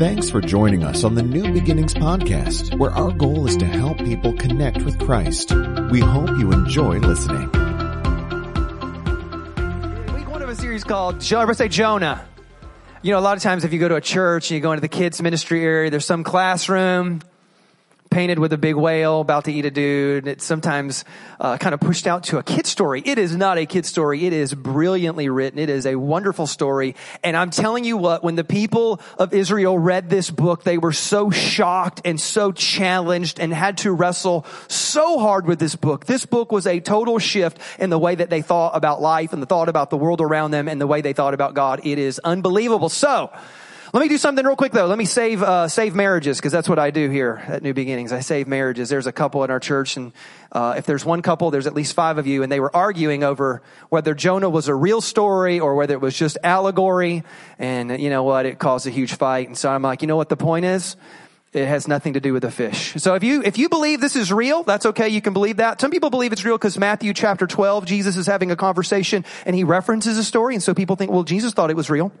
Thanks 0.00 0.30
for 0.30 0.40
joining 0.40 0.82
us 0.82 1.04
on 1.04 1.14
the 1.14 1.22
New 1.22 1.52
Beginnings 1.52 1.92
podcast, 1.92 2.74
where 2.78 2.90
our 2.90 3.12
goal 3.12 3.46
is 3.46 3.54
to 3.58 3.66
help 3.66 3.98
people 3.98 4.32
connect 4.32 4.82
with 4.82 4.98
Christ. 4.98 5.52
We 5.90 6.00
hope 6.00 6.30
you 6.38 6.52
enjoy 6.52 7.00
listening. 7.00 7.50
Week 10.14 10.26
one 10.26 10.40
of 10.40 10.48
a 10.48 10.56
series 10.56 10.84
called, 10.84 11.16
everybody 11.16 11.54
say 11.54 11.68
Jonah. 11.68 12.26
You 13.02 13.12
know, 13.12 13.18
a 13.18 13.20
lot 13.20 13.36
of 13.36 13.42
times 13.42 13.64
if 13.64 13.74
you 13.74 13.78
go 13.78 13.88
to 13.88 13.96
a 13.96 14.00
church 14.00 14.50
and 14.50 14.54
you 14.54 14.62
go 14.62 14.72
into 14.72 14.80
the 14.80 14.88
kids 14.88 15.20
ministry 15.20 15.62
area, 15.62 15.90
there's 15.90 16.06
some 16.06 16.24
classroom 16.24 17.20
painted 18.10 18.40
with 18.40 18.52
a 18.52 18.58
big 18.58 18.74
whale 18.74 19.20
about 19.20 19.44
to 19.44 19.52
eat 19.52 19.64
a 19.64 19.70
dude. 19.70 20.26
It's 20.26 20.44
sometimes 20.44 21.04
uh, 21.38 21.58
kind 21.58 21.72
of 21.72 21.80
pushed 21.80 22.08
out 22.08 22.24
to 22.24 22.38
a 22.38 22.42
kid 22.42 22.66
story. 22.66 23.02
It 23.04 23.18
is 23.18 23.36
not 23.36 23.56
a 23.56 23.66
kid 23.66 23.86
story. 23.86 24.26
It 24.26 24.32
is 24.32 24.52
brilliantly 24.52 25.28
written. 25.28 25.60
It 25.60 25.70
is 25.70 25.86
a 25.86 25.94
wonderful 25.94 26.48
story. 26.48 26.96
And 27.22 27.36
I'm 27.36 27.50
telling 27.50 27.84
you 27.84 27.96
what, 27.96 28.24
when 28.24 28.34
the 28.34 28.42
people 28.42 29.00
of 29.16 29.32
Israel 29.32 29.78
read 29.78 30.10
this 30.10 30.28
book, 30.28 30.64
they 30.64 30.76
were 30.76 30.92
so 30.92 31.30
shocked 31.30 32.00
and 32.04 32.20
so 32.20 32.50
challenged 32.50 33.38
and 33.38 33.54
had 33.54 33.78
to 33.78 33.92
wrestle 33.92 34.44
so 34.66 35.20
hard 35.20 35.46
with 35.46 35.60
this 35.60 35.76
book. 35.76 36.04
This 36.04 36.26
book 36.26 36.50
was 36.50 36.66
a 36.66 36.80
total 36.80 37.20
shift 37.20 37.58
in 37.78 37.90
the 37.90 37.98
way 37.98 38.16
that 38.16 38.28
they 38.28 38.42
thought 38.42 38.76
about 38.76 39.00
life 39.00 39.32
and 39.32 39.40
the 39.40 39.46
thought 39.46 39.68
about 39.68 39.90
the 39.90 39.96
world 39.96 40.20
around 40.20 40.50
them 40.50 40.66
and 40.66 40.80
the 40.80 40.86
way 40.86 41.00
they 41.00 41.12
thought 41.12 41.34
about 41.34 41.54
God. 41.54 41.80
It 41.84 41.98
is 41.98 42.18
unbelievable. 42.18 42.88
So, 42.88 43.30
let 43.92 44.00
me 44.00 44.08
do 44.08 44.18
something 44.18 44.44
real 44.44 44.56
quick 44.56 44.72
though. 44.72 44.86
Let 44.86 44.98
me 44.98 45.04
save 45.04 45.42
uh, 45.42 45.66
save 45.66 45.94
marriages 45.94 46.38
because 46.38 46.52
that's 46.52 46.68
what 46.68 46.78
I 46.78 46.90
do 46.90 47.08
here 47.10 47.42
at 47.48 47.62
New 47.62 47.74
Beginnings. 47.74 48.12
I 48.12 48.20
save 48.20 48.46
marriages. 48.46 48.88
There's 48.88 49.06
a 49.06 49.12
couple 49.12 49.42
in 49.42 49.50
our 49.50 49.58
church, 49.58 49.96
and 49.96 50.12
uh, 50.52 50.74
if 50.76 50.86
there's 50.86 51.04
one 51.04 51.22
couple, 51.22 51.50
there's 51.50 51.66
at 51.66 51.74
least 51.74 51.94
five 51.94 52.16
of 52.18 52.26
you, 52.26 52.42
and 52.42 52.52
they 52.52 52.60
were 52.60 52.74
arguing 52.74 53.24
over 53.24 53.62
whether 53.88 54.14
Jonah 54.14 54.48
was 54.48 54.68
a 54.68 54.74
real 54.74 55.00
story 55.00 55.58
or 55.58 55.74
whether 55.74 55.94
it 55.94 56.00
was 56.00 56.16
just 56.16 56.38
allegory. 56.44 57.24
And 57.58 58.00
you 58.00 58.10
know 58.10 58.22
what? 58.22 58.46
It 58.46 58.58
caused 58.58 58.86
a 58.86 58.90
huge 58.90 59.14
fight. 59.14 59.48
And 59.48 59.58
so 59.58 59.70
I'm 59.70 59.82
like, 59.82 60.02
you 60.02 60.08
know 60.08 60.16
what 60.16 60.28
the 60.28 60.36
point 60.36 60.66
is? 60.66 60.96
It 61.52 61.66
has 61.66 61.88
nothing 61.88 62.12
to 62.12 62.20
do 62.20 62.32
with 62.32 62.42
the 62.42 62.50
fish. 62.52 62.94
So 62.98 63.16
if 63.16 63.24
you, 63.24 63.42
if 63.42 63.58
you 63.58 63.68
believe 63.68 64.00
this 64.00 64.14
is 64.14 64.32
real, 64.32 64.62
that's 64.62 64.86
okay. 64.86 65.08
You 65.08 65.20
can 65.20 65.32
believe 65.32 65.56
that. 65.56 65.80
Some 65.80 65.90
people 65.90 66.08
believe 66.08 66.32
it's 66.32 66.44
real 66.44 66.56
because 66.56 66.78
Matthew 66.78 67.12
chapter 67.12 67.48
12, 67.48 67.86
Jesus 67.86 68.16
is 68.16 68.28
having 68.28 68.52
a 68.52 68.56
conversation 68.56 69.24
and 69.44 69.56
he 69.56 69.64
references 69.64 70.16
a 70.16 70.22
story. 70.22 70.54
And 70.54 70.62
so 70.62 70.74
people 70.74 70.94
think, 70.94 71.10
well, 71.10 71.24
Jesus 71.24 71.52
thought 71.52 71.70
it 71.70 71.76
was 71.76 71.90
real. 71.90 72.12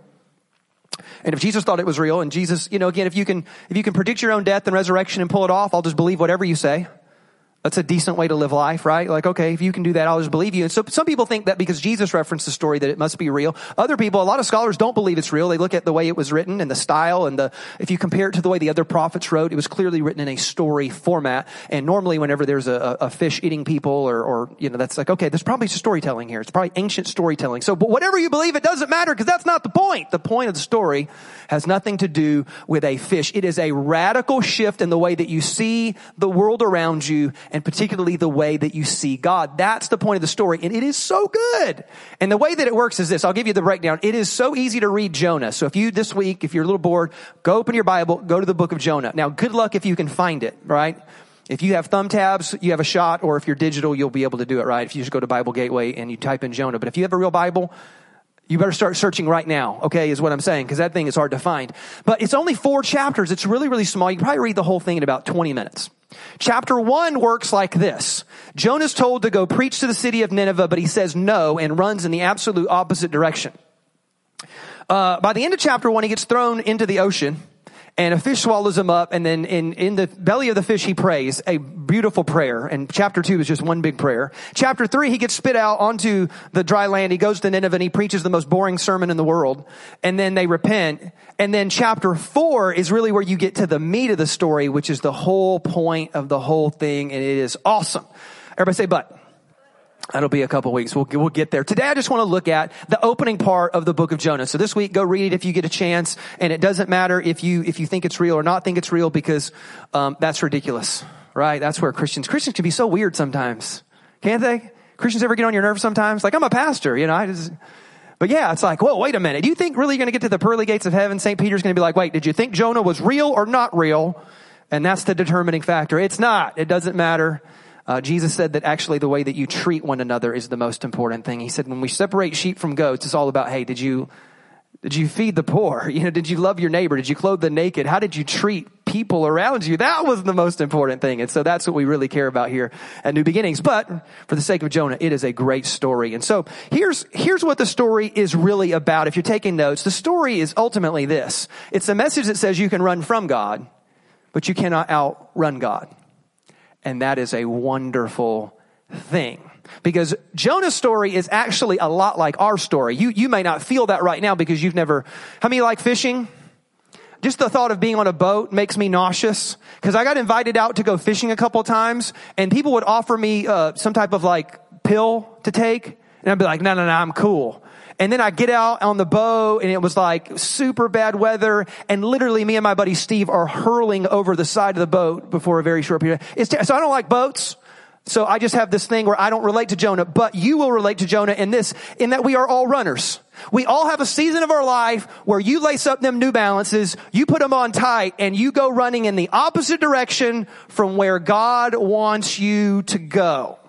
And 1.24 1.34
if 1.34 1.40
Jesus 1.40 1.64
thought 1.64 1.80
it 1.80 1.86
was 1.86 1.98
real 1.98 2.20
and 2.20 2.30
Jesus, 2.32 2.68
you 2.70 2.78
know, 2.78 2.88
again, 2.88 3.06
if 3.06 3.16
you 3.16 3.24
can, 3.24 3.44
if 3.68 3.76
you 3.76 3.82
can 3.82 3.92
predict 3.92 4.22
your 4.22 4.32
own 4.32 4.44
death 4.44 4.66
and 4.66 4.74
resurrection 4.74 5.22
and 5.22 5.30
pull 5.30 5.44
it 5.44 5.50
off, 5.50 5.74
I'll 5.74 5.82
just 5.82 5.96
believe 5.96 6.20
whatever 6.20 6.44
you 6.44 6.54
say. 6.54 6.86
That's 7.62 7.76
a 7.76 7.82
decent 7.82 8.16
way 8.16 8.26
to 8.26 8.34
live 8.34 8.52
life, 8.52 8.86
right? 8.86 9.06
Like, 9.06 9.26
okay, 9.26 9.52
if 9.52 9.60
you 9.60 9.70
can 9.70 9.82
do 9.82 9.92
that, 9.92 10.08
I'll 10.08 10.18
just 10.18 10.30
believe 10.30 10.54
you. 10.54 10.64
And 10.64 10.72
so 10.72 10.82
some 10.88 11.04
people 11.04 11.26
think 11.26 11.44
that 11.44 11.58
because 11.58 11.78
Jesus 11.78 12.14
referenced 12.14 12.46
the 12.46 12.52
story 12.52 12.78
that 12.78 12.88
it 12.88 12.96
must 12.96 13.18
be 13.18 13.28
real. 13.28 13.54
Other 13.76 13.98
people, 13.98 14.22
a 14.22 14.24
lot 14.24 14.40
of 14.40 14.46
scholars 14.46 14.78
don't 14.78 14.94
believe 14.94 15.18
it's 15.18 15.30
real. 15.30 15.50
They 15.50 15.58
look 15.58 15.74
at 15.74 15.84
the 15.84 15.92
way 15.92 16.08
it 16.08 16.16
was 16.16 16.32
written 16.32 16.62
and 16.62 16.70
the 16.70 16.74
style 16.74 17.26
and 17.26 17.38
the, 17.38 17.52
if 17.78 17.90
you 17.90 17.98
compare 17.98 18.30
it 18.30 18.36
to 18.36 18.40
the 18.40 18.48
way 18.48 18.56
the 18.56 18.70
other 18.70 18.84
prophets 18.84 19.30
wrote, 19.30 19.52
it 19.52 19.56
was 19.56 19.68
clearly 19.68 20.00
written 20.00 20.22
in 20.22 20.28
a 20.28 20.36
story 20.36 20.88
format. 20.88 21.48
And 21.68 21.84
normally 21.84 22.18
whenever 22.18 22.46
there's 22.46 22.66
a, 22.66 22.96
a 22.98 23.10
fish 23.10 23.40
eating 23.42 23.66
people 23.66 23.92
or, 23.92 24.22
or, 24.22 24.56
you 24.58 24.70
know, 24.70 24.78
that's 24.78 24.96
like, 24.96 25.10
okay, 25.10 25.28
there's 25.28 25.42
probably 25.42 25.66
storytelling 25.66 26.30
here. 26.30 26.40
It's 26.40 26.50
probably 26.50 26.72
ancient 26.76 27.08
storytelling. 27.08 27.60
So, 27.60 27.76
but 27.76 27.90
whatever 27.90 28.18
you 28.18 28.30
believe, 28.30 28.56
it 28.56 28.62
doesn't 28.62 28.88
matter 28.88 29.12
because 29.12 29.26
that's 29.26 29.44
not 29.44 29.64
the 29.64 29.68
point. 29.68 30.10
The 30.12 30.18
point 30.18 30.48
of 30.48 30.54
the 30.54 30.60
story 30.60 31.08
has 31.48 31.66
nothing 31.66 31.98
to 31.98 32.08
do 32.08 32.46
with 32.66 32.84
a 32.84 32.96
fish. 32.96 33.32
It 33.34 33.44
is 33.44 33.58
a 33.58 33.72
radical 33.72 34.40
shift 34.40 34.80
in 34.80 34.88
the 34.88 34.98
way 34.98 35.14
that 35.14 35.28
you 35.28 35.42
see 35.42 35.96
the 36.16 36.28
world 36.28 36.62
around 36.62 37.06
you 37.06 37.34
and 37.52 37.64
particularly 37.64 38.16
the 38.16 38.28
way 38.28 38.56
that 38.56 38.74
you 38.74 38.84
see 38.84 39.16
God. 39.16 39.58
That's 39.58 39.88
the 39.88 39.98
point 39.98 40.16
of 40.16 40.20
the 40.20 40.26
story. 40.26 40.58
And 40.62 40.74
it 40.74 40.82
is 40.82 40.96
so 40.96 41.28
good. 41.28 41.84
And 42.20 42.30
the 42.30 42.36
way 42.36 42.54
that 42.54 42.66
it 42.66 42.74
works 42.74 43.00
is 43.00 43.08
this. 43.08 43.24
I'll 43.24 43.32
give 43.32 43.46
you 43.46 43.52
the 43.52 43.62
breakdown. 43.62 43.98
It 44.02 44.14
is 44.14 44.30
so 44.30 44.56
easy 44.56 44.80
to 44.80 44.88
read 44.88 45.12
Jonah. 45.12 45.52
So 45.52 45.66
if 45.66 45.76
you 45.76 45.90
this 45.90 46.14
week, 46.14 46.44
if 46.44 46.54
you're 46.54 46.64
a 46.64 46.66
little 46.66 46.78
bored, 46.78 47.12
go 47.42 47.56
open 47.56 47.74
your 47.74 47.84
Bible, 47.84 48.16
go 48.18 48.40
to 48.40 48.46
the 48.46 48.54
book 48.54 48.72
of 48.72 48.78
Jonah. 48.78 49.12
Now, 49.14 49.28
good 49.28 49.52
luck 49.52 49.74
if 49.74 49.84
you 49.84 49.96
can 49.96 50.08
find 50.08 50.42
it, 50.42 50.56
right? 50.64 51.00
If 51.48 51.62
you 51.62 51.74
have 51.74 51.86
thumb 51.86 52.08
tabs, 52.08 52.54
you 52.60 52.70
have 52.70 52.78
a 52.78 52.84
shot, 52.84 53.24
or 53.24 53.36
if 53.36 53.48
you're 53.48 53.56
digital, 53.56 53.92
you'll 53.92 54.08
be 54.08 54.22
able 54.22 54.38
to 54.38 54.46
do 54.46 54.60
it, 54.60 54.66
right? 54.66 54.86
If 54.86 54.94
you 54.94 55.02
just 55.02 55.10
go 55.10 55.18
to 55.18 55.26
Bible 55.26 55.52
Gateway 55.52 55.94
and 55.94 56.08
you 56.08 56.16
type 56.16 56.44
in 56.44 56.52
Jonah. 56.52 56.78
But 56.78 56.86
if 56.86 56.96
you 56.96 57.02
have 57.02 57.12
a 57.12 57.16
real 57.16 57.32
Bible, 57.32 57.72
you 58.50 58.58
better 58.58 58.72
start 58.72 58.96
searching 58.96 59.28
right 59.28 59.46
now, 59.46 59.78
okay, 59.84 60.10
is 60.10 60.20
what 60.20 60.32
I'm 60.32 60.40
saying, 60.40 60.66
because 60.66 60.78
that 60.78 60.92
thing 60.92 61.06
is 61.06 61.14
hard 61.14 61.30
to 61.30 61.38
find. 61.38 61.72
But 62.04 62.20
it's 62.20 62.34
only 62.34 62.54
four 62.54 62.82
chapters. 62.82 63.30
It's 63.30 63.46
really, 63.46 63.68
really 63.68 63.84
small. 63.84 64.10
You 64.10 64.18
probably 64.18 64.40
read 64.40 64.56
the 64.56 64.64
whole 64.64 64.80
thing 64.80 64.96
in 64.96 65.04
about 65.04 65.24
20 65.24 65.52
minutes. 65.52 65.88
Chapter 66.40 66.78
one 66.80 67.20
works 67.20 67.52
like 67.52 67.72
this. 67.74 68.24
Jonah's 68.56 68.92
told 68.92 69.22
to 69.22 69.30
go 69.30 69.46
preach 69.46 69.78
to 69.80 69.86
the 69.86 69.94
city 69.94 70.22
of 70.22 70.32
Nineveh, 70.32 70.66
but 70.66 70.80
he 70.80 70.88
says 70.88 71.14
no 71.14 71.60
and 71.60 71.78
runs 71.78 72.04
in 72.04 72.10
the 72.10 72.22
absolute 72.22 72.68
opposite 72.68 73.12
direction. 73.12 73.52
Uh, 74.88 75.20
by 75.20 75.32
the 75.32 75.44
end 75.44 75.54
of 75.54 75.60
chapter 75.60 75.88
one, 75.88 76.02
he 76.02 76.08
gets 76.08 76.24
thrown 76.24 76.58
into 76.58 76.86
the 76.86 76.98
ocean 76.98 77.36
and 78.00 78.14
a 78.14 78.18
fish 78.18 78.40
swallows 78.40 78.78
him 78.78 78.88
up 78.88 79.12
and 79.12 79.26
then 79.26 79.44
in, 79.44 79.74
in 79.74 79.94
the 79.94 80.06
belly 80.06 80.48
of 80.48 80.54
the 80.54 80.62
fish 80.62 80.82
he 80.86 80.94
prays 80.94 81.42
a 81.46 81.58
beautiful 81.58 82.24
prayer. 82.24 82.64
And 82.64 82.90
chapter 82.90 83.20
two 83.20 83.40
is 83.40 83.46
just 83.46 83.60
one 83.60 83.82
big 83.82 83.98
prayer. 83.98 84.32
Chapter 84.54 84.86
three 84.86 85.10
he 85.10 85.18
gets 85.18 85.34
spit 85.34 85.54
out 85.54 85.80
onto 85.80 86.28
the 86.52 86.64
dry 86.64 86.86
land. 86.86 87.12
He 87.12 87.18
goes 87.18 87.40
to 87.40 87.50
nineveh 87.50 87.76
and 87.76 87.82
he 87.82 87.90
preaches 87.90 88.22
the 88.22 88.30
most 88.30 88.48
boring 88.48 88.78
sermon 88.78 89.10
in 89.10 89.18
the 89.18 89.24
world. 89.24 89.66
And 90.02 90.18
then 90.18 90.34
they 90.34 90.46
repent. 90.46 91.12
And 91.38 91.52
then 91.52 91.68
chapter 91.68 92.14
four 92.14 92.72
is 92.72 92.90
really 92.90 93.12
where 93.12 93.20
you 93.20 93.36
get 93.36 93.56
to 93.56 93.66
the 93.66 93.78
meat 93.78 94.10
of 94.10 94.16
the 94.16 94.26
story 94.26 94.70
which 94.70 94.88
is 94.88 95.02
the 95.02 95.12
whole 95.12 95.60
point 95.60 96.12
of 96.14 96.30
the 96.30 96.40
whole 96.40 96.70
thing. 96.70 97.12
And 97.12 97.22
it 97.22 97.36
is 97.36 97.58
awesome. 97.66 98.06
Everybody 98.52 98.76
say 98.76 98.86
but 98.86 99.19
That'll 100.12 100.28
be 100.28 100.42
a 100.42 100.48
couple 100.48 100.72
weeks. 100.72 100.94
We'll, 100.94 101.06
we'll 101.10 101.28
get 101.28 101.50
there. 101.50 101.64
Today 101.64 101.84
I 101.84 101.94
just 101.94 102.10
want 102.10 102.20
to 102.20 102.24
look 102.24 102.48
at 102.48 102.72
the 102.88 103.02
opening 103.04 103.38
part 103.38 103.74
of 103.74 103.84
the 103.84 103.94
book 103.94 104.12
of 104.12 104.18
Jonah. 104.18 104.46
So 104.46 104.58
this 104.58 104.74
week, 104.74 104.92
go 104.92 105.02
read 105.02 105.32
it 105.32 105.34
if 105.34 105.44
you 105.44 105.52
get 105.52 105.64
a 105.64 105.68
chance. 105.68 106.16
And 106.38 106.52
it 106.52 106.60
doesn't 106.60 106.88
matter 106.88 107.20
if 107.20 107.44
you, 107.44 107.62
if 107.62 107.80
you 107.80 107.86
think 107.86 108.04
it's 108.04 108.20
real 108.20 108.34
or 108.34 108.42
not 108.42 108.64
think 108.64 108.78
it's 108.78 108.92
real 108.92 109.10
because, 109.10 109.52
um, 109.94 110.16
that's 110.20 110.42
ridiculous, 110.42 111.04
right? 111.34 111.60
That's 111.60 111.80
where 111.80 111.92
Christians, 111.92 112.28
Christians 112.28 112.54
can 112.54 112.62
be 112.62 112.70
so 112.70 112.86
weird 112.86 113.16
sometimes. 113.16 113.82
Can't 114.20 114.42
they? 114.42 114.70
Christians 114.96 115.22
ever 115.22 115.34
get 115.34 115.44
on 115.44 115.54
your 115.54 115.62
nerves 115.62 115.80
sometimes? 115.80 116.22
Like, 116.22 116.34
I'm 116.34 116.42
a 116.42 116.50
pastor, 116.50 116.96
you 116.96 117.06
know, 117.06 117.14
I 117.14 117.26
just, 117.26 117.52
but 118.18 118.28
yeah, 118.28 118.52
it's 118.52 118.62
like, 118.62 118.82
whoa, 118.82 118.98
wait 118.98 119.14
a 119.14 119.20
minute. 119.20 119.42
Do 119.42 119.48
you 119.48 119.54
think 119.54 119.78
really 119.78 119.94
you're 119.94 120.04
going 120.04 120.08
to 120.08 120.12
get 120.12 120.22
to 120.22 120.28
the 120.28 120.38
pearly 120.38 120.66
gates 120.66 120.84
of 120.84 120.92
heaven? 120.92 121.18
St. 121.18 121.40
Peter's 121.40 121.62
going 121.62 121.74
to 121.74 121.78
be 121.78 121.82
like, 121.82 121.96
wait, 121.96 122.12
did 122.12 122.26
you 122.26 122.34
think 122.34 122.52
Jonah 122.52 122.82
was 122.82 123.00
real 123.00 123.28
or 123.28 123.46
not 123.46 123.74
real? 123.74 124.22
And 124.70 124.84
that's 124.84 125.04
the 125.04 125.14
determining 125.14 125.62
factor. 125.62 125.98
It's 125.98 126.18
not. 126.18 126.58
It 126.58 126.68
doesn't 126.68 126.94
matter. 126.94 127.42
Uh, 127.90 128.00
Jesus 128.00 128.32
said 128.32 128.52
that 128.52 128.62
actually 128.62 128.98
the 128.98 129.08
way 129.08 129.20
that 129.20 129.34
you 129.34 129.48
treat 129.48 129.84
one 129.84 130.00
another 130.00 130.32
is 130.32 130.48
the 130.48 130.56
most 130.56 130.84
important 130.84 131.24
thing. 131.24 131.40
He 131.40 131.48
said 131.48 131.66
when 131.66 131.80
we 131.80 131.88
separate 131.88 132.36
sheep 132.36 132.60
from 132.60 132.76
goats, 132.76 133.04
it's 133.04 133.14
all 133.14 133.28
about, 133.28 133.48
hey, 133.48 133.64
did 133.64 133.80
you, 133.80 134.08
did 134.80 134.94
you 134.94 135.08
feed 135.08 135.34
the 135.34 135.42
poor? 135.42 135.88
You 135.90 136.04
know, 136.04 136.10
did 136.10 136.30
you 136.30 136.36
love 136.36 136.60
your 136.60 136.70
neighbor? 136.70 136.94
Did 136.94 137.08
you 137.08 137.16
clothe 137.16 137.40
the 137.40 137.50
naked? 137.50 137.86
How 137.86 137.98
did 137.98 138.14
you 138.14 138.22
treat 138.22 138.84
people 138.84 139.26
around 139.26 139.66
you? 139.66 139.76
That 139.76 140.04
was 140.04 140.22
the 140.22 140.32
most 140.32 140.60
important 140.60 141.00
thing. 141.00 141.20
And 141.20 141.28
so 141.28 141.42
that's 141.42 141.66
what 141.66 141.74
we 141.74 141.84
really 141.84 142.06
care 142.06 142.28
about 142.28 142.50
here 142.50 142.70
at 143.02 143.12
New 143.12 143.24
Beginnings. 143.24 143.60
But 143.60 143.88
for 144.28 144.36
the 144.36 144.40
sake 144.40 144.62
of 144.62 144.70
Jonah, 144.70 144.96
it 145.00 145.12
is 145.12 145.24
a 145.24 145.32
great 145.32 145.66
story. 145.66 146.14
And 146.14 146.22
so 146.22 146.44
here's, 146.70 147.06
here's 147.10 147.42
what 147.42 147.58
the 147.58 147.66
story 147.66 148.06
is 148.14 148.36
really 148.36 148.70
about. 148.70 149.08
If 149.08 149.16
you're 149.16 149.24
taking 149.24 149.56
notes, 149.56 149.82
the 149.82 149.90
story 149.90 150.38
is 150.38 150.54
ultimately 150.56 151.06
this. 151.06 151.48
It's 151.72 151.88
a 151.88 151.96
message 151.96 152.26
that 152.26 152.36
says 152.36 152.56
you 152.56 152.70
can 152.70 152.82
run 152.82 153.02
from 153.02 153.26
God, 153.26 153.66
but 154.32 154.46
you 154.46 154.54
cannot 154.54 154.90
outrun 154.90 155.58
God. 155.58 155.92
And 156.82 157.02
that 157.02 157.18
is 157.18 157.34
a 157.34 157.44
wonderful 157.44 158.58
thing. 158.90 159.50
Because 159.82 160.14
Jonah's 160.34 160.74
story 160.74 161.14
is 161.14 161.28
actually 161.30 161.78
a 161.78 161.88
lot 161.88 162.18
like 162.18 162.40
our 162.40 162.58
story. 162.58 162.96
You, 162.96 163.10
you 163.10 163.28
may 163.28 163.42
not 163.42 163.62
feel 163.62 163.86
that 163.86 164.02
right 164.02 164.20
now 164.20 164.34
because 164.34 164.62
you've 164.62 164.74
never, 164.74 165.04
how 165.40 165.48
many 165.48 165.60
like 165.60 165.80
fishing? 165.80 166.26
Just 167.22 167.38
the 167.38 167.50
thought 167.50 167.70
of 167.70 167.80
being 167.80 167.96
on 167.96 168.06
a 168.06 168.12
boat 168.12 168.50
makes 168.50 168.76
me 168.76 168.88
nauseous. 168.88 169.56
Cause 169.82 169.94
I 169.94 170.04
got 170.04 170.16
invited 170.16 170.56
out 170.56 170.76
to 170.76 170.82
go 170.82 170.96
fishing 170.96 171.30
a 171.30 171.36
couple 171.36 171.62
times 171.62 172.12
and 172.36 172.50
people 172.50 172.72
would 172.72 172.84
offer 172.84 173.16
me, 173.16 173.46
uh, 173.46 173.74
some 173.74 173.92
type 173.92 174.12
of 174.12 174.24
like 174.24 174.58
pill 174.82 175.38
to 175.44 175.52
take. 175.52 175.98
And 176.22 176.32
I'd 176.32 176.38
be 176.38 176.44
like, 176.44 176.62
no, 176.62 176.74
no, 176.74 176.86
no, 176.86 176.92
I'm 176.92 177.12
cool. 177.12 177.62
And 178.00 178.10
then 178.10 178.20
I 178.20 178.30
get 178.30 178.48
out 178.48 178.80
on 178.80 178.96
the 178.96 179.04
boat 179.04 179.62
and 179.62 179.70
it 179.70 179.80
was 179.82 179.94
like 179.94 180.38
super 180.38 180.88
bad 180.88 181.14
weather 181.14 181.66
and 181.86 182.02
literally 182.02 182.42
me 182.46 182.56
and 182.56 182.62
my 182.64 182.72
buddy 182.72 182.94
Steve 182.94 183.28
are 183.28 183.46
hurling 183.46 184.06
over 184.06 184.34
the 184.34 184.46
side 184.46 184.74
of 184.74 184.80
the 184.80 184.86
boat 184.86 185.30
before 185.30 185.60
a 185.60 185.62
very 185.62 185.82
short 185.82 186.00
period. 186.00 186.22
It's 186.34 186.48
t- 186.48 186.64
so 186.64 186.74
I 186.74 186.80
don't 186.80 186.90
like 186.90 187.10
boats. 187.10 187.56
So 188.06 188.24
I 188.24 188.38
just 188.38 188.54
have 188.54 188.70
this 188.70 188.86
thing 188.86 189.04
where 189.04 189.20
I 189.20 189.28
don't 189.28 189.44
relate 189.44 189.68
to 189.68 189.76
Jonah, 189.76 190.06
but 190.06 190.34
you 190.34 190.56
will 190.56 190.72
relate 190.72 190.98
to 190.98 191.06
Jonah 191.06 191.34
in 191.34 191.50
this, 191.50 191.74
in 191.98 192.10
that 192.10 192.24
we 192.24 192.34
are 192.36 192.48
all 192.48 192.66
runners. 192.66 193.20
We 193.52 193.66
all 193.66 193.88
have 193.88 194.00
a 194.00 194.06
season 194.06 194.42
of 194.42 194.50
our 194.50 194.64
life 194.64 195.04
where 195.26 195.38
you 195.38 195.60
lace 195.60 195.86
up 195.86 196.00
them 196.00 196.18
new 196.18 196.32
balances, 196.32 196.96
you 197.12 197.26
put 197.26 197.40
them 197.40 197.52
on 197.52 197.70
tight, 197.70 198.14
and 198.18 198.34
you 198.34 198.50
go 198.50 198.70
running 198.70 199.04
in 199.04 199.14
the 199.14 199.28
opposite 199.30 199.80
direction 199.80 200.48
from 200.68 200.96
where 200.96 201.18
God 201.18 201.74
wants 201.74 202.38
you 202.38 202.82
to 202.84 202.98
go. 202.98 203.59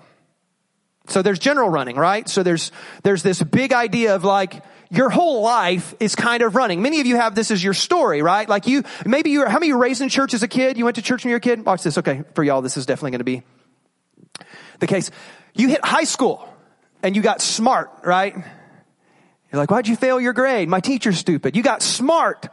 So 1.08 1.22
there's 1.22 1.40
general 1.40 1.70
running, 1.70 1.96
right? 1.96 2.28
So 2.30 2.44
there's, 2.44 2.72
there's 3.04 3.24
this 3.24 3.42
big 3.42 3.74
idea 3.74 4.16
of 4.16 4.24
like, 4.24 4.64
your 4.92 5.10
whole 5.10 5.42
life 5.42 5.96
is 6.02 6.16
kind 6.16 6.44
of 6.44 6.54
running. 6.54 6.82
Many 6.82 7.00
of 7.00 7.08
you 7.08 7.16
have 7.16 7.34
this 7.34 7.50
as 7.50 7.64
your 7.64 7.74
story, 7.74 8.22
right? 8.22 8.48
Like 8.48 8.68
you, 8.68 8.84
maybe 9.06 9.30
you, 9.30 9.46
how 9.46 9.54
many 9.54 9.68
of 9.68 9.70
you 9.70 9.76
were 9.76 9.82
raised 9.82 10.02
in 10.02 10.10
church 10.10 10.34
as 10.34 10.44
a 10.44 10.50
kid? 10.50 10.78
You 10.78 10.84
went 10.84 10.98
to 10.98 11.02
church 11.02 11.24
when 11.24 11.30
you 11.30 11.36
were 11.36 11.38
a 11.38 11.42
kid? 11.42 11.66
Watch 11.66 11.84
this. 11.84 11.98
Okay. 11.98 12.24
For 12.36 12.44
y'all, 12.44 12.62
this 12.62 12.76
is 12.76 12.86
definitely 12.86 13.12
going 13.12 13.20
to 13.20 13.24
be 13.24 13.44
the 14.80 14.88
case. 14.88 15.10
You 15.54 15.70
hit 15.70 15.84
high 15.84 16.04
school 16.04 16.46
and 17.02 17.16
you 17.16 17.22
got 17.22 17.40
smart, 17.40 17.90
right? 18.04 18.36
You're 18.36 19.60
like, 19.60 19.72
why'd 19.72 19.88
you 19.88 19.96
fail 19.96 20.20
your 20.20 20.34
grade? 20.34 20.68
My 20.68 20.82
teacher's 20.82 21.18
stupid. 21.18 21.56
You 21.56 21.64
got 21.64 21.82
smart. 21.82 22.50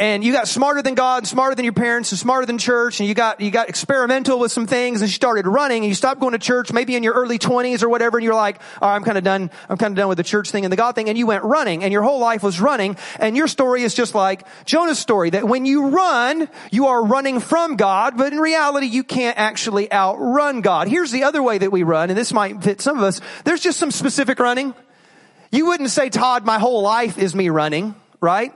And 0.00 0.24
you 0.24 0.32
got 0.32 0.48
smarter 0.48 0.82
than 0.82 0.96
God, 0.96 1.18
and 1.18 1.28
smarter 1.28 1.54
than 1.54 1.64
your 1.64 1.72
parents, 1.72 2.10
and 2.10 2.18
smarter 2.18 2.46
than 2.46 2.58
church, 2.58 2.98
and 2.98 3.08
you 3.08 3.14
got 3.14 3.40
you 3.40 3.52
got 3.52 3.68
experimental 3.68 4.40
with 4.40 4.50
some 4.50 4.66
things, 4.66 5.00
and 5.00 5.08
you 5.08 5.14
started 5.14 5.46
running, 5.46 5.84
and 5.84 5.88
you 5.88 5.94
stopped 5.94 6.20
going 6.20 6.32
to 6.32 6.38
church, 6.38 6.72
maybe 6.72 6.96
in 6.96 7.04
your 7.04 7.14
early 7.14 7.38
twenties 7.38 7.84
or 7.84 7.88
whatever, 7.88 8.18
and 8.18 8.24
you're 8.24 8.34
like, 8.34 8.60
"All 8.82 8.88
right, 8.88 8.96
I'm 8.96 9.04
kind 9.04 9.16
of 9.16 9.22
done. 9.22 9.52
I'm 9.68 9.76
kind 9.76 9.92
of 9.92 9.96
done 9.96 10.08
with 10.08 10.18
the 10.18 10.24
church 10.24 10.50
thing 10.50 10.64
and 10.64 10.72
the 10.72 10.76
God 10.76 10.96
thing," 10.96 11.08
and 11.08 11.16
you 11.16 11.26
went 11.26 11.44
running, 11.44 11.84
and 11.84 11.92
your 11.92 12.02
whole 12.02 12.18
life 12.18 12.42
was 12.42 12.60
running, 12.60 12.96
and 13.20 13.36
your 13.36 13.46
story 13.46 13.84
is 13.84 13.94
just 13.94 14.16
like 14.16 14.44
Jonah's 14.64 14.98
story 14.98 15.30
that 15.30 15.46
when 15.46 15.64
you 15.64 15.86
run, 15.86 16.48
you 16.72 16.88
are 16.88 17.04
running 17.04 17.38
from 17.38 17.76
God, 17.76 18.16
but 18.16 18.32
in 18.32 18.40
reality, 18.40 18.86
you 18.86 19.04
can't 19.04 19.38
actually 19.38 19.92
outrun 19.92 20.60
God. 20.60 20.88
Here's 20.88 21.12
the 21.12 21.22
other 21.22 21.42
way 21.42 21.58
that 21.58 21.70
we 21.70 21.84
run, 21.84 22.10
and 22.10 22.18
this 22.18 22.32
might 22.32 22.64
fit 22.64 22.80
some 22.80 22.98
of 22.98 23.04
us. 23.04 23.20
There's 23.44 23.60
just 23.60 23.78
some 23.78 23.92
specific 23.92 24.40
running. 24.40 24.74
You 25.52 25.66
wouldn't 25.66 25.90
say, 25.90 26.08
Todd, 26.08 26.44
my 26.44 26.58
whole 26.58 26.82
life 26.82 27.16
is 27.16 27.32
me 27.32 27.48
running, 27.48 27.94
right? 28.20 28.52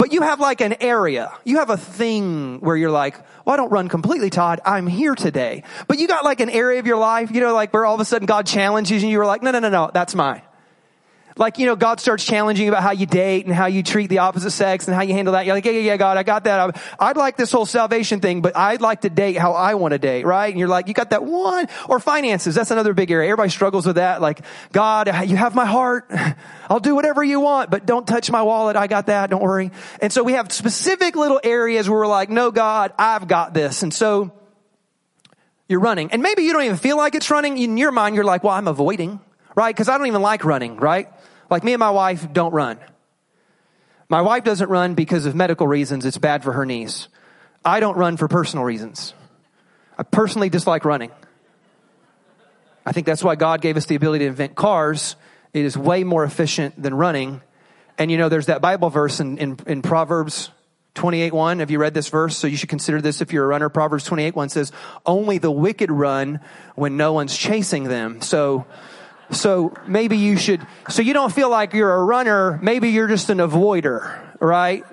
But 0.00 0.14
you 0.14 0.22
have 0.22 0.40
like 0.40 0.62
an 0.62 0.76
area. 0.80 1.30
You 1.44 1.58
have 1.58 1.68
a 1.68 1.76
thing 1.76 2.60
where 2.60 2.74
you're 2.74 2.90
like, 2.90 3.18
well, 3.44 3.52
I 3.52 3.58
don't 3.58 3.68
run 3.68 3.90
completely, 3.90 4.30
Todd. 4.30 4.58
I'm 4.64 4.86
here 4.86 5.14
today. 5.14 5.62
But 5.88 5.98
you 5.98 6.08
got 6.08 6.24
like 6.24 6.40
an 6.40 6.48
area 6.48 6.78
of 6.78 6.86
your 6.86 6.96
life, 6.96 7.30
you 7.30 7.42
know, 7.42 7.52
like 7.52 7.74
where 7.74 7.84
all 7.84 7.96
of 7.96 8.00
a 8.00 8.06
sudden 8.06 8.24
God 8.24 8.46
challenges 8.46 9.02
you 9.02 9.08
and 9.08 9.12
you're 9.12 9.26
like, 9.26 9.42
no, 9.42 9.50
no, 9.50 9.58
no, 9.58 9.68
no, 9.68 9.90
that's 9.92 10.14
mine. 10.14 10.40
Like, 11.40 11.56
you 11.56 11.64
know, 11.64 11.74
God 11.74 12.00
starts 12.00 12.22
challenging 12.22 12.68
about 12.68 12.82
how 12.82 12.90
you 12.90 13.06
date 13.06 13.46
and 13.46 13.54
how 13.54 13.64
you 13.64 13.82
treat 13.82 14.08
the 14.08 14.18
opposite 14.18 14.50
sex 14.50 14.86
and 14.86 14.94
how 14.94 15.00
you 15.00 15.14
handle 15.14 15.32
that. 15.32 15.46
You're 15.46 15.54
like, 15.54 15.64
yeah, 15.64 15.72
yeah, 15.72 15.80
yeah, 15.80 15.96
God, 15.96 16.18
I 16.18 16.22
got 16.22 16.44
that. 16.44 16.78
I'd 17.00 17.16
like 17.16 17.38
this 17.38 17.50
whole 17.50 17.64
salvation 17.64 18.20
thing, 18.20 18.42
but 18.42 18.54
I'd 18.54 18.82
like 18.82 19.00
to 19.00 19.08
date 19.08 19.38
how 19.38 19.54
I 19.54 19.72
want 19.72 19.92
to 19.92 19.98
date, 19.98 20.26
right? 20.26 20.50
And 20.50 20.58
you're 20.58 20.68
like, 20.68 20.86
you 20.86 20.92
got 20.92 21.08
that 21.10 21.24
one. 21.24 21.66
Or 21.88 21.98
finances. 21.98 22.54
That's 22.54 22.70
another 22.70 22.92
big 22.92 23.10
area. 23.10 23.26
Everybody 23.30 23.48
struggles 23.48 23.86
with 23.86 23.96
that. 23.96 24.20
Like, 24.20 24.42
God, 24.72 25.06
you 25.30 25.34
have 25.34 25.54
my 25.54 25.64
heart. 25.64 26.10
I'll 26.68 26.78
do 26.78 26.94
whatever 26.94 27.24
you 27.24 27.40
want, 27.40 27.70
but 27.70 27.86
don't 27.86 28.06
touch 28.06 28.30
my 28.30 28.42
wallet. 28.42 28.76
I 28.76 28.86
got 28.86 29.06
that. 29.06 29.30
Don't 29.30 29.42
worry. 29.42 29.70
And 30.02 30.12
so 30.12 30.22
we 30.22 30.34
have 30.34 30.52
specific 30.52 31.16
little 31.16 31.40
areas 31.42 31.88
where 31.88 32.00
we're 32.00 32.06
like, 32.06 32.28
no, 32.28 32.50
God, 32.50 32.92
I've 32.98 33.26
got 33.28 33.54
this. 33.54 33.82
And 33.82 33.94
so 33.94 34.30
you're 35.70 35.80
running. 35.80 36.12
And 36.12 36.22
maybe 36.22 36.42
you 36.42 36.52
don't 36.52 36.64
even 36.64 36.76
feel 36.76 36.98
like 36.98 37.14
it's 37.14 37.30
running. 37.30 37.56
In 37.56 37.78
your 37.78 37.92
mind, 37.92 38.14
you're 38.14 38.24
like, 38.24 38.44
well, 38.44 38.52
I'm 38.52 38.68
avoiding, 38.68 39.20
right? 39.54 39.74
Because 39.74 39.88
I 39.88 39.96
don't 39.96 40.06
even 40.06 40.20
like 40.20 40.44
running, 40.44 40.76
right? 40.76 41.08
Like 41.50 41.64
me 41.64 41.72
and 41.72 41.80
my 41.80 41.90
wife 41.90 42.32
don't 42.32 42.52
run. 42.52 42.78
My 44.08 44.22
wife 44.22 44.44
doesn't 44.44 44.68
run 44.68 44.94
because 44.94 45.26
of 45.26 45.34
medical 45.34 45.66
reasons. 45.66 46.06
It's 46.06 46.18
bad 46.18 46.42
for 46.42 46.52
her 46.52 46.64
knees. 46.64 47.08
I 47.64 47.80
don't 47.80 47.96
run 47.96 48.16
for 48.16 48.28
personal 48.28 48.64
reasons. 48.64 49.14
I 49.98 50.02
personally 50.02 50.48
dislike 50.48 50.84
running. 50.84 51.10
I 52.86 52.92
think 52.92 53.06
that's 53.06 53.22
why 53.22 53.34
God 53.34 53.60
gave 53.60 53.76
us 53.76 53.86
the 53.86 53.94
ability 53.94 54.24
to 54.24 54.28
invent 54.28 54.54
cars. 54.54 55.16
It 55.52 55.64
is 55.64 55.76
way 55.76 56.04
more 56.04 56.24
efficient 56.24 56.80
than 56.80 56.94
running. 56.94 57.42
And 57.98 58.10
you 58.10 58.16
know, 58.16 58.28
there's 58.28 58.46
that 58.46 58.62
Bible 58.62 58.88
verse 58.88 59.20
in, 59.20 59.36
in, 59.38 59.58
in 59.66 59.82
Proverbs 59.82 60.50
28 60.94 61.32
1. 61.32 61.58
Have 61.60 61.70
you 61.70 61.78
read 61.78 61.94
this 61.94 62.08
verse? 62.08 62.36
So 62.36 62.46
you 62.46 62.56
should 62.56 62.68
consider 62.68 63.00
this 63.00 63.20
if 63.20 63.32
you're 63.32 63.44
a 63.44 63.48
runner. 63.48 63.68
Proverbs 63.68 64.04
28 64.04 64.34
1 64.34 64.48
says, 64.48 64.72
Only 65.04 65.38
the 65.38 65.50
wicked 65.50 65.90
run 65.90 66.40
when 66.74 66.96
no 66.96 67.12
one's 67.12 67.36
chasing 67.36 67.84
them. 67.84 68.22
So, 68.22 68.66
so 69.32 69.74
maybe 69.86 70.16
you 70.16 70.36
should, 70.36 70.66
so 70.88 71.02
you 71.02 71.12
don't 71.12 71.32
feel 71.32 71.50
like 71.50 71.72
you're 71.72 71.94
a 71.94 72.04
runner, 72.04 72.58
maybe 72.62 72.90
you're 72.90 73.08
just 73.08 73.30
an 73.30 73.38
avoider, 73.38 74.18
right? 74.40 74.84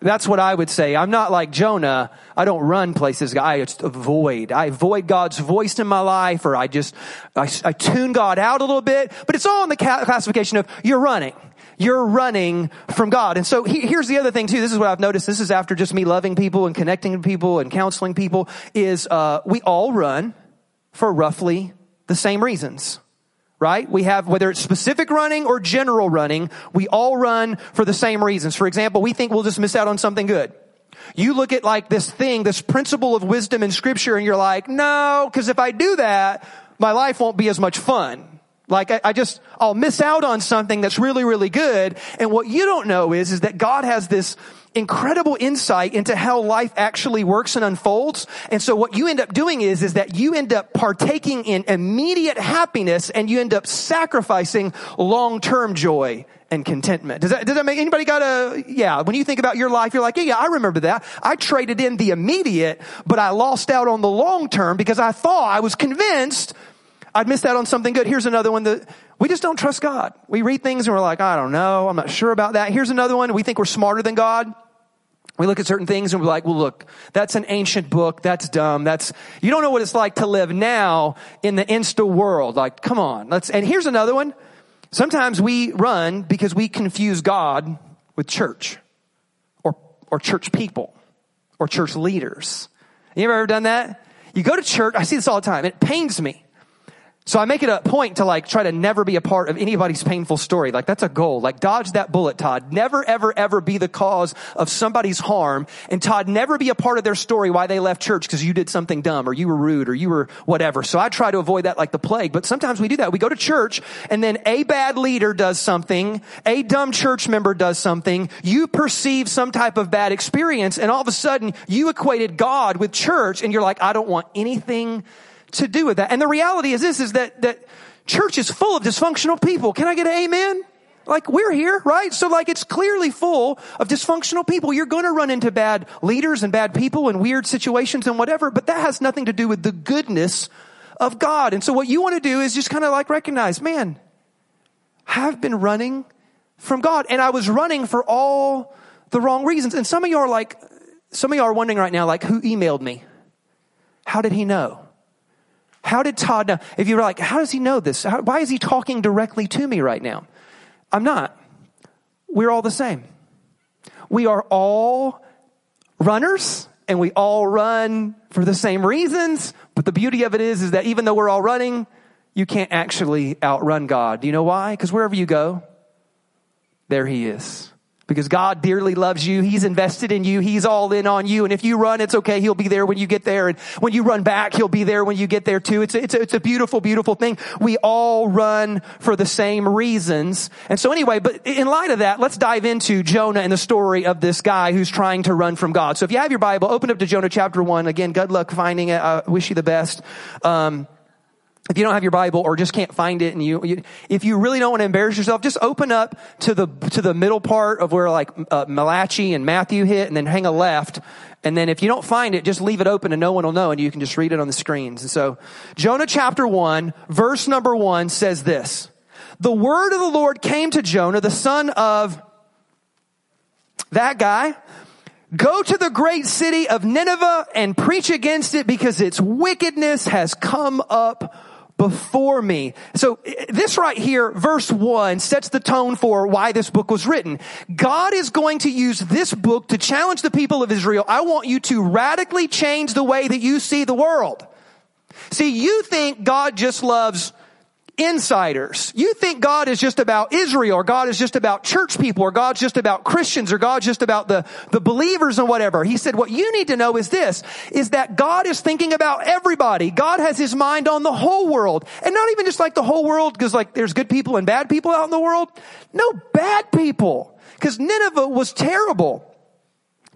That's 0.00 0.26
what 0.26 0.40
I 0.40 0.54
would 0.54 0.70
say. 0.70 0.96
I'm 0.96 1.10
not 1.10 1.30
like 1.30 1.50
Jonah. 1.50 2.10
I 2.36 2.44
don't 2.46 2.62
run 2.62 2.94
places. 2.94 3.36
I 3.36 3.58
just 3.58 3.82
avoid. 3.82 4.50
I 4.50 4.66
avoid 4.66 5.06
God's 5.06 5.38
voice 5.38 5.78
in 5.78 5.86
my 5.86 6.00
life 6.00 6.46
or 6.46 6.56
I 6.56 6.68
just, 6.68 6.94
I, 7.36 7.50
I 7.64 7.72
tune 7.72 8.12
God 8.12 8.38
out 8.38 8.62
a 8.62 8.64
little 8.64 8.80
bit, 8.80 9.12
but 9.26 9.34
it's 9.34 9.44
all 9.44 9.62
in 9.62 9.68
the 9.68 9.76
classification 9.76 10.56
of 10.56 10.66
you're 10.82 11.00
running. 11.00 11.34
You're 11.76 12.06
running 12.06 12.70
from 12.94 13.10
God. 13.10 13.36
And 13.36 13.46
so 13.46 13.64
he, 13.64 13.80
here's 13.80 14.08
the 14.08 14.18
other 14.18 14.30
thing 14.30 14.46
too. 14.46 14.60
This 14.60 14.72
is 14.72 14.78
what 14.78 14.88
I've 14.88 15.00
noticed. 15.00 15.26
This 15.26 15.40
is 15.40 15.50
after 15.50 15.74
just 15.74 15.92
me 15.92 16.04
loving 16.04 16.34
people 16.34 16.66
and 16.66 16.74
connecting 16.74 17.12
with 17.12 17.24
people 17.24 17.58
and 17.58 17.70
counseling 17.70 18.14
people 18.14 18.48
is, 18.74 19.06
uh, 19.06 19.40
we 19.44 19.60
all 19.62 19.92
run 19.92 20.34
for 20.92 21.12
roughly 21.12 21.72
the 22.06 22.14
same 22.14 22.42
reasons 22.42 23.00
right? 23.60 23.88
We 23.88 24.04
have, 24.04 24.26
whether 24.26 24.50
it's 24.50 24.58
specific 24.58 25.10
running 25.10 25.44
or 25.44 25.60
general 25.60 26.08
running, 26.08 26.50
we 26.72 26.88
all 26.88 27.16
run 27.16 27.56
for 27.74 27.84
the 27.84 27.92
same 27.92 28.24
reasons. 28.24 28.56
For 28.56 28.66
example, 28.66 29.02
we 29.02 29.12
think 29.12 29.30
we'll 29.30 29.42
just 29.42 29.60
miss 29.60 29.76
out 29.76 29.86
on 29.86 29.98
something 29.98 30.26
good. 30.26 30.52
You 31.14 31.34
look 31.34 31.52
at 31.52 31.62
like 31.62 31.88
this 31.88 32.10
thing, 32.10 32.42
this 32.42 32.62
principle 32.62 33.14
of 33.14 33.22
wisdom 33.22 33.62
in 33.62 33.70
scripture 33.70 34.16
and 34.16 34.24
you're 34.24 34.36
like, 34.36 34.68
no, 34.68 35.28
because 35.30 35.48
if 35.48 35.58
I 35.58 35.70
do 35.72 35.96
that, 35.96 36.48
my 36.78 36.92
life 36.92 37.20
won't 37.20 37.36
be 37.36 37.48
as 37.48 37.60
much 37.60 37.78
fun. 37.78 38.26
Like 38.68 38.90
I, 38.90 39.00
I, 39.04 39.12
just, 39.12 39.40
I'll 39.58 39.74
miss 39.74 40.00
out 40.00 40.24
on 40.24 40.40
something 40.40 40.80
that's 40.80 40.98
really, 40.98 41.24
really 41.24 41.50
good. 41.50 41.98
And 42.18 42.30
what 42.30 42.46
you 42.46 42.64
don't 42.64 42.86
know 42.86 43.12
is, 43.12 43.32
is 43.32 43.40
that 43.40 43.58
God 43.58 43.84
has 43.84 44.08
this 44.08 44.36
incredible 44.74 45.36
insight 45.40 45.94
into 45.94 46.14
how 46.14 46.40
life 46.40 46.72
actually 46.76 47.24
works 47.24 47.56
and 47.56 47.64
unfolds. 47.64 48.26
And 48.50 48.62
so 48.62 48.76
what 48.76 48.96
you 48.96 49.08
end 49.08 49.20
up 49.20 49.32
doing 49.34 49.62
is, 49.62 49.82
is 49.82 49.94
that 49.94 50.14
you 50.14 50.34
end 50.34 50.52
up 50.52 50.72
partaking 50.72 51.44
in 51.44 51.64
immediate 51.66 52.38
happiness 52.38 53.10
and 53.10 53.28
you 53.28 53.40
end 53.40 53.52
up 53.52 53.66
sacrificing 53.66 54.72
long-term 54.96 55.74
joy 55.74 56.24
and 56.52 56.64
contentment. 56.64 57.20
Does 57.20 57.30
that, 57.30 57.46
does 57.46 57.54
that 57.56 57.64
make 57.64 57.78
anybody 57.78 58.04
got 58.04 58.22
a, 58.22 58.64
yeah, 58.66 59.02
when 59.02 59.14
you 59.14 59.24
think 59.24 59.38
about 59.38 59.56
your 59.56 59.70
life, 59.70 59.94
you're 59.94 60.02
like, 60.02 60.16
yeah, 60.16 60.24
yeah, 60.24 60.36
I 60.36 60.46
remember 60.46 60.80
that. 60.80 61.04
I 61.22 61.36
traded 61.36 61.80
in 61.80 61.96
the 61.96 62.10
immediate, 62.10 62.80
but 63.06 63.18
I 63.18 63.30
lost 63.30 63.70
out 63.70 63.88
on 63.88 64.00
the 64.00 64.10
long 64.10 64.48
term 64.48 64.76
because 64.76 64.98
I 64.98 65.12
thought 65.12 65.44
I 65.44 65.60
was 65.60 65.74
convinced 65.74 66.54
I'd 67.14 67.28
missed 67.28 67.44
out 67.44 67.56
on 67.56 67.66
something 67.66 67.92
good. 67.92 68.06
Here's 68.06 68.26
another 68.26 68.52
one 68.52 68.64
that 68.64 68.88
we 69.18 69.28
just 69.28 69.42
don't 69.42 69.58
trust 69.58 69.80
God. 69.80 70.12
We 70.28 70.42
read 70.42 70.62
things 70.62 70.86
and 70.86 70.94
we're 70.94 71.02
like, 71.02 71.20
I 71.20 71.36
don't 71.36 71.52
know. 71.52 71.88
I'm 71.88 71.96
not 71.96 72.10
sure 72.10 72.30
about 72.30 72.52
that. 72.54 72.72
Here's 72.72 72.90
another 72.90 73.16
one. 73.16 73.32
We 73.34 73.42
think 73.42 73.58
we're 73.58 73.64
smarter 73.64 74.02
than 74.02 74.14
God. 74.14 74.52
We 75.38 75.46
look 75.46 75.58
at 75.58 75.66
certain 75.66 75.86
things 75.86 76.12
and 76.12 76.22
we're 76.22 76.28
like, 76.28 76.44
well, 76.44 76.56
look, 76.56 76.84
that's 77.12 77.34
an 77.34 77.46
ancient 77.48 77.90
book. 77.90 78.22
That's 78.22 78.48
dumb. 78.48 78.84
That's, 78.84 79.12
you 79.40 79.50
don't 79.50 79.62
know 79.62 79.70
what 79.70 79.82
it's 79.82 79.94
like 79.94 80.16
to 80.16 80.26
live 80.26 80.52
now 80.52 81.16
in 81.42 81.56
the 81.56 81.64
insta 81.64 82.06
world. 82.06 82.56
Like, 82.56 82.82
come 82.82 82.98
on. 82.98 83.28
Let's, 83.28 83.50
and 83.50 83.66
here's 83.66 83.86
another 83.86 84.14
one. 84.14 84.34
Sometimes 84.92 85.40
we 85.40 85.72
run 85.72 86.22
because 86.22 86.54
we 86.54 86.68
confuse 86.68 87.22
God 87.22 87.78
with 88.16 88.26
church 88.26 88.76
or, 89.64 89.76
or 90.10 90.18
church 90.18 90.52
people 90.52 90.94
or 91.58 91.66
church 91.68 91.96
leaders. 91.96 92.68
You 93.16 93.24
ever, 93.24 93.34
ever 93.34 93.46
done 93.46 93.62
that? 93.64 94.04
You 94.34 94.42
go 94.42 94.56
to 94.56 94.62
church. 94.62 94.94
I 94.96 95.04
see 95.04 95.16
this 95.16 95.26
all 95.26 95.40
the 95.40 95.46
time. 95.46 95.64
It 95.64 95.80
pains 95.80 96.20
me 96.20 96.44
so 97.26 97.38
I 97.38 97.44
make 97.44 97.62
it 97.62 97.68
a 97.68 97.80
point 97.80 98.16
to 98.16 98.24
like 98.24 98.48
try 98.48 98.62
to 98.62 98.72
never 98.72 99.04
be 99.04 99.14
a 99.14 99.20
part 99.20 99.50
of 99.50 99.58
anybody's 99.58 100.02
painful 100.02 100.36
story. 100.36 100.72
Like 100.72 100.86
that's 100.86 101.02
a 101.02 101.08
goal. 101.08 101.40
Like 101.40 101.60
dodge 101.60 101.92
that 101.92 102.10
bullet, 102.10 102.38
Todd. 102.38 102.72
Never, 102.72 103.04
ever, 103.04 103.32
ever 103.38 103.60
be 103.60 103.78
the 103.78 103.88
cause 103.88 104.34
of 104.56 104.68
somebody's 104.70 105.20
harm. 105.20 105.66
And 105.90 106.02
Todd, 106.02 106.28
never 106.28 106.58
be 106.58 106.70
a 106.70 106.74
part 106.74 106.98
of 106.98 107.04
their 107.04 107.14
story 107.14 107.50
why 107.50 107.66
they 107.66 107.78
left 107.78 108.00
church 108.00 108.26
because 108.26 108.44
you 108.44 108.54
did 108.54 108.70
something 108.70 109.02
dumb 109.02 109.28
or 109.28 109.32
you 109.32 109.46
were 109.48 109.56
rude 109.56 109.88
or 109.88 109.94
you 109.94 110.08
were 110.08 110.28
whatever. 110.46 110.82
So 110.82 110.98
I 110.98 111.08
try 111.08 111.30
to 111.30 111.38
avoid 111.38 111.66
that 111.66 111.76
like 111.78 111.92
the 111.92 111.98
plague. 111.98 112.32
But 112.32 112.46
sometimes 112.46 112.80
we 112.80 112.88
do 112.88 112.96
that. 112.96 113.12
We 113.12 113.18
go 113.18 113.28
to 113.28 113.36
church 113.36 113.82
and 114.08 114.24
then 114.24 114.38
a 114.46 114.64
bad 114.64 114.96
leader 114.96 115.34
does 115.34 115.60
something. 115.60 116.22
A 116.46 116.62
dumb 116.62 116.90
church 116.90 117.28
member 117.28 117.54
does 117.54 117.78
something. 117.78 118.30
You 118.42 118.66
perceive 118.66 119.28
some 119.28 119.52
type 119.52 119.76
of 119.76 119.90
bad 119.90 120.10
experience 120.10 120.78
and 120.78 120.90
all 120.90 121.02
of 121.02 121.06
a 121.06 121.12
sudden 121.12 121.52
you 121.68 121.90
equated 121.90 122.38
God 122.38 122.78
with 122.78 122.92
church 122.92 123.42
and 123.42 123.52
you're 123.52 123.62
like, 123.62 123.82
I 123.82 123.92
don't 123.92 124.08
want 124.08 124.26
anything 124.34 125.04
to 125.52 125.68
do 125.68 125.86
with 125.86 125.98
that. 125.98 126.12
And 126.12 126.20
the 126.20 126.28
reality 126.28 126.72
is 126.72 126.80
this, 126.80 127.00
is 127.00 127.12
that, 127.12 127.42
that 127.42 127.64
church 128.06 128.38
is 128.38 128.50
full 128.50 128.76
of 128.76 128.82
dysfunctional 128.82 129.40
people. 129.40 129.72
Can 129.72 129.88
I 129.88 129.94
get 129.94 130.06
an 130.06 130.12
amen? 130.12 130.62
Like 131.06 131.28
we're 131.28 131.52
here, 131.52 131.80
right? 131.84 132.12
So 132.12 132.28
like 132.28 132.48
it's 132.48 132.64
clearly 132.64 133.10
full 133.10 133.58
of 133.78 133.88
dysfunctional 133.88 134.46
people. 134.46 134.72
You're 134.72 134.86
going 134.86 135.04
to 135.04 135.12
run 135.12 135.30
into 135.30 135.50
bad 135.50 135.86
leaders 136.02 136.42
and 136.42 136.52
bad 136.52 136.74
people 136.74 137.08
and 137.08 137.20
weird 137.20 137.46
situations 137.46 138.06
and 138.06 138.18
whatever, 138.18 138.50
but 138.50 138.66
that 138.66 138.80
has 138.80 139.00
nothing 139.00 139.24
to 139.24 139.32
do 139.32 139.48
with 139.48 139.62
the 139.62 139.72
goodness 139.72 140.48
of 141.00 141.18
God. 141.18 141.54
And 141.54 141.64
so 141.64 141.72
what 141.72 141.88
you 141.88 142.02
want 142.02 142.22
to 142.22 142.28
do 142.28 142.40
is 142.40 142.54
just 142.54 142.70
kind 142.70 142.84
of 142.84 142.92
like 142.92 143.08
recognize, 143.08 143.60
man, 143.60 143.98
I've 145.06 145.40
been 145.40 145.56
running 145.56 146.04
from 146.58 146.80
God 146.80 147.06
and 147.08 147.20
I 147.20 147.30
was 147.30 147.48
running 147.48 147.86
for 147.86 148.04
all 148.04 148.76
the 149.10 149.20
wrong 149.20 149.44
reasons. 149.44 149.74
And 149.74 149.86
some 149.86 150.04
of 150.04 150.10
you 150.10 150.18
are 150.18 150.28
like, 150.28 150.60
some 151.10 151.32
of 151.32 151.36
you 151.36 151.42
are 151.42 151.52
wondering 151.52 151.78
right 151.78 151.92
now, 151.92 152.06
like, 152.06 152.22
who 152.22 152.40
emailed 152.42 152.82
me? 152.82 153.02
How 154.06 154.22
did 154.22 154.32
he 154.32 154.44
know? 154.44 154.86
How 155.90 156.04
did 156.04 156.16
Todd 156.16 156.46
know? 156.46 156.58
If 156.78 156.86
you 156.86 156.94
were 156.94 157.02
like, 157.02 157.18
how 157.18 157.38
does 157.38 157.50
he 157.50 157.58
know 157.58 157.80
this? 157.80 158.04
How, 158.04 158.22
why 158.22 158.38
is 158.38 158.48
he 158.48 158.60
talking 158.60 159.02
directly 159.02 159.48
to 159.48 159.66
me 159.66 159.80
right 159.80 160.00
now? 160.00 160.24
I'm 160.92 161.02
not. 161.02 161.36
We're 162.28 162.48
all 162.48 162.62
the 162.62 162.70
same. 162.70 163.02
We 164.08 164.26
are 164.26 164.46
all 164.50 165.20
runners 165.98 166.68
and 166.86 167.00
we 167.00 167.10
all 167.10 167.44
run 167.44 168.14
for 168.30 168.44
the 168.44 168.54
same 168.54 168.86
reasons. 168.86 169.52
But 169.74 169.84
the 169.84 169.90
beauty 169.90 170.22
of 170.22 170.32
it 170.32 170.40
is, 170.40 170.62
is 170.62 170.70
that 170.70 170.84
even 170.84 171.06
though 171.06 171.14
we're 171.14 171.28
all 171.28 171.42
running, 171.42 171.88
you 172.34 172.46
can't 172.46 172.70
actually 172.70 173.36
outrun 173.42 173.88
God. 173.88 174.20
Do 174.20 174.28
you 174.28 174.32
know 174.32 174.44
why? 174.44 174.74
Because 174.74 174.92
wherever 174.92 175.16
you 175.16 175.26
go, 175.26 175.64
there 176.86 177.04
he 177.04 177.26
is. 177.26 177.72
Because 178.10 178.28
God 178.28 178.60
dearly 178.60 178.94
loves 178.94 179.26
you. 179.26 179.40
He's 179.40 179.62
invested 179.64 180.10
in 180.10 180.24
you. 180.24 180.40
He's 180.40 180.66
all 180.66 180.92
in 180.92 181.06
on 181.06 181.26
you. 181.26 181.44
And 181.44 181.52
if 181.52 181.64
you 181.64 181.78
run, 181.78 182.00
it's 182.00 182.14
okay. 182.16 182.40
He'll 182.40 182.56
be 182.56 182.68
there 182.68 182.84
when 182.84 182.98
you 182.98 183.06
get 183.06 183.24
there. 183.24 183.48
And 183.48 183.58
when 183.78 183.92
you 183.92 184.02
run 184.02 184.24
back, 184.24 184.52
he'll 184.52 184.68
be 184.68 184.82
there 184.84 185.04
when 185.04 185.16
you 185.16 185.28
get 185.28 185.44
there 185.44 185.60
too. 185.60 185.82
It's 185.82 185.94
a, 185.94 186.02
it's 186.02 186.14
a, 186.14 186.20
it's 186.20 186.34
a 186.34 186.40
beautiful, 186.40 186.80
beautiful 186.80 187.14
thing. 187.14 187.38
We 187.60 187.76
all 187.78 188.28
run 188.28 188.82
for 188.98 189.14
the 189.14 189.26
same 189.26 189.68
reasons. 189.68 190.50
And 190.68 190.78
so 190.78 190.90
anyway, 190.90 191.20
but 191.20 191.46
in 191.46 191.68
light 191.68 191.92
of 191.92 192.00
that, 192.00 192.18
let's 192.18 192.36
dive 192.36 192.64
into 192.64 193.02
Jonah 193.02 193.40
and 193.40 193.52
the 193.52 193.56
story 193.56 194.04
of 194.06 194.20
this 194.20 194.40
guy 194.40 194.72
who's 194.72 194.90
trying 194.90 195.22
to 195.22 195.34
run 195.34 195.54
from 195.54 195.72
God. 195.72 195.96
So 195.96 196.04
if 196.04 196.10
you 196.10 196.18
have 196.18 196.32
your 196.32 196.40
Bible, 196.40 196.68
open 196.70 196.90
up 196.90 196.98
to 196.98 197.06
Jonah 197.06 197.28
chapter 197.28 197.62
one. 197.62 197.86
Again, 197.86 198.12
good 198.12 198.32
luck 198.32 198.50
finding 198.50 198.88
it. 198.88 199.00
I 199.00 199.22
wish 199.28 199.50
you 199.50 199.54
the 199.54 199.62
best. 199.62 200.02
Um, 200.42 200.88
if 201.70 201.78
you 201.78 201.84
don't 201.84 201.94
have 201.94 202.02
your 202.02 202.10
Bible 202.10 202.40
or 202.44 202.56
just 202.56 202.72
can't 202.72 202.92
find 202.92 203.22
it 203.22 203.32
and 203.32 203.42
you, 203.42 203.64
you, 203.64 203.82
if 204.08 204.24
you 204.24 204.36
really 204.38 204.58
don't 204.58 204.72
want 204.72 204.80
to 204.80 204.84
embarrass 204.84 205.16
yourself, 205.16 205.40
just 205.40 205.56
open 205.62 205.92
up 205.92 206.18
to 206.40 206.52
the, 206.52 206.66
to 206.66 207.00
the 207.00 207.14
middle 207.14 207.40
part 207.40 207.78
of 207.78 207.92
where 207.92 208.10
like, 208.10 208.28
uh, 208.50 208.64
Malachi 208.68 209.34
and 209.34 209.46
Matthew 209.46 209.84
hit 209.84 210.08
and 210.08 210.16
then 210.16 210.26
hang 210.26 210.46
a 210.46 210.50
left. 210.50 210.98
And 211.44 211.56
then 211.56 211.68
if 211.68 211.80
you 211.80 211.88
don't 211.88 212.04
find 212.04 212.34
it, 212.34 212.44
just 212.44 212.60
leave 212.60 212.80
it 212.80 212.88
open 212.88 213.12
and 213.12 213.20
no 213.20 213.30
one 213.30 213.44
will 213.44 213.52
know 213.52 213.70
and 213.70 213.80
you 213.80 213.88
can 213.92 214.00
just 214.00 214.18
read 214.18 214.32
it 214.32 214.40
on 214.40 214.48
the 214.48 214.52
screens. 214.52 215.02
And 215.02 215.10
so 215.10 215.38
Jonah 215.76 216.06
chapter 216.06 216.44
one, 216.44 216.92
verse 217.08 217.46
number 217.46 217.76
one 217.76 218.08
says 218.08 218.42
this. 218.42 218.90
The 219.38 219.52
word 219.52 219.92
of 219.92 220.00
the 220.00 220.10
Lord 220.10 220.42
came 220.42 220.72
to 220.72 220.82
Jonah, 220.82 221.20
the 221.20 221.30
son 221.30 221.70
of 221.70 222.20
that 223.92 224.18
guy, 224.18 224.56
Go 225.36 225.62
to 225.62 225.76
the 225.78 225.90
great 225.90 226.26
city 226.26 226.68
of 226.68 226.84
Nineveh 226.84 227.46
and 227.54 227.76
preach 227.76 228.10
against 228.10 228.56
it 228.56 228.66
because 228.66 229.00
its 229.00 229.20
wickedness 229.20 230.08
has 230.08 230.34
come 230.34 230.82
up 230.90 231.36
before 231.80 232.42
me. 232.42 232.74
So 232.94 233.18
this 233.48 233.78
right 233.78 233.96
here, 233.96 234.32
verse 234.32 234.70
one, 234.70 235.18
sets 235.18 235.48
the 235.48 235.60
tone 235.60 235.96
for 235.96 236.26
why 236.26 236.52
this 236.52 236.68
book 236.68 236.90
was 236.90 237.06
written. 237.06 237.40
God 237.74 238.12
is 238.12 238.28
going 238.28 238.58
to 238.60 238.70
use 238.70 238.98
this 238.98 239.32
book 239.32 239.68
to 239.68 239.78
challenge 239.78 240.20
the 240.20 240.30
people 240.30 240.62
of 240.62 240.70
Israel. 240.70 241.06
I 241.08 241.22
want 241.22 241.46
you 241.46 241.58
to 241.60 241.82
radically 241.82 242.48
change 242.48 242.92
the 242.92 243.02
way 243.02 243.26
that 243.26 243.40
you 243.40 243.60
see 243.60 243.84
the 243.84 243.94
world. 243.94 244.46
See, 245.30 245.48
you 245.58 245.80
think 245.84 246.22
God 246.22 246.54
just 246.54 246.82
loves 246.82 247.32
insiders. 248.00 248.92
You 248.96 249.14
think 249.14 249.40
God 249.40 249.68
is 249.68 249.78
just 249.78 249.98
about 249.98 250.32
Israel 250.32 250.76
or 250.76 250.84
God 250.84 251.08
is 251.08 251.18
just 251.18 251.36
about 251.36 251.62
church 251.62 251.98
people 251.98 252.22
or 252.22 252.30
God's 252.30 252.58
just 252.58 252.76
about 252.76 253.04
Christians 253.04 253.52
or 253.52 253.58
God's 253.58 253.84
just 253.84 254.02
about 254.02 254.26
the, 254.26 254.44
the 254.70 254.80
believers 254.80 255.38
and 255.38 255.48
whatever. 255.48 255.84
He 255.84 255.96
said, 255.96 256.16
what 256.16 256.30
you 256.30 256.50
need 256.52 256.68
to 256.68 256.76
know 256.76 256.96
is 256.96 257.10
this, 257.10 257.42
is 257.70 257.90
that 257.90 258.16
God 258.16 258.46
is 258.46 258.60
thinking 258.60 258.92
about 258.92 259.26
everybody. 259.26 259.90
God 259.90 260.20
has 260.20 260.38
his 260.38 260.54
mind 260.54 260.88
on 260.88 261.02
the 261.02 261.12
whole 261.12 261.48
world 261.48 261.84
and 262.02 262.14
not 262.14 262.30
even 262.32 262.46
just 262.46 262.58
like 262.58 262.74
the 262.74 262.82
whole 262.82 263.04
world 263.04 263.34
because 263.34 263.52
like 263.52 263.74
there's 263.74 263.92
good 263.92 264.08
people 264.08 264.36
and 264.36 264.46
bad 264.46 264.68
people 264.68 264.90
out 264.90 265.04
in 265.04 265.10
the 265.10 265.20
world. 265.20 265.48
No 265.92 266.12
bad 266.32 266.72
people 266.72 267.38
because 267.54 267.78
Nineveh 267.78 268.28
was 268.28 268.52
terrible. 268.52 269.29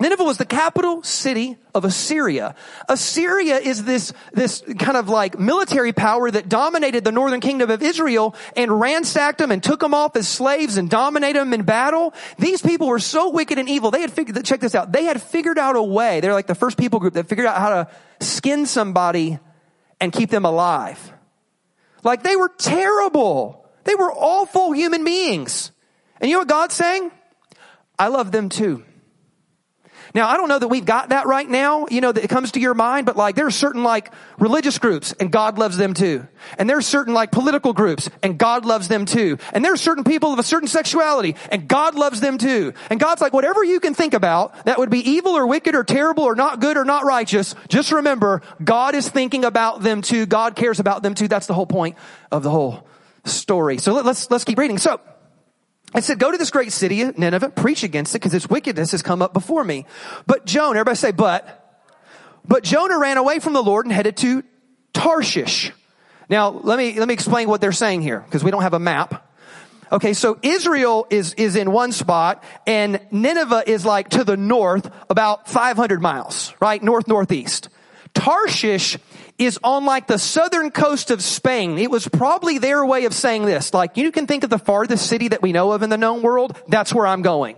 Nineveh 0.01 0.25
was 0.25 0.39
the 0.39 0.45
capital 0.45 1.05
city 1.05 1.57
of 1.73 1.85
Assyria. 1.85 2.57
Assyria 2.89 3.59
is 3.59 3.85
this, 3.85 4.13
this 4.33 4.61
kind 4.77 4.97
of 4.97 5.09
like 5.09 5.39
military 5.39 5.93
power 5.93 6.29
that 6.29 6.49
dominated 6.49 7.05
the 7.05 7.13
northern 7.13 7.41
kingdom 7.41 7.71
of 7.71 7.81
Israel 7.81 8.35
and 8.57 8.81
ransacked 8.81 9.39
them 9.39 9.53
and 9.53 9.63
took 9.63 9.79
them 9.79 9.95
off 9.95 10.17
as 10.17 10.27
slaves 10.27 10.79
and 10.79 10.91
dominated 10.91 11.39
them 11.39 11.55
in 11.55 11.63
battle. 11.63 12.13
These 12.39 12.61
people 12.61 12.89
were 12.89 12.99
so 12.99 13.31
wicked 13.31 13.57
and 13.57 13.69
evil. 13.69 13.93
They 13.93 14.01
had 14.01 14.11
figured, 14.11 14.45
check 14.45 14.59
this 14.59 14.75
out. 14.75 14.91
They 14.91 15.05
had 15.05 15.23
figured 15.23 15.59
out 15.59 15.77
a 15.77 15.83
way. 15.83 16.19
They're 16.19 16.33
like 16.33 16.49
the 16.49 16.57
first 16.57 16.77
people 16.77 16.99
group 16.99 17.15
that 17.15 17.29
figured 17.29 17.47
out 17.47 17.59
how 17.59 17.71
to 17.71 17.89
skin 18.19 18.67
somebody 18.67 19.39
and 20.01 20.13
keep 20.13 20.29
them 20.29 20.45
alive. 20.45 21.13
Like 22.03 22.25
they 22.25 22.35
were 22.35 22.51
terrible. 22.59 23.65
They 23.85 23.95
were 23.95 24.13
awful 24.13 24.73
human 24.73 25.05
beings. 25.05 25.71
And 26.21 26.29
you 26.29 26.35
know 26.35 26.41
what 26.41 26.49
God's 26.49 26.75
saying? 26.75 27.13
I 27.97 28.09
love 28.09 28.33
them 28.33 28.49
too. 28.49 28.83
Now, 30.15 30.29
I 30.29 30.37
don't 30.37 30.49
know 30.49 30.61
that 30.61 30.69
we've 30.69 30.85
got 30.85 31.09
that 31.09 31.27
right 31.27 31.49
now, 31.49 31.89
you 31.91 32.01
know, 32.01 32.13
that 32.13 32.23
it 32.23 32.31
comes 32.31 32.53
to 32.53 32.61
your 32.61 32.75
mind, 32.75 33.05
but 33.05 33.17
like 33.17 33.35
there 33.35 33.49
are 33.49 33.51
certain 33.51 33.83
like 33.83 34.13
religious 34.39 34.79
groups 34.79 35.13
and 35.19 35.33
God 35.33 35.59
loves 35.59 35.77
them 35.77 35.93
too. 35.93 36.29
And 36.57 36.71
there 36.71 36.79
are 36.79 36.83
certain 36.83 37.15
like 37.15 37.33
political 37.33 37.73
groups 37.73 38.09
and 38.23 38.39
God 38.39 38.65
loves 38.65 38.87
them 38.87 39.07
too. 39.07 39.39
And 39.53 39.65
there 39.65 39.73
are 39.73 39.77
certain 39.77 40.05
people 40.05 40.33
of 40.33 40.39
a 40.39 40.45
certain 40.45 40.69
sexuality 40.69 41.35
and 41.51 41.67
God 41.67 41.97
loves 41.97 42.21
them 42.21 42.39
too. 42.39 42.75
And 42.91 43.01
God's 43.01 43.21
like, 43.21 43.33
whatever 43.33 43.65
you 43.65 43.81
can 43.81 43.93
think 43.93 44.15
about 44.15 44.67
that 44.67 44.79
would 44.79 44.91
be 44.91 45.01
evil 45.01 45.33
or 45.33 45.49
wicked 45.49 45.75
or 45.75 45.83
terrible 45.83 46.23
or 46.23 46.37
not 46.37 46.61
good 46.61 46.77
or 46.77 46.85
not 46.85 47.05
righteous, 47.05 47.57
just 47.67 47.91
remember 47.91 48.41
God 48.63 48.95
is 48.95 49.09
thinking 49.09 49.45
about 49.45 49.83
them 49.83 50.01
too. 50.01 50.27
God 50.27 50.55
cares 50.55 50.79
about 50.79 51.03
them 51.03 51.17
too. 51.17 51.27
That's 51.27 51.49
the 51.49 51.55
whole 51.55 51.67
point 51.67 51.97
of 52.31 52.45
the 52.45 52.51
whole 52.51 52.87
story. 53.25 53.79
So 53.79 53.95
let's, 53.95 54.31
let's 54.31 54.45
keep 54.45 54.59
reading. 54.59 54.79
So, 54.79 55.01
I 55.95 56.01
said, 56.01 56.19
go 56.19 56.33
to 56.33 56.37
this 56.37 56.51
great 56.51 56.73
city, 56.73 57.05
Nineveh, 57.05 57.51
preach 57.51 57.85
against 57.85 58.15
it 58.15 58.19
because 58.19 58.35
its 58.35 58.51
wickedness 58.51 58.91
has 58.91 59.03
come 59.03 59.23
up 59.23 59.33
before 59.33 59.63
me. 59.63 59.87
But 60.27 60.45
Jonah, 60.45 60.81
everybody 60.81 60.97
say, 60.97 61.13
but, 61.13 61.83
but 62.47 62.65
Jonah 62.65 62.99
ran 62.99 63.17
away 63.17 63.39
from 63.39 63.53
the 63.53 63.63
Lord 63.63 63.87
and 63.87 63.93
headed 63.93 64.17
to 64.19 64.43
Tarshish. 64.93 65.73
Now, 66.29 66.49
let 66.49 66.79
me, 66.79 66.99
let 66.99 67.07
me 67.07 67.15
explain 67.15 67.49
what 67.49 67.61
they're 67.61 67.71
saying 67.73 68.03
here 68.03 68.19
because 68.21 68.43
we 68.43 68.51
don't 68.51 68.63
have 68.63 68.75
a 68.75 68.79
map. 68.81 69.31
Okay, 69.93 70.15
so 70.15 70.37
Israel 70.43 71.07
is, 71.11 71.35
is 71.35 71.55
in 71.55 71.71
one 71.71 71.93
spot 71.93 72.43
and 72.67 73.01
Nineveh 73.13 73.63
is 73.67 73.85
like 73.85 74.09
to 74.11 74.25
the 74.25 74.37
north 74.37 74.91
about 75.09 75.49
500 75.49 76.03
miles, 76.03 76.53
right? 76.59 76.83
North, 76.83 77.07
northeast. 77.07 77.69
Tarshish 78.15 78.99
is 79.39 79.59
on 79.65 79.85
like 79.85 80.07
the 80.07 80.19
southern 80.19 80.71
coast 80.71 81.11
of 81.11 81.23
Spain. 81.23 81.79
It 81.79 81.91
was 81.91 82.07
probably 82.07 82.59
their 82.59 82.85
way 82.85 83.05
of 83.05 83.13
saying 83.13 83.47
this. 83.47 83.75
Like 83.75 83.97
you 83.97 84.13
can 84.13 84.27
think 84.27 84.45
of 84.45 84.51
the 84.51 84.59
farthest 84.59 85.07
city 85.07 85.29
that 85.29 85.43
we 85.43 85.53
know 85.53 85.73
of 85.73 85.83
in 85.83 85.91
the 85.91 85.99
known 85.99 86.23
world. 86.23 86.57
That's 86.69 86.95
where 86.95 87.07
I'm 87.07 87.23
going. 87.23 87.57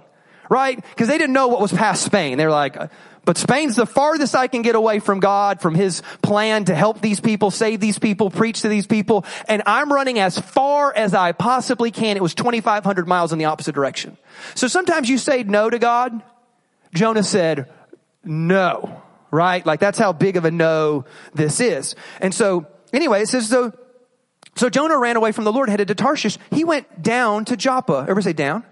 Right? 0.48 0.76
Because 0.76 1.08
they 1.08 1.18
didn't 1.18 1.32
know 1.32 1.48
what 1.48 1.60
was 1.60 1.72
past 1.72 2.04
Spain. 2.04 2.38
They're 2.38 2.52
like, 2.52 2.76
uh, 2.76 2.86
but 3.24 3.36
Spain's 3.36 3.74
the 3.74 3.86
farthest 3.86 4.36
I 4.36 4.46
can 4.46 4.62
get 4.62 4.76
away 4.76 5.00
from 5.00 5.18
God, 5.18 5.60
from 5.60 5.74
His 5.74 6.02
plan 6.22 6.66
to 6.66 6.74
help 6.74 7.00
these 7.00 7.18
people, 7.18 7.50
save 7.50 7.80
these 7.80 7.98
people, 7.98 8.30
preach 8.30 8.62
to 8.62 8.68
these 8.68 8.86
people. 8.86 9.24
And 9.48 9.64
I'm 9.66 9.92
running 9.92 10.20
as 10.20 10.38
far 10.38 10.96
as 10.96 11.12
I 11.12 11.32
possibly 11.32 11.90
can. 11.90 12.16
It 12.16 12.22
was 12.22 12.36
2,500 12.36 13.08
miles 13.08 13.32
in 13.32 13.40
the 13.40 13.46
opposite 13.46 13.74
direction. 13.74 14.16
So 14.54 14.68
sometimes 14.68 15.08
you 15.08 15.18
say 15.18 15.42
no 15.42 15.68
to 15.68 15.80
God. 15.80 16.22
Jonah 16.94 17.24
said 17.24 17.68
no 18.22 19.02
right? 19.36 19.64
Like 19.64 19.78
that's 19.78 19.98
how 19.98 20.12
big 20.12 20.36
of 20.36 20.44
a 20.44 20.50
no 20.50 21.04
this 21.34 21.60
is. 21.60 21.94
And 22.20 22.34
so, 22.34 22.66
anyway, 22.92 23.22
it 23.22 23.28
says 23.28 23.48
so. 23.48 23.72
So 24.56 24.70
Jonah 24.70 24.96
ran 24.96 25.16
away 25.16 25.32
from 25.32 25.44
the 25.44 25.52
Lord, 25.52 25.68
headed 25.68 25.88
to 25.88 25.94
Tarshish. 25.94 26.38
He 26.50 26.64
went 26.64 27.02
down 27.02 27.44
to 27.44 27.56
Joppa. 27.56 27.98
Everybody 28.00 28.24
say 28.24 28.32
down. 28.32 28.64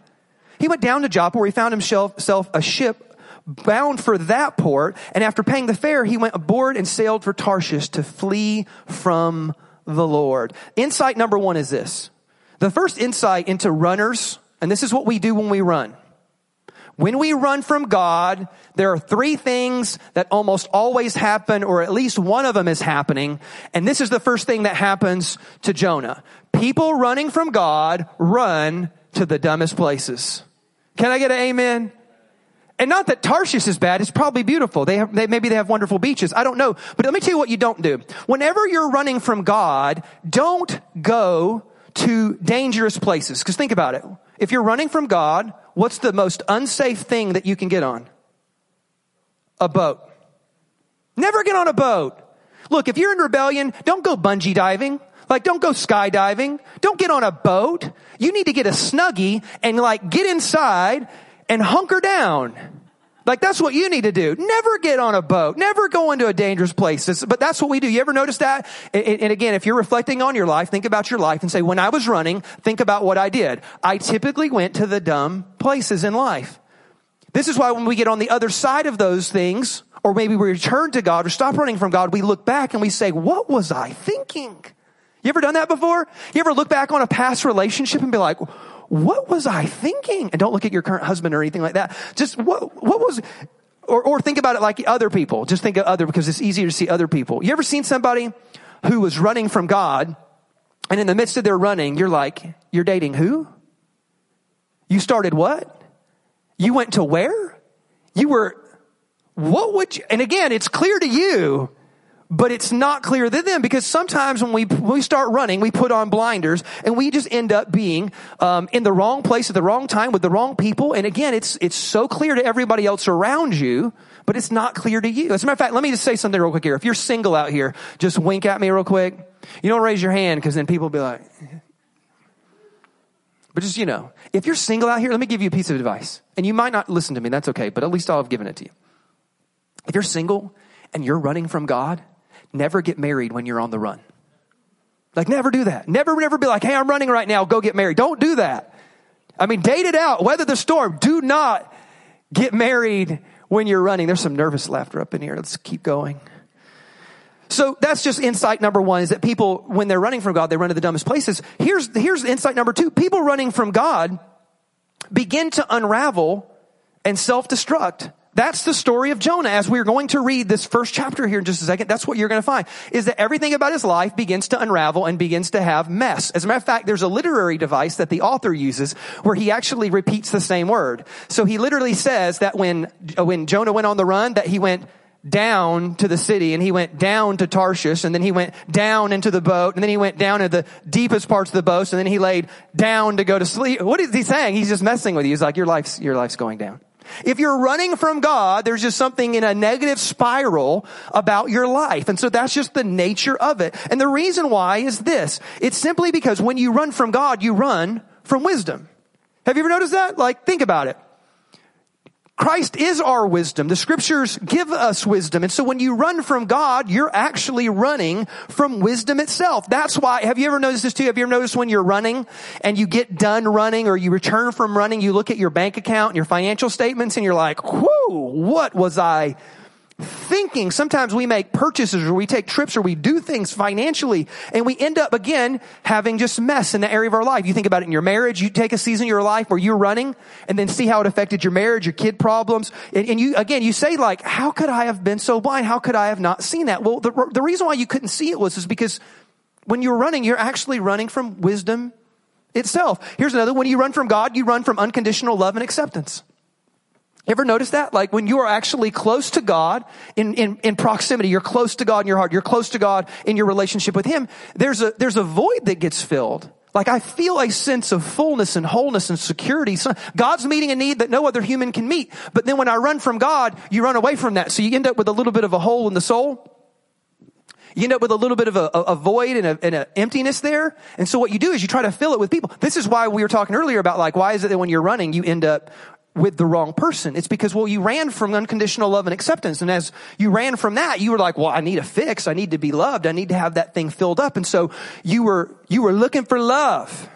He 0.59 0.67
went 0.67 0.81
down 0.81 1.03
to 1.03 1.11
Joppa 1.11 1.37
where 1.37 1.47
he 1.47 1.53
found 1.53 1.73
himself 1.73 2.49
a 2.55 2.63
ship 2.63 3.15
bound 3.47 4.03
for 4.03 4.17
that 4.17 4.57
port. 4.57 4.97
And 5.13 5.23
after 5.23 5.43
paying 5.43 5.67
the 5.67 5.75
fare, 5.75 6.05
he 6.05 6.17
went 6.17 6.35
aboard 6.35 6.79
and 6.79 6.89
sailed 6.89 7.23
for 7.23 7.35
Tarshish 7.35 7.91
to 7.91 8.03
flee 8.03 8.67
from 8.87 9.55
the 9.85 10.07
Lord. 10.07 10.55
Insight 10.77 11.19
number 11.19 11.39
one 11.39 11.59
is 11.59 11.69
this. 11.69 12.11
The 12.61 12.71
first 12.71 12.99
insight 12.99 13.49
into 13.49 13.71
runners, 13.71 14.39
and 14.63 14.71
this 14.71 14.83
is 14.83 14.95
what 14.95 15.05
we 15.05 15.19
do 15.19 15.35
when 15.35 15.51
we 15.51 15.61
run. 15.61 15.95
When 16.97 17.19
we 17.19 17.33
run 17.33 17.63
from 17.63 17.85
God, 17.85 18.47
there 18.77 18.93
are 18.93 18.99
three 18.99 19.37
things 19.37 19.99
that 20.15 20.29
almost 20.31 20.69
always 20.73 21.15
happen, 21.15 21.65
or 21.65 21.83
at 21.83 21.93
least 21.93 22.19
one 22.19 22.47
of 22.47 22.55
them 22.55 22.69
is 22.69 22.81
happening. 22.81 23.41
And 23.73 23.87
this 23.87 24.01
is 24.01 24.11
the 24.11 24.21
first 24.21 24.47
thing 24.47 24.63
that 24.63 24.77
happens 24.77 25.39
to 25.63 25.73
Jonah. 25.73 26.23
People 26.53 26.95
running 26.95 27.31
from 27.31 27.51
God 27.51 28.07
run 28.19 28.91
to 29.15 29.27
the 29.27 29.39
dumbest 29.39 29.77
places. 29.77 30.45
Can 30.97 31.11
I 31.11 31.19
get 31.19 31.33
an 31.33 31.41
amen? 31.41 31.93
And 32.79 32.91
not 32.91 33.07
that 33.07 33.23
Tarshish 33.23 33.69
is 33.69 33.79
bad, 33.79 34.01
it's 34.01 34.11
probably 34.11 34.43
beautiful. 34.43 34.85
They 34.85 34.97
have, 34.97 35.15
they, 35.15 35.27
maybe 35.27 35.49
they 35.49 35.55
have 35.55 35.69
wonderful 35.69 35.99
beaches. 35.99 36.33
I 36.33 36.43
don't 36.43 36.59
know. 36.59 36.75
But 36.97 37.05
let 37.05 37.15
me 37.15 37.21
tell 37.21 37.31
you 37.31 37.39
what 37.39 37.49
you 37.49 37.57
don't 37.57 37.81
do. 37.81 38.01
Whenever 38.27 38.67
you're 38.67 38.91
running 38.91 39.21
from 39.21 39.43
God, 39.43 40.03
don't 40.29 40.81
go 41.01 41.63
to 41.95 42.35
dangerous 42.35 42.99
places. 42.99 43.43
Cause 43.45 43.57
think 43.57 43.71
about 43.71 43.95
it. 43.95 44.05
If 44.45 44.53
you're 44.53 44.63
running 44.63 44.91
from 44.91 45.07
God, 45.07 45.55
what's 45.73 45.97
the 46.05 46.13
most 46.13 46.43
unsafe 46.49 46.99
thing 46.99 47.33
that 47.33 47.47
you 47.47 47.57
can 47.57 47.69
get 47.69 47.83
on? 47.83 48.07
A 49.59 49.71
boat. 49.71 50.03
Never 51.17 51.43
get 51.45 51.57
on 51.57 51.67
a 51.67 51.73
boat. 51.73 52.21
Look, 52.69 52.89
if 52.89 52.99
you're 52.99 53.13
in 53.13 53.19
rebellion, 53.21 53.73
don't 53.87 54.05
go 54.05 54.19
bungee 54.19 54.53
diving. 54.53 55.01
Like, 55.31 55.45
don't 55.45 55.63
go 55.63 55.71
skydiving. 55.71 56.59
Don't 56.83 56.99
get 56.99 57.11
on 57.11 57.25
a 57.25 57.33
boat. 57.33 57.91
You 58.19 58.35
need 58.35 58.45
to 58.45 58.53
get 58.53 58.67
a 58.67 58.77
snuggie 58.77 59.43
and 59.63 59.79
like 59.79 60.11
get 60.11 60.27
inside 60.27 61.09
and 61.49 61.63
hunker 61.63 62.01
down. 62.01 62.53
Like 63.27 63.41
that's 63.41 63.61
what 63.61 63.73
you 63.73 63.89
need 63.89 64.05
to 64.05 64.13
do. 64.13 64.37
Never 64.39 64.79
get 64.79 64.99
on 64.99 65.15
a 65.15 65.23
boat. 65.23 65.57
Never 65.57 65.89
go 65.89 66.13
into 66.13 66.27
a 66.27 66.35
dangerous 66.35 66.73
place. 66.73 67.25
But 67.25 67.41
that's 67.41 67.61
what 67.63 67.71
we 67.71 67.81
do. 67.81 67.89
You 67.89 68.01
ever 68.01 68.13
notice 68.13 68.39
that? 68.39 68.67
And 68.93 69.33
again, 69.33 69.55
if 69.55 69.65
you're 69.65 69.77
reflecting 69.77 70.21
on 70.21 70.35
your 70.35 70.47
life, 70.47 70.71
think 70.71 70.85
about 70.85 71.11
your 71.11 71.19
life 71.19 71.43
and 71.43 71.51
say, 71.51 71.63
when 71.63 71.79
I 71.79 71.89
was 71.89 72.07
running, 72.07 72.43
think 72.63 72.81
about 72.81 73.05
what 73.05 73.17
I 73.17 73.31
did. 73.31 73.63
I 73.83 73.99
typically 73.99 74.51
went 74.51 74.75
to 74.77 74.87
the 74.87 75.01
dumb 75.01 75.47
places 75.59 76.05
in 76.05 76.13
life. 76.13 76.61
This 77.33 77.49
is 77.49 77.59
why 77.59 77.73
when 77.73 77.87
we 77.87 77.97
get 77.97 78.09
on 78.09 78.19
the 78.19 78.31
other 78.31 78.49
side 78.49 78.87
of 78.87 78.99
those 78.99 79.31
things, 79.31 79.83
or 80.05 80.15
maybe 80.15 80.37
we 80.37 80.51
return 80.51 80.91
to 80.93 81.03
God 81.03 81.27
or 81.27 81.31
stop 81.31 81.57
running 81.57 81.79
from 81.79 81.91
God, 81.91 82.13
we 82.13 82.23
look 82.23 82.45
back 82.45 82.75
and 82.75 82.81
we 82.83 82.91
say, 82.91 83.11
what 83.11 83.49
was 83.49 83.73
I 83.73 83.91
thinking? 83.91 84.63
You 85.23 85.31
ever 85.31 85.41
done 85.41 85.55
that 85.55 85.69
before? 85.69 86.07
You 86.35 86.41
ever 86.41 86.53
look 86.53 86.69
back 86.69 86.93
on 86.93 87.01
a 87.01 87.07
past 87.07 87.47
relationship 87.47 88.03
and 88.03 88.13
be 88.13 88.19
like, 88.19 88.39
what 88.95 89.29
was 89.29 89.45
I 89.45 89.65
thinking? 89.65 90.31
And 90.31 90.39
don't 90.39 90.53
look 90.53 90.65
at 90.65 90.73
your 90.73 90.83
current 90.83 91.03
husband 91.03 91.35
or 91.35 91.43
anything 91.43 91.63
like 91.63 91.75
that. 91.75 91.97
Just 92.15 92.39
what, 92.39 92.81
what 92.81 93.01
was, 93.01 93.21
or, 93.83 94.05
or 94.05 94.21
think 94.21 94.39
about 94.39 94.55
it 94.55 94.63
like 94.63 94.81
other 94.87 95.11
people. 95.11 95.47
Just 95.47 95.65
think 95.65 95.77
of 95.77 95.85
other 95.85 96.07
because 96.07 96.29
it's 96.29 96.41
easier 96.41 96.67
to 96.67 96.73
see 96.73 96.89
other 96.89 97.09
people. 97.09 97.43
You 97.43 97.51
ever 97.51 97.65
seen 97.65 97.83
somebody 97.83 98.33
who 98.87 99.01
was 99.01 99.19
running 99.19 99.49
from 99.49 99.67
God 99.67 100.15
and 100.91 101.01
in 101.01 101.09
the 101.09 101.15
midst 101.17 101.37
of 101.37 101.43
their 101.43 101.59
running, 101.59 101.99
you're 101.99 102.09
like, 102.09 102.55
you're 102.71 102.85
dating 102.85 103.15
who? 103.15 103.49
You 104.89 105.01
started 105.01 105.35
what? 105.35 105.83
You 106.57 106.73
went 106.73 106.93
to 106.93 107.03
where? 107.03 107.59
You 108.15 108.29
were, 108.29 108.57
what 109.35 109.75
would 109.75 109.97
you, 109.97 110.05
and 110.09 110.21
again, 110.21 110.53
it's 110.53 110.69
clear 110.69 111.01
to 111.01 111.09
you 111.09 111.74
but 112.37 112.51
it's 112.51 112.73
not 112.73 113.05
clear 113.05 113.31
to 113.31 113.43
them 113.43 113.63
because 113.63 113.87
sometimes 113.87 114.43
when 114.43 114.53
we, 114.53 114.65
when 114.65 114.95
we 114.95 115.03
start 115.03 115.31
running, 115.31 115.61
we 115.61 115.71
put 115.71 115.93
on 115.93 116.11
blinders 116.11 116.65
and 116.85 116.97
we 116.97 117.13
just 117.13 117.29
end 117.31 117.53
up 117.53 117.71
being 117.71 118.11
um, 118.41 118.69
in 118.73 118.83
the 118.83 118.93
wrong 118.93 119.23
place 119.23 119.51
at 119.51 119.55
the 119.55 119.63
wrong 119.63 119.87
time 119.87 120.11
with 120.11 120.21
the 120.21 120.31
wrong 120.31 120.57
people. 120.57 120.95
And 120.95 121.07
again, 121.07 121.33
it's 121.33 121.57
it's 121.61 121.77
so 121.77 122.09
clear 122.09 122.35
to 122.35 122.45
everybody 122.45 122.87
else 122.87 123.07
around 123.07 123.55
you, 123.55 123.93
but 124.27 124.37
it's 124.37 124.51
not 124.51 124.75
clear 124.75 125.01
to 125.01 125.09
you. 125.09 125.33
As 125.33 125.45
a 125.45 125.47
matter 125.47 125.53
of 125.53 125.59
fact, 125.59 125.75
let 125.75 125.83
me 125.85 125.93
just 125.93 126.03
say 126.03 126.17
something 126.17 126.41
real 126.41 126.51
quick 126.51 126.65
here. 126.65 126.75
If 126.75 126.85
you're 126.85 126.95
single 126.95 127.37
out 127.37 127.51
here, 127.51 127.73
just 127.99 128.19
wink 128.19 128.47
at 128.47 128.61
me 128.61 128.69
real 128.69 128.83
quick. 128.83 129.17
You 129.63 129.71
don't 129.71 129.83
raise 129.83 130.03
your 130.03 130.13
hand 130.13 130.41
because 130.41 130.57
then 130.57 130.67
people 130.67 130.87
will 130.87 130.91
be 130.91 130.99
like. 130.99 131.23
But 133.55 133.63
just 133.63 133.77
you 133.77 133.87
know, 133.87 134.11
if 134.33 134.45
you're 134.47 134.57
single 134.57 134.89
out 134.89 134.99
here, 134.99 135.13
let 135.13 135.21
me 135.21 135.27
give 135.27 135.41
you 135.41 135.47
a 135.47 135.53
piece 135.53 135.71
of 135.71 135.77
advice. 135.77 136.21
And 136.37 136.45
you 136.45 136.53
might 136.53 136.73
not 136.73 136.89
listen 136.89 137.15
to 137.15 137.21
me, 137.21 137.29
that's 137.29 137.49
okay, 137.51 137.69
but 137.69 137.85
at 137.85 137.91
least 137.93 138.11
I'll 138.11 138.17
have 138.17 138.29
given 138.29 138.49
it 138.49 138.57
to 138.57 138.65
you. 138.65 138.71
If 139.87 139.95
you're 139.95 140.03
single 140.03 140.53
and 140.93 141.05
you're 141.05 141.19
running 141.19 141.47
from 141.47 141.67
God, 141.67 142.03
never 142.55 142.81
get 142.81 142.99
married 142.99 143.33
when 143.33 143.47
you're 143.47 143.61
on 143.61 143.71
the 143.71 143.79
run. 143.79 144.01
Like, 145.15 145.29
never 145.29 145.51
do 145.51 145.65
that. 145.65 145.89
Never, 145.89 146.17
never 146.17 146.39
be 146.39 146.47
like, 146.47 146.63
hey, 146.63 146.75
I'm 146.75 146.89
running 146.89 147.09
right 147.09 147.29
now, 147.29 147.45
go 147.45 147.61
get 147.61 147.75
married. 147.75 147.97
Don't 147.97 148.21
do 148.21 148.37
that. 148.37 148.75
I 149.39 149.47
mean, 149.47 149.61
date 149.61 149.87
it 149.87 149.95
out, 149.95 150.23
weather 150.23 150.45
the 150.45 150.57
storm. 150.57 150.99
Do 151.01 151.21
not 151.21 151.73
get 152.33 152.53
married 152.53 153.21
when 153.49 153.67
you're 153.67 153.83
running. 153.83 154.07
There's 154.07 154.21
some 154.21 154.37
nervous 154.37 154.69
laughter 154.69 155.01
up 155.01 155.15
in 155.15 155.23
here. 155.23 155.37
Let's 155.37 155.57
keep 155.57 155.83
going. 155.83 156.21
So 157.49 157.77
that's 157.81 158.03
just 158.03 158.21
insight 158.21 158.61
number 158.61 158.81
one 158.81 159.03
is 159.03 159.11
that 159.11 159.23
people, 159.23 159.65
when 159.67 159.87
they're 159.87 160.01
running 160.01 160.21
from 160.21 160.33
God, 160.33 160.49
they 160.49 160.57
run 160.57 160.71
to 160.71 160.75
the 160.75 160.81
dumbest 160.81 161.07
places. 161.07 161.43
Here's, 161.59 161.95
here's 161.97 162.25
insight 162.25 162.57
number 162.57 162.73
two. 162.73 162.91
People 162.91 163.21
running 163.23 163.51
from 163.51 163.71
God 163.71 164.19
begin 165.13 165.51
to 165.51 165.67
unravel 165.69 166.51
and 167.05 167.19
self-destruct 167.19 168.13
that's 168.35 168.65
the 168.65 168.75
story 168.75 169.11
of 169.11 169.19
Jonah. 169.19 169.49
As 169.51 169.69
we're 169.69 169.85
going 169.85 170.09
to 170.09 170.21
read 170.21 170.49
this 170.49 170.67
first 170.67 170.93
chapter 170.93 171.27
here 171.27 171.39
in 171.39 171.45
just 171.45 171.63
a 171.63 171.65
second, 171.65 171.89
that's 171.89 172.07
what 172.07 172.19
you're 172.19 172.29
going 172.29 172.41
to 172.41 172.45
find, 172.47 172.67
is 172.93 173.07
that 173.07 173.21
everything 173.21 173.55
about 173.55 173.73
his 173.73 173.85
life 173.85 174.17
begins 174.17 174.49
to 174.49 174.61
unravel 174.61 175.07
and 175.07 175.19
begins 175.19 175.51
to 175.53 175.63
have 175.63 175.89
mess. 175.89 176.31
As 176.31 176.45
a 176.45 176.49
matter 176.49 176.59
of 176.59 176.65
fact, 176.65 176.87
there's 176.87 177.03
a 177.03 177.09
literary 177.09 177.59
device 177.59 177.97
that 177.97 178.11
the 178.11 178.23
author 178.23 178.53
uses 178.53 178.95
where 179.23 179.35
he 179.35 179.51
actually 179.51 179.91
repeats 179.91 180.31
the 180.31 180.41
same 180.41 180.69
word. 180.69 181.05
So 181.29 181.45
he 181.45 181.59
literally 181.59 181.95
says 181.95 182.41
that 182.41 182.57
when, 182.57 182.91
when 183.17 183.47
Jonah 183.47 183.73
went 183.73 183.87
on 183.87 183.97
the 183.97 184.05
run, 184.05 184.35
that 184.35 184.47
he 184.47 184.59
went 184.59 184.89
down 185.27 185.95
to 185.97 186.07
the 186.07 186.19
city 186.19 186.53
and 186.53 186.63
he 186.63 186.71
went 186.71 186.99
down 186.99 187.39
to 187.39 187.47
Tarshish 187.47 188.05
and 188.05 188.15
then 188.15 188.23
he 188.23 188.31
went 188.31 188.53
down 188.71 189.13
into 189.13 189.31
the 189.31 189.41
boat 189.41 189.75
and 189.75 189.83
then 189.83 189.89
he 189.89 189.97
went 189.97 190.19
down 190.19 190.41
to 190.41 190.49
the 190.49 190.67
deepest 190.89 191.29
parts 191.29 191.51
of 191.51 191.55
the 191.55 191.63
boat 191.63 191.93
and 191.93 191.99
then 191.99 192.07
he 192.07 192.19
laid 192.19 192.49
down 192.77 193.17
to 193.17 193.25
go 193.25 193.39
to 193.39 193.47
sleep. 193.47 193.81
What 193.81 194.01
is 194.01 194.13
he 194.13 194.23
saying? 194.23 194.55
He's 194.55 194.69
just 194.69 194.83
messing 194.83 195.15
with 195.15 195.25
you. 195.25 195.33
He's 195.33 195.41
like, 195.41 195.57
your 195.57 195.67
life's, 195.67 195.99
your 195.99 196.15
life's 196.15 196.37
going 196.37 196.59
down. 196.59 196.81
If 197.25 197.39
you're 197.39 197.59
running 197.59 197.97
from 197.97 198.21
God, 198.21 198.65
there's 198.65 198.83
just 198.83 198.97
something 198.97 199.35
in 199.35 199.45
a 199.45 199.55
negative 199.55 199.99
spiral 199.99 200.87
about 201.13 201.51
your 201.51 201.67
life. 201.67 202.09
And 202.09 202.19
so 202.19 202.29
that's 202.29 202.55
just 202.55 202.75
the 202.75 202.85
nature 202.85 203.37
of 203.37 203.61
it. 203.61 203.75
And 203.91 204.01
the 204.01 204.09
reason 204.09 204.51
why 204.51 204.79
is 204.79 205.01
this. 205.01 205.41
It's 205.61 205.77
simply 205.77 206.11
because 206.11 206.41
when 206.41 206.59
you 206.59 206.73
run 206.73 206.93
from 206.93 207.11
God, 207.11 207.43
you 207.43 207.55
run 207.55 208.03
from 208.23 208.43
wisdom. 208.43 208.89
Have 209.47 209.57
you 209.57 209.63
ever 209.63 209.69
noticed 209.69 209.93
that? 209.93 210.19
Like, 210.19 210.45
think 210.45 210.63
about 210.63 210.89
it. 210.89 210.97
Christ 212.37 212.77
is 212.77 213.01
our 213.01 213.25
wisdom. 213.27 213.69
The 213.69 213.77
scriptures 213.77 214.39
give 214.39 214.71
us 214.71 215.07
wisdom. 215.07 215.45
And 215.45 215.53
so 215.53 215.63
when 215.63 215.79
you 215.79 215.95
run 215.95 216.23
from 216.23 216.47
God, 216.47 216.91
you're 216.91 217.15
actually 217.15 217.69
running 217.69 218.27
from 218.49 218.81
wisdom 218.81 219.21
itself. 219.21 219.69
That's 219.71 219.97
why, 219.97 220.25
have 220.25 220.37
you 220.37 220.49
ever 220.49 220.59
noticed 220.59 220.83
this 220.83 220.95
too? 220.95 221.05
Have 221.05 221.17
you 221.17 221.25
ever 221.25 221.31
noticed 221.31 221.55
when 221.55 221.69
you're 221.69 221.85
running 221.85 222.27
and 222.63 222.77
you 222.77 222.89
get 222.89 223.17
done 223.17 223.45
running 223.47 223.87
or 223.87 223.97
you 223.97 224.11
return 224.11 224.51
from 224.51 224.77
running, 224.77 225.01
you 225.01 225.13
look 225.13 225.31
at 225.31 225.37
your 225.37 225.51
bank 225.51 225.77
account 225.77 226.11
and 226.11 226.17
your 226.17 226.25
financial 226.25 226.69
statements 226.69 227.17
and 227.17 227.23
you're 227.23 227.35
like, 227.35 227.73
whoo, 227.73 228.09
what 228.09 228.75
was 228.75 228.99
I 228.99 229.37
thinking. 230.05 230.71
Sometimes 230.71 231.15
we 231.15 231.27
make 231.27 231.53
purchases 231.53 232.05
or 232.05 232.15
we 232.15 232.27
take 232.27 232.47
trips 232.47 232.77
or 232.77 232.83
we 232.83 232.95
do 232.95 233.21
things 233.21 233.53
financially 233.53 234.29
and 234.53 234.65
we 234.65 234.77
end 234.79 234.99
up 234.99 235.13
again 235.13 235.61
having 235.83 236.19
just 236.19 236.41
mess 236.41 236.75
in 236.75 236.81
the 236.81 236.91
area 236.91 237.09
of 237.09 237.15
our 237.15 237.25
life. 237.25 237.47
You 237.47 237.55
think 237.55 237.67
about 237.67 237.83
it 237.83 237.87
in 237.87 237.93
your 237.93 238.03
marriage. 238.03 238.41
You 238.41 238.51
take 238.51 238.73
a 238.73 238.79
season 238.79 239.05
of 239.05 239.09
your 239.09 239.23
life 239.23 239.51
where 239.51 239.59
you're 239.59 239.77
running 239.77 240.15
and 240.49 240.59
then 240.59 240.69
see 240.69 240.87
how 240.87 241.01
it 241.01 241.07
affected 241.07 241.43
your 241.43 241.51
marriage, 241.51 241.87
your 241.87 241.93
kid 241.93 242.19
problems. 242.19 242.73
And, 242.93 243.09
and 243.09 243.21
you, 243.21 243.35
again, 243.37 243.63
you 243.63 243.73
say 243.73 243.97
like, 243.97 244.23
how 244.23 244.51
could 244.51 244.69
I 244.69 244.85
have 244.85 245.03
been 245.03 245.19
so 245.19 245.41
blind? 245.41 245.67
How 245.67 245.79
could 245.79 245.95
I 245.97 246.09
have 246.09 246.21
not 246.21 246.43
seen 246.43 246.67
that? 246.67 246.83
Well, 246.83 247.01
the, 247.01 247.11
the 247.33 247.43
reason 247.43 247.67
why 247.67 247.75
you 247.75 247.87
couldn't 247.87 248.09
see 248.09 248.31
it 248.31 248.39
was 248.39 248.57
is 248.57 248.67
because 248.67 249.01
when 249.67 249.83
you're 249.83 249.97
running, 249.97 250.25
you're 250.25 250.39
actually 250.39 250.81
running 250.81 251.09
from 251.09 251.41
wisdom 251.41 251.93
itself. 252.55 253.17
Here's 253.19 253.35
another. 253.35 253.53
When 253.53 253.67
you 253.67 253.79
run 253.79 253.93
from 253.93 254.09
God, 254.09 254.37
you 254.37 254.45
run 254.45 254.65
from 254.65 254.79
unconditional 254.79 255.37
love 255.37 255.57
and 255.57 255.63
acceptance. 255.63 256.23
Ever 257.27 257.45
notice 257.45 257.71
that? 257.71 257.95
Like 257.95 258.13
when 258.13 258.27
you 258.27 258.41
are 258.41 258.47
actually 258.47 258.91
close 258.91 259.31
to 259.31 259.41
God 259.41 259.85
in, 260.15 260.35
in, 260.35 260.57
in 260.63 260.77
proximity, 260.77 261.31
you're 261.31 261.41
close 261.41 261.77
to 261.77 261.85
God 261.85 262.01
in 262.01 262.07
your 262.07 262.19
heart, 262.19 262.33
you're 262.33 262.43
close 262.43 262.71
to 262.71 262.79
God 262.79 263.09
in 263.25 263.37
your 263.37 263.47
relationship 263.47 263.97
with 263.97 264.05
Him, 264.05 264.29
there's 264.55 264.83
a, 264.83 264.93
there's 264.99 265.17
a 265.17 265.23
void 265.23 265.65
that 265.65 265.77
gets 265.77 266.03
filled. 266.03 266.51
Like 266.75 266.89
I 266.89 266.99
feel 266.99 267.41
a 267.41 267.51
sense 267.51 267.93
of 267.93 268.05
fullness 268.05 268.57
and 268.57 268.67
wholeness 268.67 269.09
and 269.09 269.19
security. 269.19 269.77
So 269.77 269.93
God's 270.17 270.45
meeting 270.45 270.71
a 270.73 270.77
need 270.77 270.99
that 270.99 271.09
no 271.09 271.27
other 271.27 271.41
human 271.41 271.73
can 271.73 271.87
meet. 271.87 272.13
But 272.35 272.47
then 272.47 272.59
when 272.59 272.69
I 272.69 272.77
run 272.77 272.99
from 272.99 273.19
God, 273.19 273.57
you 273.71 273.85
run 273.85 273.97
away 273.97 274.17
from 274.17 274.35
that. 274.35 274.51
So 274.51 274.63
you 274.63 274.75
end 274.75 274.87
up 274.87 274.97
with 274.97 275.09
a 275.09 275.13
little 275.13 275.33
bit 275.33 275.45
of 275.45 275.53
a 275.53 275.59
hole 275.59 275.87
in 275.87 275.95
the 275.95 276.01
soul. 276.01 276.51
You 277.77 277.85
end 277.85 277.93
up 277.93 278.03
with 278.03 278.13
a 278.13 278.17
little 278.17 278.37
bit 278.37 278.47
of 278.49 278.57
a, 278.57 278.67
a 278.67 278.95
void 278.95 279.37
and 279.37 279.65
an 279.65 279.87
emptiness 279.97 280.41
there. 280.41 280.77
And 280.97 281.09
so 281.09 281.19
what 281.19 281.33
you 281.33 281.39
do 281.41 281.53
is 281.53 281.63
you 281.63 281.69
try 281.69 281.83
to 281.83 281.91
fill 281.91 282.13
it 282.13 282.21
with 282.21 282.31
people. 282.31 282.53
This 282.61 282.77
is 282.77 282.87
why 282.87 283.09
we 283.09 283.23
were 283.23 283.29
talking 283.29 283.57
earlier 283.57 283.79
about 283.81 283.99
like, 283.99 284.15
why 284.15 284.35
is 284.35 284.45
it 284.45 284.49
that 284.49 284.59
when 284.59 284.69
you're 284.69 284.83
running, 284.83 285.13
you 285.13 285.25
end 285.25 285.45
up 285.45 285.71
with 286.15 286.37
the 286.37 286.47
wrong 286.47 286.73
person. 286.73 287.17
It's 287.17 287.27
because, 287.27 287.55
well, 287.55 287.67
you 287.67 287.81
ran 287.81 288.11
from 288.11 288.35
unconditional 288.35 288.89
love 288.89 289.07
and 289.07 289.15
acceptance. 289.15 289.63
And 289.63 289.71
as 289.71 289.91
you 290.19 290.31
ran 290.31 290.57
from 290.57 290.77
that, 290.77 291.01
you 291.01 291.11
were 291.11 291.19
like, 291.19 291.37
well, 291.37 291.49
I 291.49 291.61
need 291.61 291.79
a 291.79 291.83
fix. 291.83 292.29
I 292.29 292.35
need 292.35 292.53
to 292.53 292.59
be 292.59 292.73
loved. 292.73 293.07
I 293.07 293.13
need 293.13 293.31
to 293.31 293.35
have 293.35 293.55
that 293.55 293.75
thing 293.75 293.91
filled 293.91 294.21
up. 294.21 294.37
And 294.37 294.47
so 294.47 294.71
you 295.03 295.25
were, 295.25 295.55
you 295.69 295.83
were 295.83 295.93
looking 295.93 296.25
for 296.25 296.39
love. 296.39 297.09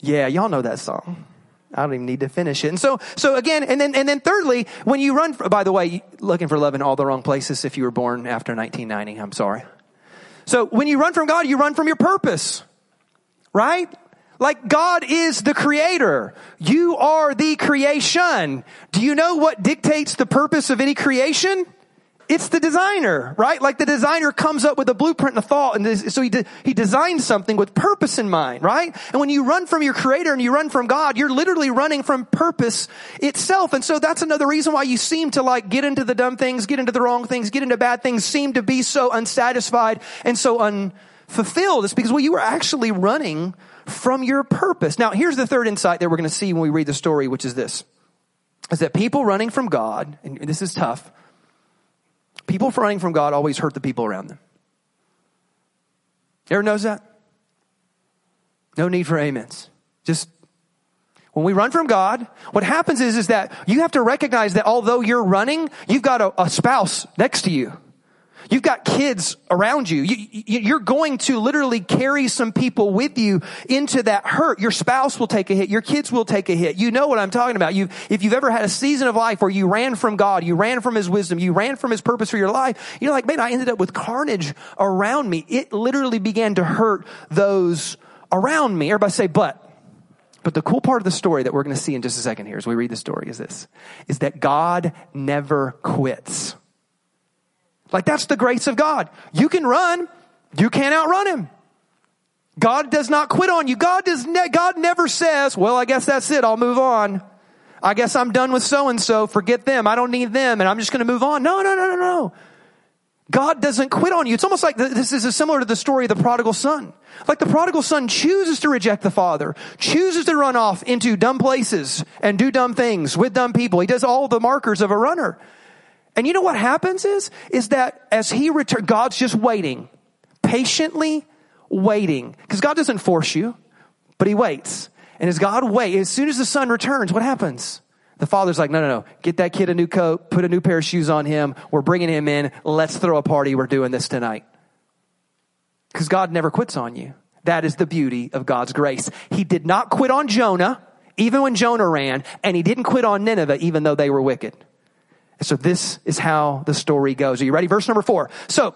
Yeah, 0.00 0.26
y'all 0.26 0.48
know 0.48 0.62
that 0.62 0.80
song. 0.80 1.24
I 1.72 1.82
don't 1.82 1.94
even 1.94 2.06
need 2.06 2.20
to 2.20 2.28
finish 2.28 2.64
it. 2.64 2.68
And 2.68 2.78
so, 2.78 2.98
so 3.16 3.36
again, 3.36 3.64
and 3.64 3.80
then, 3.80 3.94
and 3.94 4.08
then 4.08 4.20
thirdly, 4.20 4.66
when 4.84 5.00
you 5.00 5.16
run, 5.16 5.32
for, 5.32 5.48
by 5.48 5.64
the 5.64 5.72
way, 5.72 6.04
looking 6.20 6.48
for 6.48 6.58
love 6.58 6.74
in 6.74 6.82
all 6.82 6.94
the 6.94 7.04
wrong 7.04 7.22
places 7.22 7.64
if 7.64 7.76
you 7.76 7.84
were 7.84 7.90
born 7.90 8.26
after 8.26 8.54
1990, 8.54 9.20
I'm 9.20 9.32
sorry. 9.32 9.64
So 10.46 10.66
when 10.66 10.86
you 10.86 11.00
run 11.00 11.14
from 11.14 11.26
God, 11.26 11.46
you 11.46 11.58
run 11.58 11.74
from 11.74 11.86
your 11.86 11.96
purpose, 11.96 12.62
right? 13.52 13.92
Like 14.38 14.68
God 14.68 15.04
is 15.08 15.42
the 15.42 15.54
creator. 15.54 16.34
You 16.58 16.96
are 16.96 17.34
the 17.34 17.56
creation. 17.56 18.64
Do 18.92 19.00
you 19.00 19.14
know 19.14 19.36
what 19.36 19.62
dictates 19.62 20.14
the 20.14 20.26
purpose 20.26 20.70
of 20.70 20.80
any 20.80 20.94
creation? 20.94 21.66
It's 22.28 22.48
the 22.48 22.58
designer, 22.58 23.34
right? 23.36 23.60
Like 23.60 23.76
the 23.76 23.84
designer 23.84 24.32
comes 24.32 24.64
up 24.64 24.78
with 24.78 24.88
a 24.88 24.94
blueprint 24.94 25.36
and 25.36 25.44
a 25.44 25.46
thought, 25.46 25.76
and 25.76 26.10
so 26.10 26.22
he 26.22 26.30
de- 26.30 26.44
he 26.64 26.72
designs 26.72 27.24
something 27.24 27.56
with 27.56 27.74
purpose 27.74 28.18
in 28.18 28.30
mind, 28.30 28.62
right? 28.62 28.96
And 29.12 29.20
when 29.20 29.28
you 29.28 29.44
run 29.44 29.66
from 29.66 29.82
your 29.82 29.92
creator 29.92 30.32
and 30.32 30.40
you 30.40 30.52
run 30.52 30.70
from 30.70 30.86
God, 30.86 31.18
you're 31.18 31.30
literally 31.30 31.70
running 31.70 32.02
from 32.02 32.24
purpose 32.24 32.88
itself. 33.20 33.74
And 33.74 33.84
so 33.84 33.98
that's 33.98 34.22
another 34.22 34.46
reason 34.46 34.72
why 34.72 34.84
you 34.84 34.96
seem 34.96 35.32
to 35.32 35.42
like 35.42 35.68
get 35.68 35.84
into 35.84 36.02
the 36.02 36.14
dumb 36.14 36.38
things, 36.38 36.64
get 36.64 36.78
into 36.78 36.92
the 36.92 37.02
wrong 37.02 37.26
things, 37.26 37.50
get 37.50 37.62
into 37.62 37.76
bad 37.76 38.02
things, 38.02 38.24
seem 38.24 38.54
to 38.54 38.62
be 38.62 38.82
so 38.82 39.12
unsatisfied 39.12 40.00
and 40.24 40.38
so 40.38 40.60
unfulfilled. 40.60 41.84
It's 41.84 41.94
because 41.94 42.10
well, 42.10 42.20
you 42.20 42.32
were 42.32 42.40
actually 42.40 42.90
running 42.90 43.54
from 43.86 44.22
your 44.22 44.44
purpose. 44.44 44.98
Now, 44.98 45.10
here's 45.10 45.36
the 45.36 45.46
third 45.46 45.68
insight 45.68 46.00
that 46.00 46.10
we're 46.10 46.16
going 46.16 46.28
to 46.28 46.34
see 46.34 46.52
when 46.52 46.62
we 46.62 46.70
read 46.70 46.86
the 46.86 46.94
story, 46.94 47.28
which 47.28 47.44
is 47.44 47.54
this. 47.54 47.84
Is 48.70 48.78
that 48.78 48.94
people 48.94 49.24
running 49.24 49.50
from 49.50 49.66
God, 49.66 50.18
and 50.22 50.38
this 50.38 50.62
is 50.62 50.72
tough, 50.72 51.10
people 52.46 52.70
running 52.70 52.98
from 52.98 53.12
God 53.12 53.32
always 53.32 53.58
hurt 53.58 53.74
the 53.74 53.80
people 53.80 54.04
around 54.04 54.28
them. 54.28 54.38
Everyone 56.46 56.66
knows 56.66 56.82
that? 56.82 57.02
No 58.76 58.88
need 58.88 59.06
for 59.06 59.18
amens. 59.18 59.70
Just 60.04 60.28
when 61.32 61.44
we 61.44 61.52
run 61.52 61.70
from 61.70 61.86
God, 61.86 62.26
what 62.52 62.64
happens 62.64 63.00
is, 63.00 63.16
is 63.16 63.26
that 63.28 63.52
you 63.66 63.80
have 63.80 63.92
to 63.92 64.02
recognize 64.02 64.54
that 64.54 64.66
although 64.66 65.00
you're 65.00 65.24
running, 65.24 65.68
you've 65.88 66.02
got 66.02 66.20
a, 66.20 66.42
a 66.42 66.48
spouse 66.48 67.06
next 67.18 67.42
to 67.42 67.50
you. 67.50 67.72
You've 68.50 68.62
got 68.62 68.84
kids 68.84 69.36
around 69.50 69.88
you. 69.88 70.02
you. 70.02 70.76
are 70.76 70.80
going 70.80 71.18
to 71.18 71.38
literally 71.38 71.80
carry 71.80 72.28
some 72.28 72.52
people 72.52 72.92
with 72.92 73.18
you 73.18 73.40
into 73.68 74.02
that 74.02 74.26
hurt. 74.26 74.60
Your 74.60 74.70
spouse 74.70 75.18
will 75.18 75.26
take 75.26 75.50
a 75.50 75.54
hit. 75.54 75.68
Your 75.68 75.80
kids 75.80 76.12
will 76.12 76.24
take 76.24 76.48
a 76.48 76.54
hit. 76.54 76.76
You 76.76 76.90
know 76.90 77.08
what 77.08 77.18
I'm 77.18 77.30
talking 77.30 77.56
about. 77.56 77.74
You, 77.74 77.88
if 78.10 78.22
you've 78.22 78.32
ever 78.32 78.50
had 78.50 78.64
a 78.64 78.68
season 78.68 79.08
of 79.08 79.16
life 79.16 79.40
where 79.40 79.50
you 79.50 79.66
ran 79.66 79.94
from 79.94 80.16
God, 80.16 80.44
you 80.44 80.54
ran 80.54 80.80
from 80.80 80.94
His 80.94 81.08
wisdom, 81.08 81.38
you 81.38 81.52
ran 81.52 81.76
from 81.76 81.90
His 81.90 82.00
purpose 82.00 82.30
for 82.30 82.38
your 82.38 82.50
life, 82.50 82.98
you're 83.00 83.12
like, 83.12 83.26
man, 83.26 83.40
I 83.40 83.50
ended 83.50 83.68
up 83.68 83.78
with 83.78 83.92
carnage 83.92 84.54
around 84.78 85.28
me. 85.28 85.44
It 85.48 85.72
literally 85.72 86.18
began 86.18 86.56
to 86.56 86.64
hurt 86.64 87.06
those 87.30 87.96
around 88.30 88.76
me. 88.76 88.90
Everybody 88.90 89.12
say, 89.12 89.26
but. 89.26 89.60
But 90.42 90.52
the 90.52 90.60
cool 90.60 90.82
part 90.82 91.00
of 91.00 91.04
the 91.04 91.10
story 91.10 91.44
that 91.44 91.54
we're 91.54 91.62
going 91.62 91.74
to 91.74 91.80
see 91.80 91.94
in 91.94 92.02
just 92.02 92.18
a 92.18 92.20
second 92.20 92.44
here 92.46 92.58
as 92.58 92.66
we 92.66 92.74
read 92.74 92.90
the 92.90 92.96
story 92.96 93.28
is 93.30 93.38
this, 93.38 93.66
is 94.08 94.18
that 94.18 94.40
God 94.40 94.92
never 95.14 95.72
quits. 95.82 96.54
Like 97.94 98.04
that's 98.04 98.26
the 98.26 98.36
grace 98.36 98.66
of 98.66 98.74
God. 98.74 99.08
You 99.32 99.48
can 99.48 99.64
run, 99.64 100.08
you 100.58 100.68
can't 100.68 100.92
outrun 100.92 101.28
him. 101.28 101.48
God 102.58 102.90
does 102.90 103.08
not 103.08 103.28
quit 103.28 103.48
on 103.48 103.68
you. 103.68 103.76
God 103.76 104.04
does 104.04 104.26
ne- 104.26 104.48
God 104.48 104.76
never 104.76 105.06
says, 105.06 105.56
well, 105.56 105.76
I 105.76 105.84
guess 105.84 106.04
that's 106.04 106.28
it. 106.32 106.42
I'll 106.42 106.56
move 106.56 106.76
on. 106.76 107.22
I 107.80 107.94
guess 107.94 108.16
I'm 108.16 108.32
done 108.32 108.50
with 108.50 108.64
so 108.64 108.88
and 108.88 109.00
so. 109.00 109.28
Forget 109.28 109.64
them. 109.64 109.86
I 109.86 109.94
don't 109.94 110.10
need 110.10 110.32
them 110.32 110.60
and 110.60 110.68
I'm 110.68 110.80
just 110.80 110.90
going 110.90 111.06
to 111.06 111.12
move 111.12 111.22
on. 111.22 111.44
No, 111.44 111.62
no, 111.62 111.76
no, 111.76 111.90
no, 111.90 111.96
no. 111.96 112.32
God 113.30 113.62
doesn't 113.62 113.90
quit 113.90 114.12
on 114.12 114.26
you. 114.26 114.34
It's 114.34 114.44
almost 114.44 114.64
like 114.64 114.76
this 114.76 115.12
is 115.12 115.34
similar 115.36 115.60
to 115.60 115.64
the 115.64 115.76
story 115.76 116.06
of 116.06 116.08
the 116.08 116.20
prodigal 116.20 116.52
son. 116.52 116.92
Like 117.28 117.38
the 117.38 117.46
prodigal 117.46 117.82
son 117.82 118.08
chooses 118.08 118.58
to 118.60 118.70
reject 118.70 119.02
the 119.04 119.10
father, 119.12 119.54
chooses 119.78 120.24
to 120.24 120.34
run 120.34 120.56
off 120.56 120.82
into 120.82 121.16
dumb 121.16 121.38
places 121.38 122.04
and 122.20 122.36
do 122.38 122.50
dumb 122.50 122.74
things 122.74 123.16
with 123.16 123.34
dumb 123.34 123.52
people. 123.52 123.78
He 123.78 123.86
does 123.86 124.02
all 124.02 124.26
the 124.26 124.40
markers 124.40 124.80
of 124.80 124.90
a 124.90 124.96
runner. 124.96 125.38
And 126.16 126.26
you 126.26 126.32
know 126.32 126.42
what 126.42 126.56
happens 126.56 127.04
is, 127.04 127.30
is 127.50 127.70
that 127.70 128.06
as 128.12 128.30
he 128.30 128.50
returns, 128.50 128.86
God's 128.86 129.16
just 129.16 129.34
waiting, 129.34 129.88
patiently 130.42 131.26
waiting. 131.68 132.36
Because 132.42 132.60
God 132.60 132.76
doesn't 132.76 132.98
force 132.98 133.34
you, 133.34 133.56
but 134.18 134.28
he 134.28 134.34
waits. 134.34 134.90
And 135.18 135.28
as 135.28 135.38
God 135.38 135.68
waits, 135.68 135.96
as 135.96 136.08
soon 136.08 136.28
as 136.28 136.38
the 136.38 136.44
son 136.44 136.68
returns, 136.68 137.12
what 137.12 137.22
happens? 137.22 137.80
The 138.18 138.26
father's 138.26 138.58
like, 138.58 138.70
no, 138.70 138.80
no, 138.80 138.88
no. 138.88 139.04
Get 139.22 139.38
that 139.38 139.52
kid 139.52 139.68
a 139.70 139.74
new 139.74 139.88
coat, 139.88 140.30
put 140.30 140.44
a 140.44 140.48
new 140.48 140.60
pair 140.60 140.78
of 140.78 140.84
shoes 140.84 141.10
on 141.10 141.26
him. 141.26 141.56
We're 141.72 141.82
bringing 141.82 142.08
him 142.08 142.28
in. 142.28 142.52
Let's 142.62 142.96
throw 142.96 143.16
a 143.16 143.22
party. 143.22 143.54
We're 143.54 143.66
doing 143.66 143.90
this 143.90 144.08
tonight. 144.08 144.44
Because 145.92 146.08
God 146.08 146.30
never 146.30 146.50
quits 146.50 146.76
on 146.76 146.96
you. 146.96 147.14
That 147.44 147.64
is 147.64 147.76
the 147.76 147.86
beauty 147.86 148.30
of 148.32 148.46
God's 148.46 148.72
grace. 148.72 149.10
He 149.30 149.44
did 149.44 149.66
not 149.66 149.90
quit 149.90 150.10
on 150.10 150.28
Jonah, 150.28 150.82
even 151.16 151.42
when 151.42 151.54
Jonah 151.54 151.88
ran, 151.88 152.24
and 152.42 152.56
he 152.56 152.62
didn't 152.62 152.84
quit 152.84 153.04
on 153.04 153.24
Nineveh, 153.24 153.58
even 153.58 153.82
though 153.82 153.94
they 153.94 154.10
were 154.10 154.22
wicked. 154.22 154.56
So 155.40 155.56
this 155.56 155.98
is 156.04 156.18
how 156.18 156.62
the 156.66 156.74
story 156.74 157.14
goes. 157.14 157.42
Are 157.42 157.44
you 157.44 157.52
ready? 157.52 157.66
Verse 157.66 157.88
number 157.88 158.02
four. 158.02 158.30
So, 158.48 158.74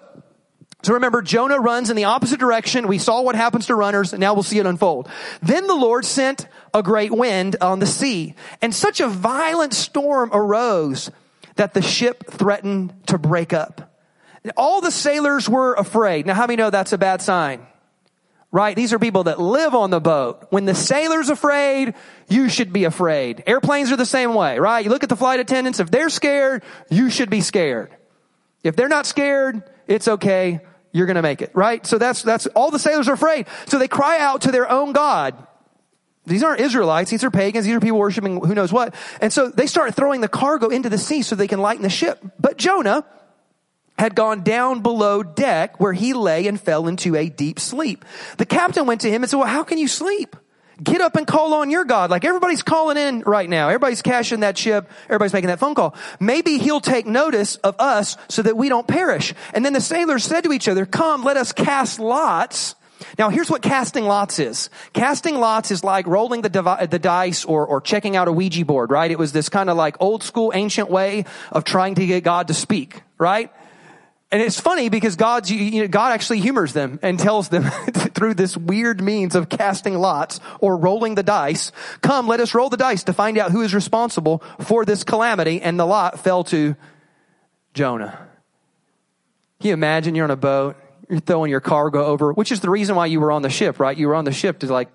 so 0.82 0.94
remember, 0.94 1.22
Jonah 1.22 1.58
runs 1.58 1.90
in 1.90 1.96
the 1.96 2.04
opposite 2.04 2.38
direction. 2.38 2.86
We 2.88 2.98
saw 2.98 3.22
what 3.22 3.34
happens 3.34 3.66
to 3.66 3.74
runners, 3.74 4.12
and 4.12 4.20
now 4.20 4.34
we'll 4.34 4.42
see 4.42 4.58
it 4.58 4.66
unfold. 4.66 5.08
Then 5.42 5.66
the 5.66 5.74
Lord 5.74 6.04
sent 6.04 6.46
a 6.72 6.82
great 6.82 7.10
wind 7.10 7.56
on 7.60 7.78
the 7.78 7.86
sea, 7.86 8.34
and 8.62 8.74
such 8.74 9.00
a 9.00 9.08
violent 9.08 9.74
storm 9.74 10.30
arose 10.32 11.10
that 11.56 11.74
the 11.74 11.82
ship 11.82 12.30
threatened 12.30 12.94
to 13.06 13.18
break 13.18 13.52
up. 13.52 13.94
All 14.56 14.80
the 14.80 14.92
sailors 14.92 15.48
were 15.48 15.74
afraid. 15.74 16.26
Now, 16.26 16.34
how 16.34 16.46
many 16.46 16.56
know 16.56 16.70
that's 16.70 16.92
a 16.92 16.98
bad 16.98 17.20
sign? 17.22 17.66
Right? 18.50 18.74
These 18.74 18.94
are 18.94 18.98
people 18.98 19.24
that 19.24 19.38
live 19.38 19.74
on 19.74 19.90
the 19.90 20.00
boat. 20.00 20.46
When 20.48 20.64
the 20.64 20.74
sailor's 20.74 21.28
afraid, 21.28 21.94
you 22.30 22.48
should 22.48 22.72
be 22.72 22.84
afraid. 22.84 23.42
Airplanes 23.46 23.92
are 23.92 23.96
the 23.96 24.06
same 24.06 24.32
way, 24.32 24.58
right? 24.58 24.82
You 24.82 24.90
look 24.90 25.02
at 25.02 25.10
the 25.10 25.16
flight 25.16 25.38
attendants. 25.38 25.80
If 25.80 25.90
they're 25.90 26.08
scared, 26.08 26.62
you 26.88 27.10
should 27.10 27.28
be 27.28 27.42
scared. 27.42 27.94
If 28.62 28.74
they're 28.74 28.88
not 28.88 29.04
scared, 29.04 29.62
it's 29.86 30.08
okay. 30.08 30.60
You're 30.92 31.06
going 31.06 31.16
to 31.16 31.22
make 31.22 31.42
it, 31.42 31.50
right? 31.54 31.84
So 31.86 31.98
that's, 31.98 32.22
that's, 32.22 32.46
all 32.48 32.70
the 32.70 32.78
sailors 32.78 33.08
are 33.08 33.14
afraid. 33.14 33.46
So 33.66 33.78
they 33.78 33.88
cry 33.88 34.18
out 34.18 34.42
to 34.42 34.50
their 34.50 34.70
own 34.70 34.92
God. 34.92 35.46
These 36.24 36.42
aren't 36.42 36.60
Israelites. 36.60 37.10
These 37.10 37.24
are 37.24 37.30
pagans. 37.30 37.66
These 37.66 37.74
are 37.74 37.80
people 37.80 37.98
worshiping 37.98 38.40
who 38.44 38.54
knows 38.54 38.72
what. 38.72 38.94
And 39.20 39.32
so 39.32 39.48
they 39.48 39.66
start 39.66 39.94
throwing 39.94 40.20
the 40.20 40.28
cargo 40.28 40.68
into 40.68 40.88
the 40.88 40.98
sea 40.98 41.22
so 41.22 41.36
they 41.36 41.48
can 41.48 41.60
lighten 41.60 41.82
the 41.82 41.90
ship. 41.90 42.22
But 42.38 42.56
Jonah, 42.58 43.04
had 43.98 44.14
gone 44.14 44.42
down 44.42 44.80
below 44.80 45.22
deck 45.22 45.80
where 45.80 45.92
he 45.92 46.14
lay 46.14 46.46
and 46.46 46.60
fell 46.60 46.86
into 46.86 47.16
a 47.16 47.28
deep 47.28 47.58
sleep. 47.58 48.04
The 48.36 48.46
captain 48.46 48.86
went 48.86 49.00
to 49.02 49.10
him 49.10 49.22
and 49.22 49.30
said, 49.30 49.38
well, 49.38 49.48
how 49.48 49.64
can 49.64 49.78
you 49.78 49.88
sleep? 49.88 50.36
Get 50.80 51.00
up 51.00 51.16
and 51.16 51.26
call 51.26 51.54
on 51.54 51.70
your 51.70 51.84
God. 51.84 52.08
Like 52.08 52.24
everybody's 52.24 52.62
calling 52.62 52.96
in 52.96 53.20
right 53.22 53.48
now. 53.48 53.66
Everybody's 53.68 54.00
cashing 54.00 54.40
that 54.40 54.56
ship. 54.56 54.88
Everybody's 55.06 55.32
making 55.32 55.48
that 55.48 55.58
phone 55.58 55.74
call. 55.74 55.96
Maybe 56.20 56.58
he'll 56.58 56.80
take 56.80 57.04
notice 57.04 57.56
of 57.56 57.74
us 57.80 58.16
so 58.28 58.42
that 58.42 58.56
we 58.56 58.68
don't 58.68 58.86
perish. 58.86 59.34
And 59.54 59.64
then 59.64 59.72
the 59.72 59.80
sailors 59.80 60.22
said 60.22 60.44
to 60.44 60.52
each 60.52 60.68
other, 60.68 60.86
come, 60.86 61.24
let 61.24 61.36
us 61.36 61.52
cast 61.52 61.98
lots. 61.98 62.76
Now 63.18 63.28
here's 63.28 63.50
what 63.50 63.60
casting 63.62 64.04
lots 64.04 64.38
is. 64.38 64.70
Casting 64.92 65.36
lots 65.36 65.72
is 65.72 65.82
like 65.82 66.06
rolling 66.06 66.42
the, 66.42 66.48
devi- 66.48 66.86
the 66.86 67.00
dice 67.00 67.44
or, 67.44 67.66
or 67.66 67.80
checking 67.80 68.14
out 68.14 68.28
a 68.28 68.32
Ouija 68.32 68.64
board, 68.64 68.92
right? 68.92 69.10
It 69.10 69.18
was 69.18 69.32
this 69.32 69.48
kind 69.48 69.70
of 69.70 69.76
like 69.76 69.96
old 69.98 70.22
school 70.22 70.52
ancient 70.54 70.90
way 70.90 71.24
of 71.50 71.64
trying 71.64 71.96
to 71.96 72.06
get 72.06 72.22
God 72.22 72.48
to 72.48 72.54
speak, 72.54 73.02
right? 73.18 73.52
And 74.30 74.42
it's 74.42 74.60
funny 74.60 74.90
because 74.90 75.16
God's, 75.16 75.50
you 75.50 75.82
know, 75.82 75.88
God 75.88 76.12
actually 76.12 76.40
humors 76.40 76.74
them 76.74 76.98
and 77.00 77.18
tells 77.18 77.48
them 77.48 77.62
through 78.14 78.34
this 78.34 78.56
weird 78.56 79.00
means 79.00 79.34
of 79.34 79.48
casting 79.48 79.94
lots 79.94 80.38
or 80.60 80.76
rolling 80.76 81.14
the 81.14 81.22
dice, 81.22 81.72
come, 82.02 82.26
let 82.26 82.40
us 82.40 82.54
roll 82.54 82.68
the 82.68 82.76
dice 82.76 83.04
to 83.04 83.14
find 83.14 83.38
out 83.38 83.52
who 83.52 83.62
is 83.62 83.72
responsible 83.72 84.42
for 84.60 84.84
this 84.84 85.02
calamity. 85.02 85.62
And 85.62 85.80
the 85.80 85.86
lot 85.86 86.20
fell 86.20 86.44
to 86.44 86.76
Jonah. 87.72 88.28
Can 89.60 89.68
you 89.68 89.74
imagine 89.74 90.14
you're 90.14 90.24
on 90.24 90.30
a 90.30 90.36
boat, 90.36 90.76
you're 91.08 91.20
throwing 91.20 91.50
your 91.50 91.60
cargo 91.60 92.04
over, 92.04 92.30
which 92.30 92.52
is 92.52 92.60
the 92.60 92.68
reason 92.68 92.96
why 92.96 93.06
you 93.06 93.20
were 93.20 93.32
on 93.32 93.40
the 93.40 93.50
ship, 93.50 93.80
right? 93.80 93.96
You 93.96 94.08
were 94.08 94.14
on 94.14 94.24
the 94.24 94.32
ship 94.32 94.58
to 94.58 94.66
like 94.66 94.90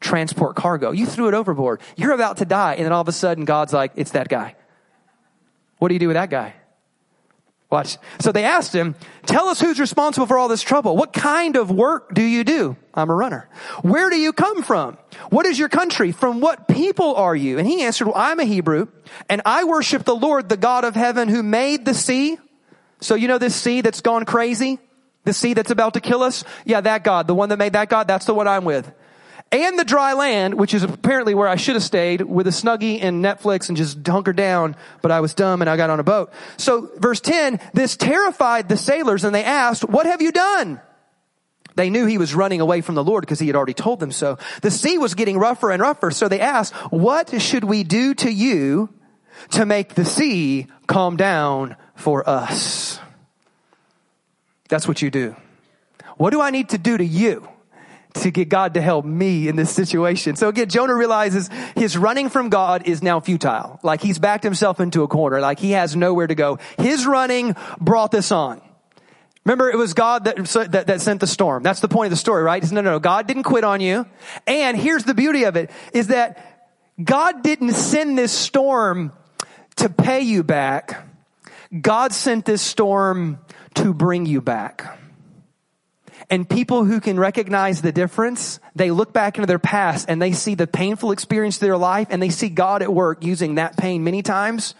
transport 0.00 0.54
cargo. 0.54 0.90
You 0.90 1.06
threw 1.06 1.28
it 1.28 1.34
overboard. 1.34 1.80
You're 1.96 2.12
about 2.12 2.36
to 2.38 2.44
die. 2.44 2.74
And 2.74 2.84
then 2.84 2.92
all 2.92 3.00
of 3.00 3.08
a 3.08 3.12
sudden 3.12 3.46
God's 3.46 3.72
like, 3.72 3.92
it's 3.96 4.10
that 4.10 4.28
guy. 4.28 4.54
What 5.78 5.88
do 5.88 5.94
you 5.94 5.98
do 6.00 6.08
with 6.08 6.14
that 6.14 6.28
guy? 6.28 6.54
Watch. 7.68 7.98
So 8.20 8.30
they 8.30 8.44
asked 8.44 8.72
him, 8.72 8.94
tell 9.24 9.48
us 9.48 9.60
who's 9.60 9.80
responsible 9.80 10.26
for 10.26 10.38
all 10.38 10.46
this 10.46 10.62
trouble. 10.62 10.96
What 10.96 11.12
kind 11.12 11.56
of 11.56 11.68
work 11.68 12.14
do 12.14 12.22
you 12.22 12.44
do? 12.44 12.76
I'm 12.94 13.10
a 13.10 13.14
runner. 13.14 13.48
Where 13.82 14.08
do 14.08 14.16
you 14.16 14.32
come 14.32 14.62
from? 14.62 14.98
What 15.30 15.46
is 15.46 15.58
your 15.58 15.68
country? 15.68 16.12
From 16.12 16.40
what 16.40 16.68
people 16.68 17.16
are 17.16 17.34
you? 17.34 17.58
And 17.58 17.66
he 17.66 17.82
answered, 17.82 18.06
well, 18.06 18.16
I'm 18.16 18.38
a 18.38 18.44
Hebrew 18.44 18.86
and 19.28 19.42
I 19.44 19.64
worship 19.64 20.04
the 20.04 20.14
Lord, 20.14 20.48
the 20.48 20.56
God 20.56 20.84
of 20.84 20.94
heaven 20.94 21.28
who 21.28 21.42
made 21.42 21.84
the 21.84 21.94
sea. 21.94 22.38
So 23.00 23.16
you 23.16 23.26
know 23.26 23.38
this 23.38 23.56
sea 23.56 23.80
that's 23.80 24.00
gone 24.00 24.24
crazy? 24.24 24.78
The 25.24 25.32
sea 25.32 25.54
that's 25.54 25.72
about 25.72 25.94
to 25.94 26.00
kill 26.00 26.22
us? 26.22 26.44
Yeah, 26.64 26.80
that 26.82 27.02
God, 27.02 27.26
the 27.26 27.34
one 27.34 27.48
that 27.48 27.58
made 27.58 27.72
that 27.72 27.88
God, 27.88 28.06
that's 28.06 28.26
the 28.26 28.34
one 28.34 28.46
I'm 28.46 28.64
with 28.64 28.90
and 29.64 29.78
the 29.78 29.84
dry 29.84 30.12
land, 30.12 30.54
which 30.54 30.74
is 30.74 30.82
apparently 30.82 31.34
where 31.34 31.48
I 31.48 31.56
should 31.56 31.74
have 31.74 31.82
stayed 31.82 32.20
with 32.22 32.46
a 32.46 32.50
snuggie 32.50 33.02
and 33.02 33.24
Netflix 33.24 33.68
and 33.68 33.76
just 33.76 34.06
hunker 34.06 34.32
down, 34.32 34.76
but 35.02 35.10
I 35.10 35.20
was 35.20 35.34
dumb 35.34 35.62
and 35.62 35.70
I 35.70 35.76
got 35.76 35.90
on 35.90 36.00
a 36.00 36.04
boat. 36.04 36.32
So 36.56 36.90
verse 36.96 37.20
10, 37.20 37.60
this 37.74 37.96
terrified 37.96 38.68
the 38.68 38.76
sailors 38.76 39.24
and 39.24 39.34
they 39.34 39.44
asked, 39.44 39.84
what 39.84 40.06
have 40.06 40.20
you 40.20 40.32
done? 40.32 40.80
They 41.76 41.90
knew 41.90 42.06
he 42.06 42.18
was 42.18 42.34
running 42.34 42.60
away 42.60 42.80
from 42.80 42.94
the 42.94 43.04
Lord 43.04 43.22
because 43.22 43.38
he 43.38 43.46
had 43.46 43.56
already 43.56 43.74
told 43.74 44.00
them 44.00 44.10
so. 44.10 44.38
The 44.62 44.70
sea 44.70 44.96
was 44.98 45.14
getting 45.14 45.38
rougher 45.38 45.70
and 45.70 45.80
rougher. 45.80 46.10
So 46.10 46.26
they 46.28 46.40
asked, 46.40 46.74
what 46.90 47.40
should 47.40 47.64
we 47.64 47.84
do 47.84 48.14
to 48.14 48.32
you 48.32 48.88
to 49.50 49.66
make 49.66 49.94
the 49.94 50.04
sea 50.04 50.66
calm 50.86 51.16
down 51.16 51.76
for 51.94 52.28
us? 52.28 52.98
That's 54.68 54.88
what 54.88 55.02
you 55.02 55.10
do. 55.10 55.36
What 56.16 56.30
do 56.30 56.40
I 56.40 56.50
need 56.50 56.70
to 56.70 56.78
do 56.78 56.96
to 56.96 57.04
you? 57.04 57.46
To 58.22 58.30
get 58.30 58.48
God 58.48 58.74
to 58.74 58.80
help 58.80 59.04
me 59.04 59.48
in 59.48 59.56
this 59.56 59.70
situation. 59.70 60.36
So 60.36 60.48
again, 60.48 60.68
Jonah 60.68 60.94
realizes 60.94 61.50
his 61.74 61.96
running 61.96 62.28
from 62.28 62.48
God 62.48 62.86
is 62.86 63.02
now 63.02 63.20
futile. 63.20 63.80
Like 63.82 64.00
he's 64.00 64.18
backed 64.18 64.44
himself 64.44 64.80
into 64.80 65.02
a 65.02 65.08
corner. 65.08 65.40
Like 65.40 65.58
he 65.58 65.72
has 65.72 65.96
nowhere 65.96 66.26
to 66.26 66.34
go. 66.34 66.58
His 66.78 67.06
running 67.06 67.54
brought 67.80 68.10
this 68.10 68.32
on. 68.32 68.60
Remember, 69.44 69.70
it 69.70 69.76
was 69.76 69.94
God 69.94 70.24
that, 70.24 70.36
that, 70.72 70.86
that, 70.88 71.00
sent 71.00 71.20
the 71.20 71.26
storm. 71.26 71.62
That's 71.62 71.78
the 71.78 71.88
point 71.88 72.06
of 72.06 72.10
the 72.10 72.16
story, 72.16 72.42
right? 72.42 72.62
no, 72.72 72.80
no, 72.80 72.90
no. 72.90 72.98
God 72.98 73.28
didn't 73.28 73.44
quit 73.44 73.62
on 73.62 73.80
you. 73.80 74.04
And 74.44 74.76
here's 74.76 75.04
the 75.04 75.14
beauty 75.14 75.44
of 75.44 75.54
it, 75.54 75.70
is 75.92 76.08
that 76.08 76.74
God 77.02 77.44
didn't 77.44 77.74
send 77.74 78.18
this 78.18 78.32
storm 78.32 79.12
to 79.76 79.88
pay 79.88 80.22
you 80.22 80.42
back. 80.42 81.06
God 81.80 82.12
sent 82.12 82.44
this 82.44 82.60
storm 82.60 83.38
to 83.74 83.94
bring 83.94 84.26
you 84.26 84.40
back. 84.40 84.98
And 86.28 86.48
people 86.48 86.84
who 86.84 87.00
can 87.00 87.20
recognize 87.20 87.82
the 87.82 87.92
difference, 87.92 88.58
they 88.74 88.90
look 88.90 89.12
back 89.12 89.36
into 89.36 89.46
their 89.46 89.60
past 89.60 90.06
and 90.08 90.20
they 90.20 90.32
see 90.32 90.56
the 90.56 90.66
painful 90.66 91.12
experience 91.12 91.56
of 91.56 91.60
their 91.60 91.76
life 91.76 92.08
and 92.10 92.20
they 92.20 92.30
see 92.30 92.48
God 92.48 92.82
at 92.82 92.92
work 92.92 93.22
using 93.22 93.56
that 93.56 93.76
pain 93.76 94.02
many 94.02 94.22
times 94.22 94.74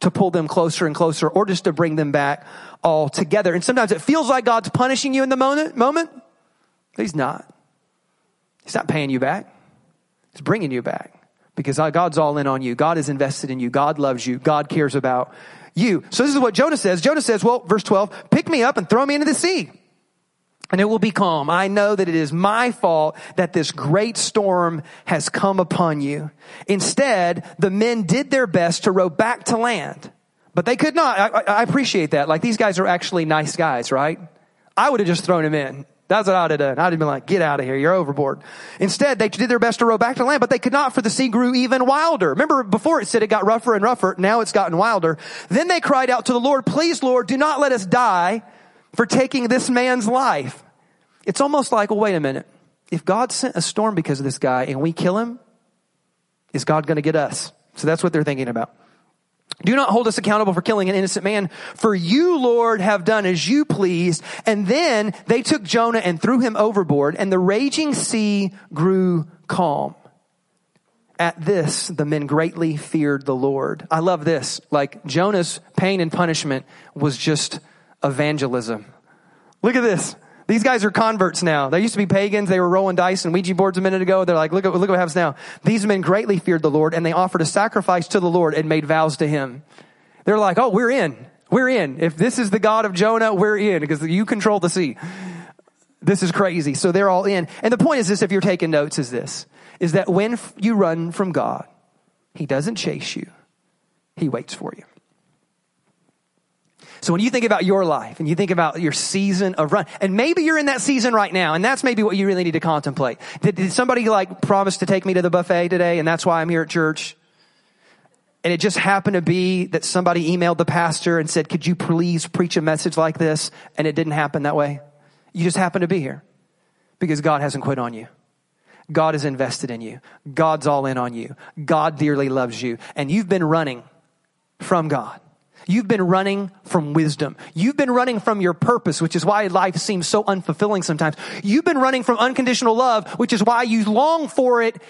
to 0.00 0.10
pull 0.10 0.30
them 0.30 0.46
closer 0.46 0.86
and 0.86 0.94
closer 0.94 1.28
or 1.28 1.44
just 1.44 1.64
to 1.64 1.72
bring 1.72 1.96
them 1.96 2.12
back 2.12 2.46
all 2.84 3.08
together. 3.08 3.52
And 3.52 3.64
sometimes 3.64 3.90
it 3.90 4.00
feels 4.00 4.28
like 4.28 4.44
God's 4.44 4.68
punishing 4.68 5.12
you 5.12 5.24
in 5.24 5.28
the 5.28 5.36
moment, 5.36 5.76
moment. 5.76 6.10
He's 6.96 7.16
not. 7.16 7.52
He's 8.64 8.74
not 8.74 8.86
paying 8.86 9.10
you 9.10 9.18
back. 9.18 9.52
He's 10.32 10.40
bringing 10.40 10.70
you 10.70 10.82
back 10.82 11.14
because 11.56 11.78
God's 11.78 12.16
all 12.16 12.38
in 12.38 12.46
on 12.46 12.62
you. 12.62 12.76
God 12.76 12.96
is 12.96 13.08
invested 13.08 13.50
in 13.50 13.58
you. 13.58 13.70
God 13.70 13.98
loves 13.98 14.24
you. 14.24 14.38
God 14.38 14.68
cares 14.68 14.94
about 14.94 15.34
you. 15.74 16.04
So 16.10 16.22
this 16.22 16.32
is 16.32 16.40
what 16.40 16.54
Jonah 16.54 16.76
says. 16.76 17.00
Jonah 17.00 17.22
says, 17.22 17.42
well, 17.42 17.60
verse 17.60 17.82
12, 17.82 18.30
pick 18.30 18.48
me 18.48 18.62
up 18.62 18.76
and 18.76 18.88
throw 18.88 19.04
me 19.04 19.14
into 19.14 19.24
the 19.24 19.34
sea 19.34 19.70
and 20.72 20.80
it 20.80 20.86
will 20.86 20.98
be 20.98 21.10
calm. 21.10 21.50
I 21.50 21.68
know 21.68 21.94
that 21.94 22.08
it 22.08 22.14
is 22.14 22.32
my 22.32 22.72
fault 22.72 23.16
that 23.36 23.52
this 23.52 23.70
great 23.70 24.16
storm 24.16 24.82
has 25.04 25.28
come 25.28 25.60
upon 25.60 26.00
you. 26.00 26.30
Instead, 26.66 27.44
the 27.58 27.70
men 27.70 28.04
did 28.04 28.30
their 28.30 28.46
best 28.46 28.84
to 28.84 28.90
row 28.90 29.10
back 29.10 29.44
to 29.44 29.58
land, 29.58 30.10
but 30.54 30.64
they 30.64 30.76
could 30.76 30.94
not. 30.94 31.18
I, 31.18 31.58
I 31.58 31.62
appreciate 31.62 32.12
that. 32.12 32.28
Like 32.28 32.40
these 32.40 32.56
guys 32.56 32.78
are 32.78 32.86
actually 32.86 33.26
nice 33.26 33.54
guys, 33.54 33.92
right? 33.92 34.18
I 34.74 34.88
would 34.88 35.00
have 35.00 35.06
just 35.06 35.24
thrown 35.24 35.44
him 35.44 35.54
in. 35.54 35.84
That's 36.08 36.26
what 36.26 36.36
I'd 36.36 36.50
have 36.50 36.58
done. 36.58 36.78
I'd 36.78 36.92
have 36.92 36.98
been 36.98 37.08
like, 37.08 37.26
get 37.26 37.40
out 37.40 37.60
of 37.60 37.64
here. 37.64 37.76
You're 37.76 37.94
overboard. 37.94 38.42
Instead, 38.80 39.18
they 39.18 39.30
did 39.30 39.48
their 39.48 39.58
best 39.58 39.78
to 39.78 39.86
row 39.86 39.96
back 39.96 40.16
to 40.16 40.24
land, 40.24 40.40
but 40.40 40.50
they 40.50 40.58
could 40.58 40.72
not 40.72 40.94
for 40.94 41.00
the 41.00 41.08
sea 41.08 41.28
grew 41.28 41.54
even 41.54 41.86
wilder. 41.86 42.30
Remember 42.30 42.62
before 42.64 43.00
it 43.00 43.08
said 43.08 43.22
it 43.22 43.28
got 43.28 43.46
rougher 43.46 43.74
and 43.74 43.82
rougher. 43.82 44.14
Now 44.18 44.40
it's 44.40 44.52
gotten 44.52 44.76
wilder. 44.76 45.16
Then 45.48 45.68
they 45.68 45.80
cried 45.80 46.10
out 46.10 46.26
to 46.26 46.32
the 46.32 46.40
Lord, 46.40 46.66
please 46.66 47.02
Lord, 47.02 47.28
do 47.28 47.38
not 47.38 47.60
let 47.60 47.72
us 47.72 47.86
die 47.86 48.42
for 48.94 49.06
taking 49.06 49.48
this 49.48 49.70
man's 49.70 50.06
life. 50.06 50.62
It's 51.24 51.40
almost 51.40 51.72
like, 51.72 51.90
well, 51.90 52.00
wait 52.00 52.14
a 52.14 52.20
minute. 52.20 52.46
If 52.90 53.04
God 53.04 53.32
sent 53.32 53.56
a 53.56 53.62
storm 53.62 53.94
because 53.94 54.20
of 54.20 54.24
this 54.24 54.38
guy 54.38 54.64
and 54.64 54.80
we 54.80 54.92
kill 54.92 55.18
him, 55.18 55.38
is 56.52 56.64
God 56.64 56.86
going 56.86 56.96
to 56.96 57.02
get 57.02 57.16
us? 57.16 57.52
So 57.76 57.86
that's 57.86 58.02
what 58.02 58.12
they're 58.12 58.24
thinking 58.24 58.48
about. 58.48 58.74
Do 59.64 59.76
not 59.76 59.90
hold 59.90 60.08
us 60.08 60.18
accountable 60.18 60.52
for 60.52 60.62
killing 60.62 60.88
an 60.90 60.96
innocent 60.96 61.24
man, 61.24 61.48
for 61.74 61.94
you, 61.94 62.38
Lord, 62.38 62.80
have 62.80 63.04
done 63.04 63.26
as 63.26 63.46
you 63.46 63.64
pleased. 63.64 64.22
And 64.44 64.66
then 64.66 65.14
they 65.26 65.42
took 65.42 65.62
Jonah 65.62 65.98
and 66.00 66.20
threw 66.20 66.40
him 66.40 66.56
overboard, 66.56 67.16
and 67.16 67.30
the 67.30 67.38
raging 67.38 67.94
sea 67.94 68.52
grew 68.72 69.26
calm. 69.46 69.94
At 71.18 71.40
this, 71.40 71.86
the 71.88 72.04
men 72.04 72.26
greatly 72.26 72.76
feared 72.76 73.24
the 73.24 73.36
Lord. 73.36 73.86
I 73.90 74.00
love 74.00 74.24
this. 74.24 74.60
Like 74.70 75.04
Jonah's 75.06 75.60
pain 75.76 76.00
and 76.00 76.10
punishment 76.10 76.66
was 76.94 77.16
just 77.16 77.60
evangelism. 78.04 78.86
Look 79.62 79.76
at 79.76 79.82
this. 79.82 80.16
These 80.48 80.64
guys 80.64 80.84
are 80.84 80.90
converts 80.90 81.42
now. 81.42 81.70
They 81.70 81.80
used 81.80 81.94
to 81.94 81.98
be 81.98 82.06
pagans. 82.06 82.48
They 82.48 82.60
were 82.60 82.68
rolling 82.68 82.96
dice 82.96 83.24
and 83.24 83.32
Ouija 83.32 83.54
boards 83.54 83.78
a 83.78 83.80
minute 83.80 84.02
ago. 84.02 84.24
They're 84.24 84.36
like, 84.36 84.52
look 84.52 84.64
at, 84.64 84.74
look 84.74 84.90
what 84.90 84.98
happens 84.98 85.16
now. 85.16 85.36
These 85.64 85.86
men 85.86 86.00
greatly 86.00 86.38
feared 86.38 86.62
the 86.62 86.70
Lord 86.70 86.94
and 86.94 87.06
they 87.06 87.12
offered 87.12 87.40
a 87.40 87.46
sacrifice 87.46 88.08
to 88.08 88.20
the 88.20 88.28
Lord 88.28 88.54
and 88.54 88.68
made 88.68 88.84
vows 88.84 89.18
to 89.18 89.28
him. 89.28 89.62
They're 90.24 90.38
like, 90.38 90.58
oh, 90.58 90.68
we're 90.68 90.90
in. 90.90 91.16
We're 91.50 91.68
in. 91.68 92.02
If 92.02 92.16
this 92.16 92.38
is 92.38 92.50
the 92.50 92.58
God 92.58 92.84
of 92.84 92.92
Jonah, 92.92 93.34
we're 93.34 93.58
in 93.58 93.80
because 93.80 94.02
you 94.02 94.26
control 94.26 94.58
the 94.58 94.70
sea. 94.70 94.96
This 96.00 96.22
is 96.22 96.32
crazy. 96.32 96.74
So 96.74 96.92
they're 96.92 97.10
all 97.10 97.24
in. 97.24 97.46
And 97.62 97.72
the 97.72 97.78
point 97.78 98.00
is 98.00 98.08
this, 98.08 98.22
if 98.22 98.32
you're 98.32 98.40
taking 98.40 98.70
notes, 98.70 98.98
is 98.98 99.10
this, 99.10 99.46
is 99.78 99.92
that 99.92 100.08
when 100.08 100.38
you 100.56 100.74
run 100.74 101.12
from 101.12 101.32
God, 101.32 101.66
he 102.34 102.46
doesn't 102.46 102.76
chase 102.76 103.14
you. 103.14 103.30
He 104.16 104.28
waits 104.28 104.54
for 104.54 104.72
you. 104.76 104.84
So 107.02 107.12
when 107.12 107.20
you 107.20 107.30
think 107.30 107.44
about 107.44 107.64
your 107.64 107.84
life 107.84 108.20
and 108.20 108.28
you 108.28 108.36
think 108.36 108.52
about 108.52 108.80
your 108.80 108.92
season 108.92 109.56
of 109.56 109.72
run, 109.72 109.86
and 110.00 110.14
maybe 110.14 110.44
you're 110.44 110.56
in 110.56 110.66
that 110.66 110.80
season 110.80 111.12
right 111.12 111.32
now, 111.32 111.54
and 111.54 111.64
that's 111.64 111.82
maybe 111.82 112.04
what 112.04 112.16
you 112.16 112.28
really 112.28 112.44
need 112.44 112.52
to 112.52 112.60
contemplate. 112.60 113.18
Did, 113.40 113.56
did 113.56 113.72
somebody 113.72 114.08
like 114.08 114.40
promise 114.40 114.78
to 114.78 114.86
take 114.86 115.04
me 115.04 115.14
to 115.14 115.22
the 115.22 115.28
buffet 115.28 115.68
today, 115.68 115.98
and 115.98 116.06
that's 116.06 116.24
why 116.24 116.40
I'm 116.40 116.48
here 116.48 116.62
at 116.62 116.70
church? 116.70 117.16
And 118.44 118.52
it 118.52 118.60
just 118.60 118.78
happened 118.78 119.14
to 119.14 119.22
be 119.22 119.66
that 119.66 119.84
somebody 119.84 120.36
emailed 120.36 120.58
the 120.58 120.64
pastor 120.64 121.18
and 121.18 121.28
said, 121.28 121.48
could 121.48 121.66
you 121.66 121.74
please 121.74 122.26
preach 122.28 122.56
a 122.56 122.60
message 122.60 122.96
like 122.96 123.18
this? 123.18 123.50
And 123.76 123.86
it 123.86 123.96
didn't 123.96 124.12
happen 124.12 124.44
that 124.44 124.54
way. 124.54 124.80
You 125.32 125.42
just 125.42 125.56
happened 125.56 125.82
to 125.82 125.88
be 125.88 126.00
here 126.00 126.22
because 127.00 127.20
God 127.20 127.40
hasn't 127.40 127.64
quit 127.64 127.78
on 127.78 127.94
you. 127.94 128.06
God 128.90 129.14
is 129.14 129.24
invested 129.24 129.70
in 129.70 129.80
you. 129.80 130.00
God's 130.32 130.66
all 130.66 130.86
in 130.86 130.98
on 130.98 131.14
you. 131.14 131.34
God 131.64 131.98
dearly 131.98 132.28
loves 132.28 132.60
you. 132.60 132.78
And 132.94 133.10
you've 133.10 133.28
been 133.28 133.44
running 133.44 133.82
from 134.60 134.88
God. 134.88 135.20
You've 135.66 135.88
been 135.88 136.02
running 136.02 136.50
from 136.64 136.92
wisdom. 136.92 137.36
You've 137.54 137.76
been 137.76 137.90
running 137.90 138.20
from 138.20 138.40
your 138.40 138.54
purpose, 138.54 139.00
which 139.00 139.16
is 139.16 139.24
why 139.24 139.46
life 139.46 139.76
seems 139.76 140.06
so 140.08 140.24
unfulfilling 140.24 140.84
sometimes. 140.84 141.16
You've 141.42 141.64
been 141.64 141.78
running 141.78 142.02
from 142.02 142.18
unconditional 142.18 142.74
love, 142.74 143.08
which 143.18 143.32
is 143.32 143.42
why 143.42 143.62
you 143.62 143.84
long 143.84 144.28
for 144.28 144.62
it 144.62 144.80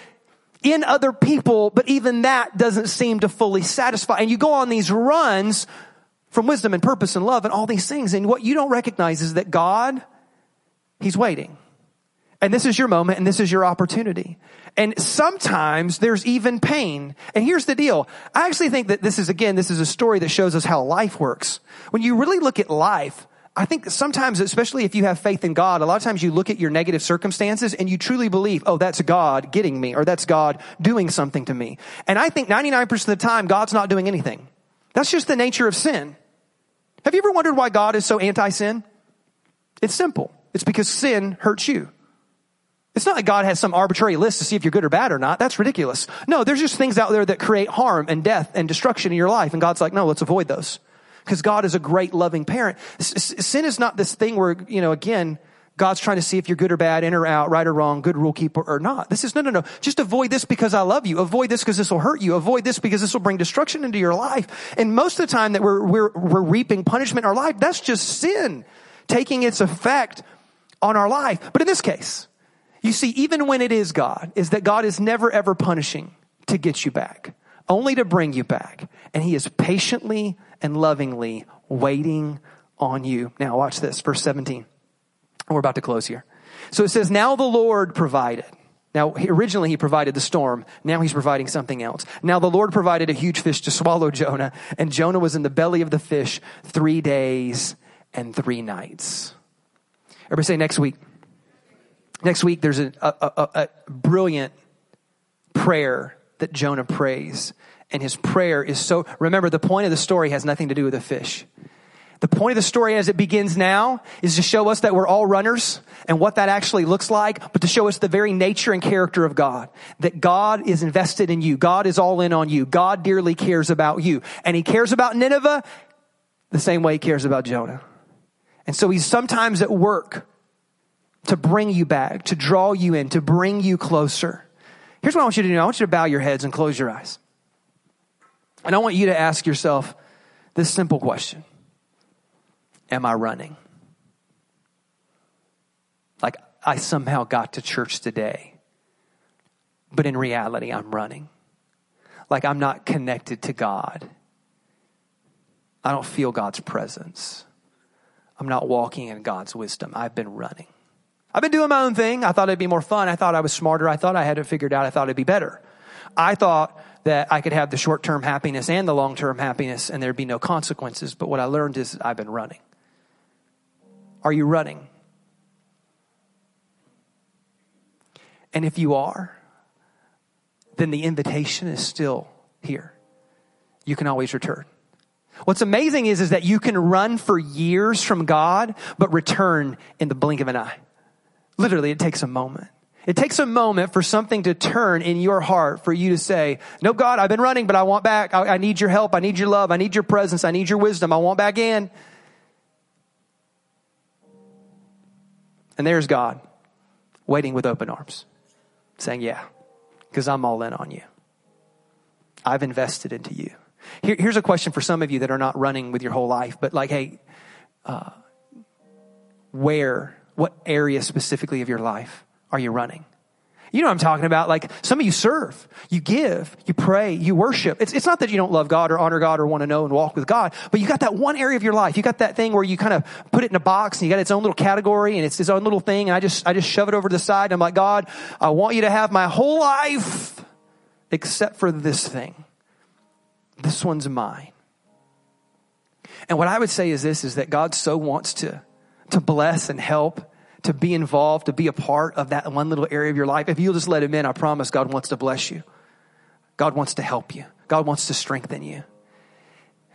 in 0.63 0.83
other 0.83 1.11
people, 1.11 1.69
but 1.69 1.87
even 1.89 2.23
that 2.23 2.57
doesn't 2.57 2.87
seem 2.87 3.19
to 3.19 3.29
fully 3.29 3.61
satisfy. 3.61 4.17
And 4.19 4.31
you 4.31 4.37
go 4.37 4.53
on 4.53 4.69
these 4.69 4.89
runs 4.89 5.67
from 6.29 6.47
wisdom 6.47 6.73
and 6.73 6.81
purpose 6.81 7.15
and 7.15 7.25
love 7.25 7.45
and 7.45 7.53
all 7.53 7.65
these 7.65 7.87
things. 7.87 8.13
And 8.13 8.27
what 8.27 8.43
you 8.43 8.53
don't 8.53 8.69
recognize 8.69 9.21
is 9.21 9.35
that 9.35 9.51
God, 9.51 10.01
He's 10.99 11.17
waiting. 11.17 11.57
And 12.43 12.53
this 12.53 12.65
is 12.65 12.77
your 12.77 12.89
moment 12.89 13.17
and 13.19 13.25
this 13.25 13.39
is 13.39 13.49
your 13.49 13.63
opportunity. 13.63 14.37
And 14.75 14.99
sometimes 15.01 15.99
there's 15.99 16.25
even 16.25 16.59
pain. 16.59 17.15
And 17.33 17.45
here's 17.45 17.63
the 17.63 17.73
deal. 17.73 18.05
I 18.35 18.47
actually 18.47 18.67
think 18.67 18.89
that 18.89 19.01
this 19.01 19.17
is, 19.17 19.29
again, 19.29 19.55
this 19.55 19.71
is 19.71 19.79
a 19.79 19.85
story 19.85 20.19
that 20.19 20.27
shows 20.27 20.53
us 20.53 20.65
how 20.65 20.83
life 20.83 21.21
works. 21.21 21.61
When 21.91 22.01
you 22.01 22.17
really 22.17 22.39
look 22.39 22.59
at 22.59 22.69
life, 22.69 23.27
I 23.55 23.63
think 23.63 23.89
sometimes, 23.89 24.41
especially 24.41 24.83
if 24.83 24.93
you 24.93 25.05
have 25.05 25.19
faith 25.19 25.45
in 25.45 25.53
God, 25.53 25.81
a 25.81 25.85
lot 25.85 25.95
of 25.95 26.03
times 26.03 26.21
you 26.21 26.33
look 26.33 26.49
at 26.49 26.59
your 26.59 26.69
negative 26.69 27.01
circumstances 27.01 27.73
and 27.73 27.89
you 27.89 27.97
truly 27.97 28.27
believe, 28.27 28.63
oh, 28.65 28.77
that's 28.77 29.01
God 29.03 29.53
getting 29.53 29.79
me 29.79 29.95
or 29.95 30.03
that's 30.03 30.25
God 30.25 30.61
doing 30.81 31.09
something 31.09 31.45
to 31.45 31.53
me. 31.53 31.77
And 32.07 32.19
I 32.19 32.27
think 32.27 32.49
99% 32.49 32.91
of 32.91 33.05
the 33.05 33.15
time, 33.15 33.47
God's 33.47 33.71
not 33.71 33.89
doing 33.89 34.09
anything. 34.09 34.49
That's 34.93 35.09
just 35.09 35.27
the 35.27 35.37
nature 35.37 35.67
of 35.67 35.77
sin. 35.77 36.17
Have 37.05 37.13
you 37.13 37.19
ever 37.19 37.31
wondered 37.31 37.55
why 37.55 37.69
God 37.69 37.95
is 37.95 38.05
so 38.05 38.19
anti-sin? 38.19 38.83
It's 39.81 39.95
simple. 39.95 40.33
It's 40.53 40.65
because 40.65 40.89
sin 40.89 41.37
hurts 41.39 41.69
you. 41.69 41.87
It's 42.95 43.05
not 43.05 43.15
like 43.15 43.25
God 43.25 43.45
has 43.45 43.59
some 43.59 43.73
arbitrary 43.73 44.17
list 44.17 44.37
to 44.37 44.43
see 44.43 44.55
if 44.55 44.63
you're 44.63 44.71
good 44.71 44.85
or 44.85 44.89
bad 44.89 45.11
or 45.11 45.17
not. 45.17 45.39
That's 45.39 45.57
ridiculous. 45.57 46.05
No, 46.27 46.43
there's 46.43 46.59
just 46.59 46.75
things 46.75 46.97
out 46.97 47.11
there 47.11 47.25
that 47.25 47.39
create 47.39 47.67
harm 47.67 48.05
and 48.07 48.23
death 48.23 48.51
and 48.53 48.67
destruction 48.67 49.11
in 49.11 49.17
your 49.17 49.29
life. 49.29 49.53
And 49.53 49.61
God's 49.61 49.81
like, 49.81 49.93
no, 49.93 50.05
let's 50.05 50.21
avoid 50.21 50.47
those. 50.47 50.79
Because 51.25 51.41
God 51.41 51.65
is 51.65 51.73
a 51.73 51.79
great 51.79 52.13
loving 52.13 52.45
parent. 52.45 52.77
Sin 52.99 53.65
is 53.65 53.79
not 53.79 53.97
this 53.97 54.13
thing 54.13 54.35
where, 54.35 54.55
you 54.67 54.81
know, 54.81 54.91
again, 54.91 55.39
God's 55.75 55.99
trying 55.99 56.17
to 56.17 56.21
see 56.21 56.37
if 56.37 56.47
you're 56.47 56.55
good 56.55 56.71
or 56.71 56.77
bad, 56.77 57.03
in 57.03 57.15
or 57.15 57.25
out, 57.25 57.49
right 57.49 57.65
or 57.65 57.73
wrong, 57.73 58.01
good 58.01 58.15
rule 58.15 58.33
keeper 58.33 58.61
or 58.61 58.79
not. 58.79 59.09
This 59.09 59.23
is 59.23 59.33
no, 59.33 59.41
no, 59.41 59.49
no. 59.49 59.63
Just 59.81 59.99
avoid 59.99 60.29
this 60.29 60.45
because 60.45 60.75
I 60.75 60.81
love 60.81 61.07
you. 61.07 61.17
Avoid 61.17 61.49
this 61.49 61.61
because 61.61 61.77
this 61.77 61.89
will 61.89 61.99
hurt 61.99 62.21
you. 62.21 62.35
Avoid 62.35 62.63
this 62.63 62.77
because 62.77 63.01
this 63.01 63.13
will 63.13 63.21
bring 63.21 63.37
destruction 63.37 63.83
into 63.83 63.97
your 63.97 64.13
life. 64.13 64.75
And 64.77 64.93
most 64.93 65.19
of 65.19 65.27
the 65.27 65.31
time 65.31 65.53
that 65.53 65.63
we're, 65.63 65.83
we're, 65.83 66.11
we're 66.11 66.43
reaping 66.43 66.83
punishment 66.83 67.25
in 67.25 67.27
our 67.27 67.35
life, 67.35 67.57
that's 67.57 67.79
just 67.79 68.19
sin 68.19 68.65
taking 69.07 69.41
its 69.41 69.61
effect 69.61 70.21
on 70.79 70.95
our 70.95 71.09
life. 71.09 71.51
But 71.51 71.63
in 71.63 71.67
this 71.67 71.81
case, 71.81 72.27
you 72.83 72.91
see, 72.91 73.09
even 73.11 73.47
when 73.47 73.61
it 73.61 73.71
is 73.71 73.93
God, 73.93 74.31
is 74.35 74.51
that 74.51 74.63
God 74.63 74.85
is 74.85 74.99
never 74.99 75.31
ever 75.31 75.55
punishing 75.55 76.13
to 76.47 76.57
get 76.57 76.85
you 76.85 76.91
back, 76.91 77.33
only 77.67 77.95
to 77.95 78.05
bring 78.05 78.33
you 78.33 78.43
back. 78.43 78.89
And 79.13 79.23
he 79.23 79.33
is 79.33 79.47
patiently 79.47 80.37
and 80.61 80.77
lovingly 80.77 81.45
waiting 81.69 82.39
on 82.77 83.05
you. 83.05 83.31
Now 83.39 83.57
watch 83.57 83.79
this, 83.79 84.01
verse 84.01 84.21
17. 84.21 84.65
We're 85.49 85.59
about 85.59 85.75
to 85.75 85.81
close 85.81 86.05
here. 86.05 86.25
So 86.71 86.83
it 86.83 86.89
says, 86.89 87.09
now 87.09 87.35
the 87.35 87.43
Lord 87.43 87.95
provided. 87.95 88.45
Now, 88.93 89.13
originally 89.13 89.69
he 89.69 89.77
provided 89.77 90.13
the 90.13 90.21
storm. 90.21 90.65
Now 90.83 91.01
he's 91.01 91.13
providing 91.13 91.47
something 91.47 91.81
else. 91.81 92.05
Now 92.21 92.39
the 92.39 92.49
Lord 92.49 92.71
provided 92.71 93.09
a 93.09 93.13
huge 93.13 93.39
fish 93.39 93.61
to 93.61 93.71
swallow 93.71 94.11
Jonah, 94.11 94.51
and 94.77 94.91
Jonah 94.91 95.19
was 95.19 95.35
in 95.35 95.41
the 95.41 95.49
belly 95.49 95.81
of 95.81 95.89
the 95.89 95.99
fish 95.99 96.41
three 96.63 97.01
days 97.01 97.75
and 98.13 98.35
three 98.35 98.61
nights. 98.61 99.33
Everybody 100.25 100.45
say 100.45 100.57
next 100.57 100.79
week. 100.79 100.95
Next 102.23 102.43
week, 102.43 102.61
there's 102.61 102.79
a, 102.79 102.93
a, 103.01 103.49
a, 103.53 103.69
brilliant 103.89 104.53
prayer 105.53 106.17
that 106.39 106.53
Jonah 106.53 106.85
prays. 106.85 107.53
And 107.91 108.01
his 108.01 108.15
prayer 108.15 108.63
is 108.63 108.79
so, 108.79 109.05
remember, 109.19 109.49
the 109.49 109.59
point 109.59 109.85
of 109.85 109.91
the 109.91 109.97
story 109.97 110.29
has 110.31 110.45
nothing 110.45 110.69
to 110.69 110.75
do 110.75 110.85
with 110.85 110.93
the 110.93 111.01
fish. 111.01 111.45
The 112.21 112.29
point 112.29 112.53
of 112.53 112.55
the 112.55 112.61
story 112.61 112.95
as 112.95 113.09
it 113.09 113.17
begins 113.17 113.57
now 113.57 114.01
is 114.21 114.37
to 114.37 114.41
show 114.41 114.69
us 114.69 114.79
that 114.79 114.95
we're 114.95 115.05
all 115.05 115.25
runners 115.25 115.81
and 116.07 116.21
what 116.21 116.35
that 116.35 116.47
actually 116.47 116.85
looks 116.85 117.11
like, 117.11 117.51
but 117.51 117.61
to 117.63 117.67
show 117.67 117.89
us 117.89 117.97
the 117.97 118.07
very 118.07 118.31
nature 118.31 118.71
and 118.71 118.81
character 118.81 119.25
of 119.25 119.35
God. 119.35 119.67
That 119.99 120.21
God 120.21 120.65
is 120.65 120.83
invested 120.83 121.29
in 121.29 121.41
you. 121.41 121.57
God 121.57 121.85
is 121.85 121.99
all 121.99 122.21
in 122.21 122.31
on 122.31 122.47
you. 122.47 122.65
God 122.65 123.03
dearly 123.03 123.35
cares 123.35 123.69
about 123.69 124.03
you. 124.03 124.21
And 124.45 124.55
he 124.55 124.63
cares 124.63 124.93
about 124.93 125.17
Nineveh 125.17 125.63
the 126.51 126.59
same 126.59 126.81
way 126.81 126.93
he 126.93 126.99
cares 126.99 127.25
about 127.25 127.43
Jonah. 127.43 127.81
And 128.65 128.73
so 128.73 128.89
he's 128.89 129.05
sometimes 129.05 129.61
at 129.61 129.69
work 129.69 130.25
to 131.27 131.37
bring 131.37 131.69
you 131.69 131.85
back, 131.85 132.23
to 132.25 132.35
draw 132.35 132.73
you 132.73 132.93
in, 132.93 133.09
to 133.09 133.21
bring 133.21 133.61
you 133.61 133.77
closer. 133.77 134.45
Here's 135.01 135.15
what 135.15 135.21
I 135.21 135.23
want 135.25 135.37
you 135.37 135.43
to 135.43 135.49
do. 135.49 135.57
I 135.57 135.63
want 135.63 135.79
you 135.79 135.85
to 135.85 135.91
bow 135.91 136.05
your 136.05 136.19
heads 136.19 136.43
and 136.43 136.51
close 136.51 136.77
your 136.77 136.89
eyes. 136.89 137.19
And 138.63 138.75
I 138.75 138.77
want 138.77 138.95
you 138.95 139.07
to 139.07 139.19
ask 139.19 139.45
yourself 139.45 139.95
this 140.53 140.69
simple 140.69 140.99
question 140.99 141.43
Am 142.91 143.05
I 143.05 143.13
running? 143.13 143.55
Like 146.21 146.37
I 146.63 146.77
somehow 146.77 147.23
got 147.23 147.53
to 147.53 147.61
church 147.61 147.99
today, 147.99 148.53
but 149.91 150.05
in 150.05 150.15
reality, 150.15 150.71
I'm 150.71 150.93
running. 150.93 151.29
Like 152.29 152.45
I'm 152.45 152.59
not 152.59 152.85
connected 152.85 153.41
to 153.43 153.53
God. 153.53 154.09
I 155.83 155.91
don't 155.91 156.05
feel 156.05 156.31
God's 156.31 156.61
presence. 156.61 157.43
I'm 158.39 158.47
not 158.47 158.67
walking 158.67 159.09
in 159.09 159.21
God's 159.21 159.55
wisdom. 159.55 159.91
I've 159.95 160.15
been 160.15 160.29
running. 160.29 160.67
I've 161.33 161.41
been 161.41 161.51
doing 161.51 161.69
my 161.69 161.81
own 161.81 161.95
thing. 161.95 162.23
I 162.23 162.31
thought 162.31 162.49
it'd 162.49 162.59
be 162.59 162.67
more 162.67 162.81
fun. 162.81 163.09
I 163.09 163.15
thought 163.15 163.33
I 163.33 163.41
was 163.41 163.51
smarter. 163.51 163.89
I 163.89 163.97
thought 163.97 164.15
I 164.15 164.23
had 164.23 164.37
it 164.37 164.45
figured 164.45 164.71
out. 164.71 164.85
I 164.85 164.91
thought 164.91 165.07
it'd 165.07 165.15
be 165.17 165.23
better. 165.23 165.61
I 166.15 166.35
thought 166.35 166.79
that 167.05 167.31
I 167.31 167.41
could 167.41 167.53
have 167.53 167.71
the 167.71 167.77
short 167.77 168.03
term 168.03 168.23
happiness 168.23 168.69
and 168.69 168.87
the 168.87 168.93
long 168.93 169.15
term 169.15 169.39
happiness 169.39 169.89
and 169.89 170.01
there'd 170.01 170.15
be 170.15 170.25
no 170.25 170.39
consequences. 170.39 171.15
But 171.15 171.29
what 171.29 171.39
I 171.39 171.45
learned 171.45 171.77
is 171.77 171.97
I've 171.99 172.17
been 172.17 172.29
running. 172.29 172.59
Are 174.23 174.31
you 174.31 174.45
running? 174.45 174.87
And 178.53 178.63
if 178.63 178.77
you 178.77 178.93
are, 178.93 179.35
then 180.77 180.91
the 180.91 181.03
invitation 181.03 181.67
is 181.67 181.85
still 181.85 182.27
here. 182.61 182.93
You 183.85 183.95
can 183.95 184.07
always 184.07 184.33
return. 184.33 184.65
What's 185.45 185.61
amazing 185.61 186.05
is, 186.05 186.21
is 186.21 186.29
that 186.29 186.43
you 186.43 186.59
can 186.59 186.77
run 186.77 187.17
for 187.17 187.39
years 187.39 188.03
from 188.03 188.25
God, 188.25 188.75
but 188.99 189.11
return 189.11 189.77
in 189.99 190.07
the 190.07 190.15
blink 190.15 190.39
of 190.39 190.47
an 190.47 190.55
eye. 190.55 190.77
Literally, 191.57 191.91
it 191.91 191.99
takes 191.99 192.23
a 192.23 192.27
moment. 192.27 192.67
It 193.05 193.17
takes 193.17 193.39
a 193.39 193.45
moment 193.45 193.91
for 193.91 194.01
something 194.01 194.43
to 194.43 194.53
turn 194.53 195.01
in 195.01 195.19
your 195.19 195.41
heart 195.41 195.83
for 195.83 195.91
you 195.91 196.11
to 196.11 196.17
say, 196.17 196.59
no, 196.81 196.93
God, 196.93 197.19
I've 197.19 197.29
been 197.29 197.41
running, 197.41 197.67
but 197.67 197.75
I 197.75 197.83
want 197.83 198.03
back. 198.03 198.33
I, 198.33 198.55
I, 198.55 198.57
need 198.57 198.79
your 198.79 198.89
help. 198.89 199.13
I 199.13 199.19
need 199.19 199.37
your 199.37 199.49
love. 199.49 199.71
I 199.71 199.77
need 199.77 199.93
your 199.93 200.03
presence. 200.03 200.45
I 200.45 200.51
need 200.51 200.69
your 200.69 200.79
wisdom. 200.79 201.11
I 201.11 201.17
want 201.17 201.37
back 201.37 201.57
in. 201.57 201.91
And 205.77 205.85
there's 205.85 206.07
God 206.07 206.39
waiting 207.27 207.53
with 207.53 207.65
open 207.65 207.89
arms 207.89 208.25
saying, 208.97 209.21
yeah, 209.21 209.43
because 210.09 210.27
I'm 210.27 210.45
all 210.45 210.63
in 210.63 210.73
on 210.73 210.91
you. 210.91 211.01
I've 212.45 212.63
invested 212.63 213.11
into 213.11 213.33
you. 213.33 213.51
Here, 214.01 214.15
here's 214.17 214.37
a 214.37 214.41
question 214.41 214.71
for 214.71 214.81
some 214.81 215.01
of 215.01 215.11
you 215.11 215.19
that 215.19 215.31
are 215.31 215.37
not 215.37 215.57
running 215.57 215.91
with 215.91 216.03
your 216.03 216.11
whole 216.11 216.27
life, 216.27 216.57
but 216.61 216.73
like, 216.73 216.89
hey, 216.89 217.19
uh, 217.85 218.11
where, 219.51 220.15
what 220.35 220.53
area 220.65 221.01
specifically 221.01 221.61
of 221.61 221.69
your 221.69 221.79
life 221.79 222.25
are 222.51 222.59
you 222.59 222.71
running? 222.71 223.05
You 223.73 223.81
know 223.81 223.87
what 223.87 223.93
I'm 223.93 223.99
talking 223.99 224.25
about? 224.25 224.49
Like 224.49 224.71
some 224.83 224.99
of 224.99 225.05
you 225.05 225.11
serve, 225.11 225.67
you 225.89 225.99
give, 225.99 226.55
you 226.67 226.75
pray, 226.75 227.13
you 227.13 227.33
worship. 227.33 227.81
It's, 227.81 227.91
it's 227.91 228.05
not 228.05 228.19
that 228.19 228.29
you 228.29 228.37
don't 228.37 228.51
love 228.51 228.67
God 228.67 228.91
or 228.91 228.99
honor 228.99 229.17
God 229.17 229.39
or 229.39 229.47
want 229.47 229.61
to 229.61 229.67
know 229.67 229.83
and 229.83 229.91
walk 229.91 230.15
with 230.15 230.27
God, 230.27 230.53
but 230.69 230.79
you 230.79 230.87
got 230.87 230.99
that 230.99 231.15
one 231.15 231.35
area 231.35 231.57
of 231.57 231.63
your 231.63 231.73
life. 231.73 231.97
You 231.97 232.03
got 232.03 232.19
that 232.19 232.35
thing 232.35 232.53
where 232.53 232.63
you 232.63 232.77
kind 232.77 232.93
of 232.93 233.03
put 233.31 233.43
it 233.43 233.49
in 233.49 233.55
a 233.55 233.59
box 233.59 233.97
and 233.97 234.07
you 234.07 234.13
got 234.13 234.19
its 234.19 234.29
own 234.29 234.43
little 234.43 234.53
category 234.53 235.17
and 235.17 235.25
it's 235.25 235.39
its 235.39 235.49
own 235.49 235.63
little 235.63 235.79
thing. 235.79 236.09
And 236.09 236.15
I 236.15 236.19
just, 236.19 236.45
I 236.45 236.53
just 236.53 236.69
shove 236.69 236.87
it 236.87 236.93
over 236.93 237.09
to 237.09 237.15
the 237.15 237.19
side. 237.19 237.45
And 237.45 237.53
I'm 237.53 237.59
like, 237.59 237.73
God, 237.73 238.07
I 238.39 238.51
want 238.51 238.75
you 238.75 238.81
to 238.81 238.91
have 238.91 239.11
my 239.11 239.25
whole 239.25 239.59
life 239.59 240.45
except 241.09 241.55
for 241.55 241.71
this 241.71 242.07
thing. 242.07 242.45
This 243.57 243.83
one's 243.83 244.07
mine. 244.07 244.51
And 246.29 246.37
what 246.37 246.47
I 246.47 246.59
would 246.59 246.69
say 246.69 246.91
is 246.91 247.01
this, 247.01 247.23
is 247.23 247.35
that 247.35 247.49
God 247.49 247.73
so 247.73 247.97
wants 247.97 248.35
to, 248.35 248.61
to 249.13 249.21
bless 249.21 249.69
and 249.69 249.79
help 249.79 250.29
to 250.63 250.73
be 250.73 250.93
involved, 250.93 251.47
to 251.47 251.53
be 251.53 251.67
a 251.67 251.73
part 251.73 252.15
of 252.15 252.29
that 252.29 252.51
one 252.51 252.69
little 252.69 252.87
area 252.89 253.11
of 253.11 253.17
your 253.17 253.25
life. 253.25 253.49
If 253.49 253.59
you'll 253.59 253.73
just 253.73 253.87
let 253.87 254.01
him 254.01 254.13
in, 254.13 254.25
I 254.25 254.31
promise 254.31 254.71
God 254.71 254.91
wants 254.91 255.09
to 255.09 255.17
bless 255.17 255.51
you. 255.51 255.63
God 256.57 256.75
wants 256.75 256.95
to 256.95 257.01
help 257.01 257.35
you. 257.35 257.45
God 257.67 257.85
wants 257.85 258.07
to 258.07 258.13
strengthen 258.13 258.63
you. 258.63 258.83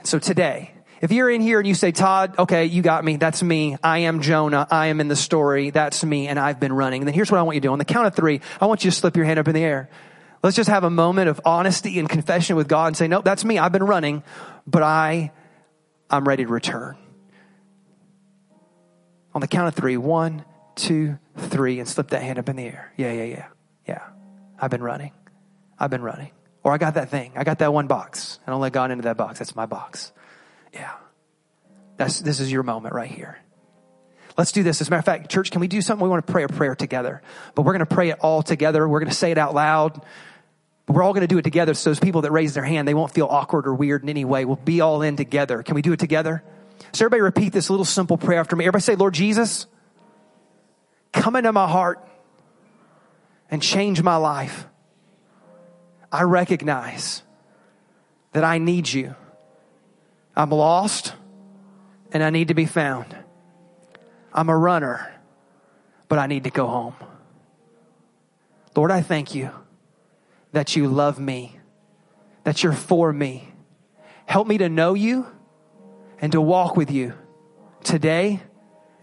So 0.04 0.18
today, 0.18 0.72
if 1.00 1.11
you're 1.12 1.31
in 1.31 1.40
here 1.40 1.59
and 1.59 1.66
you 1.66 1.74
say, 1.74 1.92
Todd, 1.92 2.35
okay, 2.38 2.66
you 2.66 2.83
got 2.83 3.04
me. 3.04 3.16
That's 3.16 3.42
me. 3.42 3.76
I 3.83 4.00
am 4.00 4.20
Jonah. 4.20 4.66
I 4.70 4.87
am 4.88 5.00
in 5.00 5.09
the 5.09 5.16
story. 5.16 5.70
That's 5.70 6.04
me. 6.04 6.28
And 6.28 6.38
I've 6.38 6.61
been 6.61 6.72
running. 6.72 7.02
And 7.02 7.09
then 7.09 7.14
here's 7.14 7.31
what 7.31 7.38
I 7.38 7.42
want 7.42 7.54
you 7.54 7.61
to 7.62 7.68
do. 7.68 7.72
On 7.72 7.78
the 7.78 7.85
count 7.85 8.07
of 8.07 8.14
three, 8.14 8.40
I 8.61 8.66
want 8.66 8.85
you 8.85 8.90
to 8.90 8.96
slip 8.96 9.16
your 9.16 9.24
hand 9.24 9.38
up 9.38 9.48
in 9.48 9.54
the 9.54 9.64
air. 9.64 9.88
Let's 10.42 10.57
just 10.57 10.68
have 10.68 10.85
a 10.85 10.90
moment 10.90 11.28
of 11.28 11.40
honesty 11.44 11.98
and 11.98 12.09
confession 12.09 12.57
with 12.57 12.68
God 12.68 12.88
and 12.88 12.96
say, 12.96 13.09
nope, 13.09 13.24
that's 13.24 13.44
me. 13.44 13.59
I've 13.59 13.72
been 13.72 13.85
running, 13.85 14.22
but 14.66 14.83
I, 14.83 15.33
I'm 16.11 16.26
ready 16.26 16.44
to 16.44 16.50
return. 16.50 16.96
On 19.38 19.40
the 19.40 19.46
count 19.46 19.68
of 19.68 19.74
three, 19.77 19.96
one, 19.96 20.44
two, 20.74 21.16
three, 21.37 21.79
and 21.79 21.88
slip 21.88 22.09
that 22.09 22.22
hand 22.22 22.40
up 22.40 22.48
in 22.48 22.57
the 22.57 22.64
air. 22.64 22.92
Yeah, 22.96 23.12
yeah, 23.12 23.22
yeah. 23.22 23.46
Yeah. 23.87 24.03
I've 24.59 24.72
been 24.72 24.83
running. 24.83 25.12
I've 25.79 25.90
been 25.90 26.03
running. 26.03 26.33
Or 26.64 26.72
I 26.72 26.79
got 26.79 26.94
that 26.94 27.11
thing. 27.11 27.31
I 27.37 27.44
got 27.44 27.61
that 27.61 27.72
one 27.72 27.87
box. 27.87 28.40
I 28.44 28.51
don't 28.51 28.61
let 28.61 28.72
God 28.72 28.90
into 28.90 29.05
that 29.05 29.16
box. 29.16 29.38
That's 29.38 29.55
my 29.55 29.66
box. 29.66 30.11
Yeah. 30.74 30.90
That's, 31.98 32.18
this 32.18 32.40
is 32.40 32.51
your 32.51 32.64
moment 32.64 32.96
right 32.96 33.09
here. 33.09 33.38
Let's 34.37 34.51
do 34.51 34.64
this. 34.64 34.81
As 34.81 34.88
a 34.88 34.90
matter 34.90 34.98
of 34.98 35.05
fact, 35.05 35.31
church, 35.31 35.53
can 35.53 35.61
we 35.61 35.68
do 35.68 35.83
something? 35.83 36.03
We 36.03 36.11
want 36.11 36.27
to 36.27 36.33
pray 36.33 36.42
a 36.42 36.48
prayer 36.48 36.74
together, 36.74 37.22
but 37.55 37.62
we're 37.62 37.74
going 37.74 37.87
to 37.87 37.94
pray 37.94 38.11
it 38.11 38.18
all 38.18 38.42
together. 38.42 38.88
We're 38.88 38.98
going 38.98 39.09
to 39.09 39.14
say 39.14 39.31
it 39.31 39.38
out 39.38 39.55
loud. 39.55 40.05
But 40.87 40.96
we're 40.96 41.05
all 41.05 41.12
going 41.12 41.20
to 41.20 41.29
do 41.29 41.38
it 41.38 41.42
together. 41.42 41.74
So 41.74 41.90
those 41.90 42.01
people 42.01 42.22
that 42.22 42.33
raise 42.33 42.55
their 42.55 42.64
hand, 42.64 42.88
they 42.88 42.94
won't 42.94 43.12
feel 43.12 43.29
awkward 43.31 43.68
or 43.68 43.74
weird 43.74 44.03
in 44.03 44.09
any 44.09 44.24
way. 44.24 44.44
We'll 44.44 44.57
be 44.57 44.81
all 44.81 45.01
in 45.03 45.14
together. 45.14 45.62
Can 45.62 45.77
we 45.77 45.83
do 45.83 45.92
it 45.92 46.01
together? 46.01 46.42
So 46.92 47.04
everybody 47.04 47.22
repeat 47.22 47.52
this 47.52 47.70
little 47.70 47.84
simple 47.84 48.16
prayer 48.16 48.40
after 48.40 48.56
me. 48.56 48.64
Everybody 48.64 48.82
say, 48.82 48.94
Lord 48.94 49.14
Jesus, 49.14 49.66
come 51.12 51.36
into 51.36 51.52
my 51.52 51.68
heart 51.68 52.06
and 53.50 53.62
change 53.62 54.02
my 54.02 54.16
life. 54.16 54.66
I 56.10 56.22
recognize 56.22 57.22
that 58.32 58.44
I 58.44 58.58
need 58.58 58.90
you. 58.90 59.14
I'm 60.36 60.50
lost 60.50 61.14
and 62.12 62.22
I 62.22 62.30
need 62.30 62.48
to 62.48 62.54
be 62.54 62.66
found. 62.66 63.16
I'm 64.32 64.48
a 64.48 64.56
runner, 64.56 65.12
but 66.08 66.18
I 66.18 66.26
need 66.26 66.44
to 66.44 66.50
go 66.50 66.66
home. 66.66 66.94
Lord, 68.76 68.90
I 68.90 69.02
thank 69.02 69.34
you 69.34 69.50
that 70.52 70.76
you 70.76 70.88
love 70.88 71.18
me, 71.18 71.58
that 72.44 72.62
you're 72.62 72.72
for 72.72 73.12
me. 73.12 73.48
Help 74.26 74.46
me 74.46 74.58
to 74.58 74.68
know 74.68 74.94
you 74.94 75.26
and 76.20 76.33
to 76.33 76.40
walk 76.40 76.76
with 76.76 76.90
you 76.90 77.14
today 77.85 78.40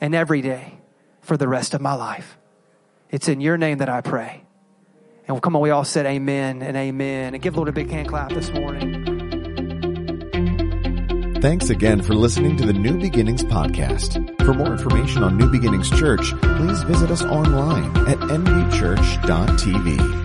and 0.02 0.16
every 0.16 0.42
day 0.42 0.80
for 1.22 1.38
the 1.38 1.48
rest 1.48 1.74
of 1.74 1.80
my 1.82 1.94
life. 1.94 2.38
It's 3.10 3.28
in 3.28 3.42
your 3.42 3.58
name 3.58 3.80
that 3.80 3.90
I 3.90 4.02
pray. 4.02 4.44
And 5.28 5.42
come 5.42 5.56
on, 5.56 5.62
we 5.62 5.72
all 5.72 5.86
said 5.86 6.06
amen 6.06 6.62
and 6.62 6.78
amen. 6.78 7.34
And 7.34 7.42
give 7.42 7.56
Lord 7.56 7.70
a 7.70 7.72
big 7.72 7.90
hand 7.90 8.10
clap 8.10 8.32
this 8.32 8.52
morning. 8.52 9.02
Thanks 11.42 11.70
again 11.70 12.02
for 12.02 12.14
listening 12.16 12.58
to 12.58 12.66
the 12.66 12.74
New 12.74 13.00
Beginnings 13.00 13.44
podcast. 13.44 14.44
For 14.44 14.54
more 14.54 14.72
information 14.72 15.24
on 15.24 15.38
New 15.38 15.50
Beginnings 15.50 15.90
Church, 15.92 16.34
please 16.42 16.84
visit 16.84 17.10
us 17.12 17.24
online 17.24 17.96
at 18.08 18.20
nbchurch.tv. 18.20 20.25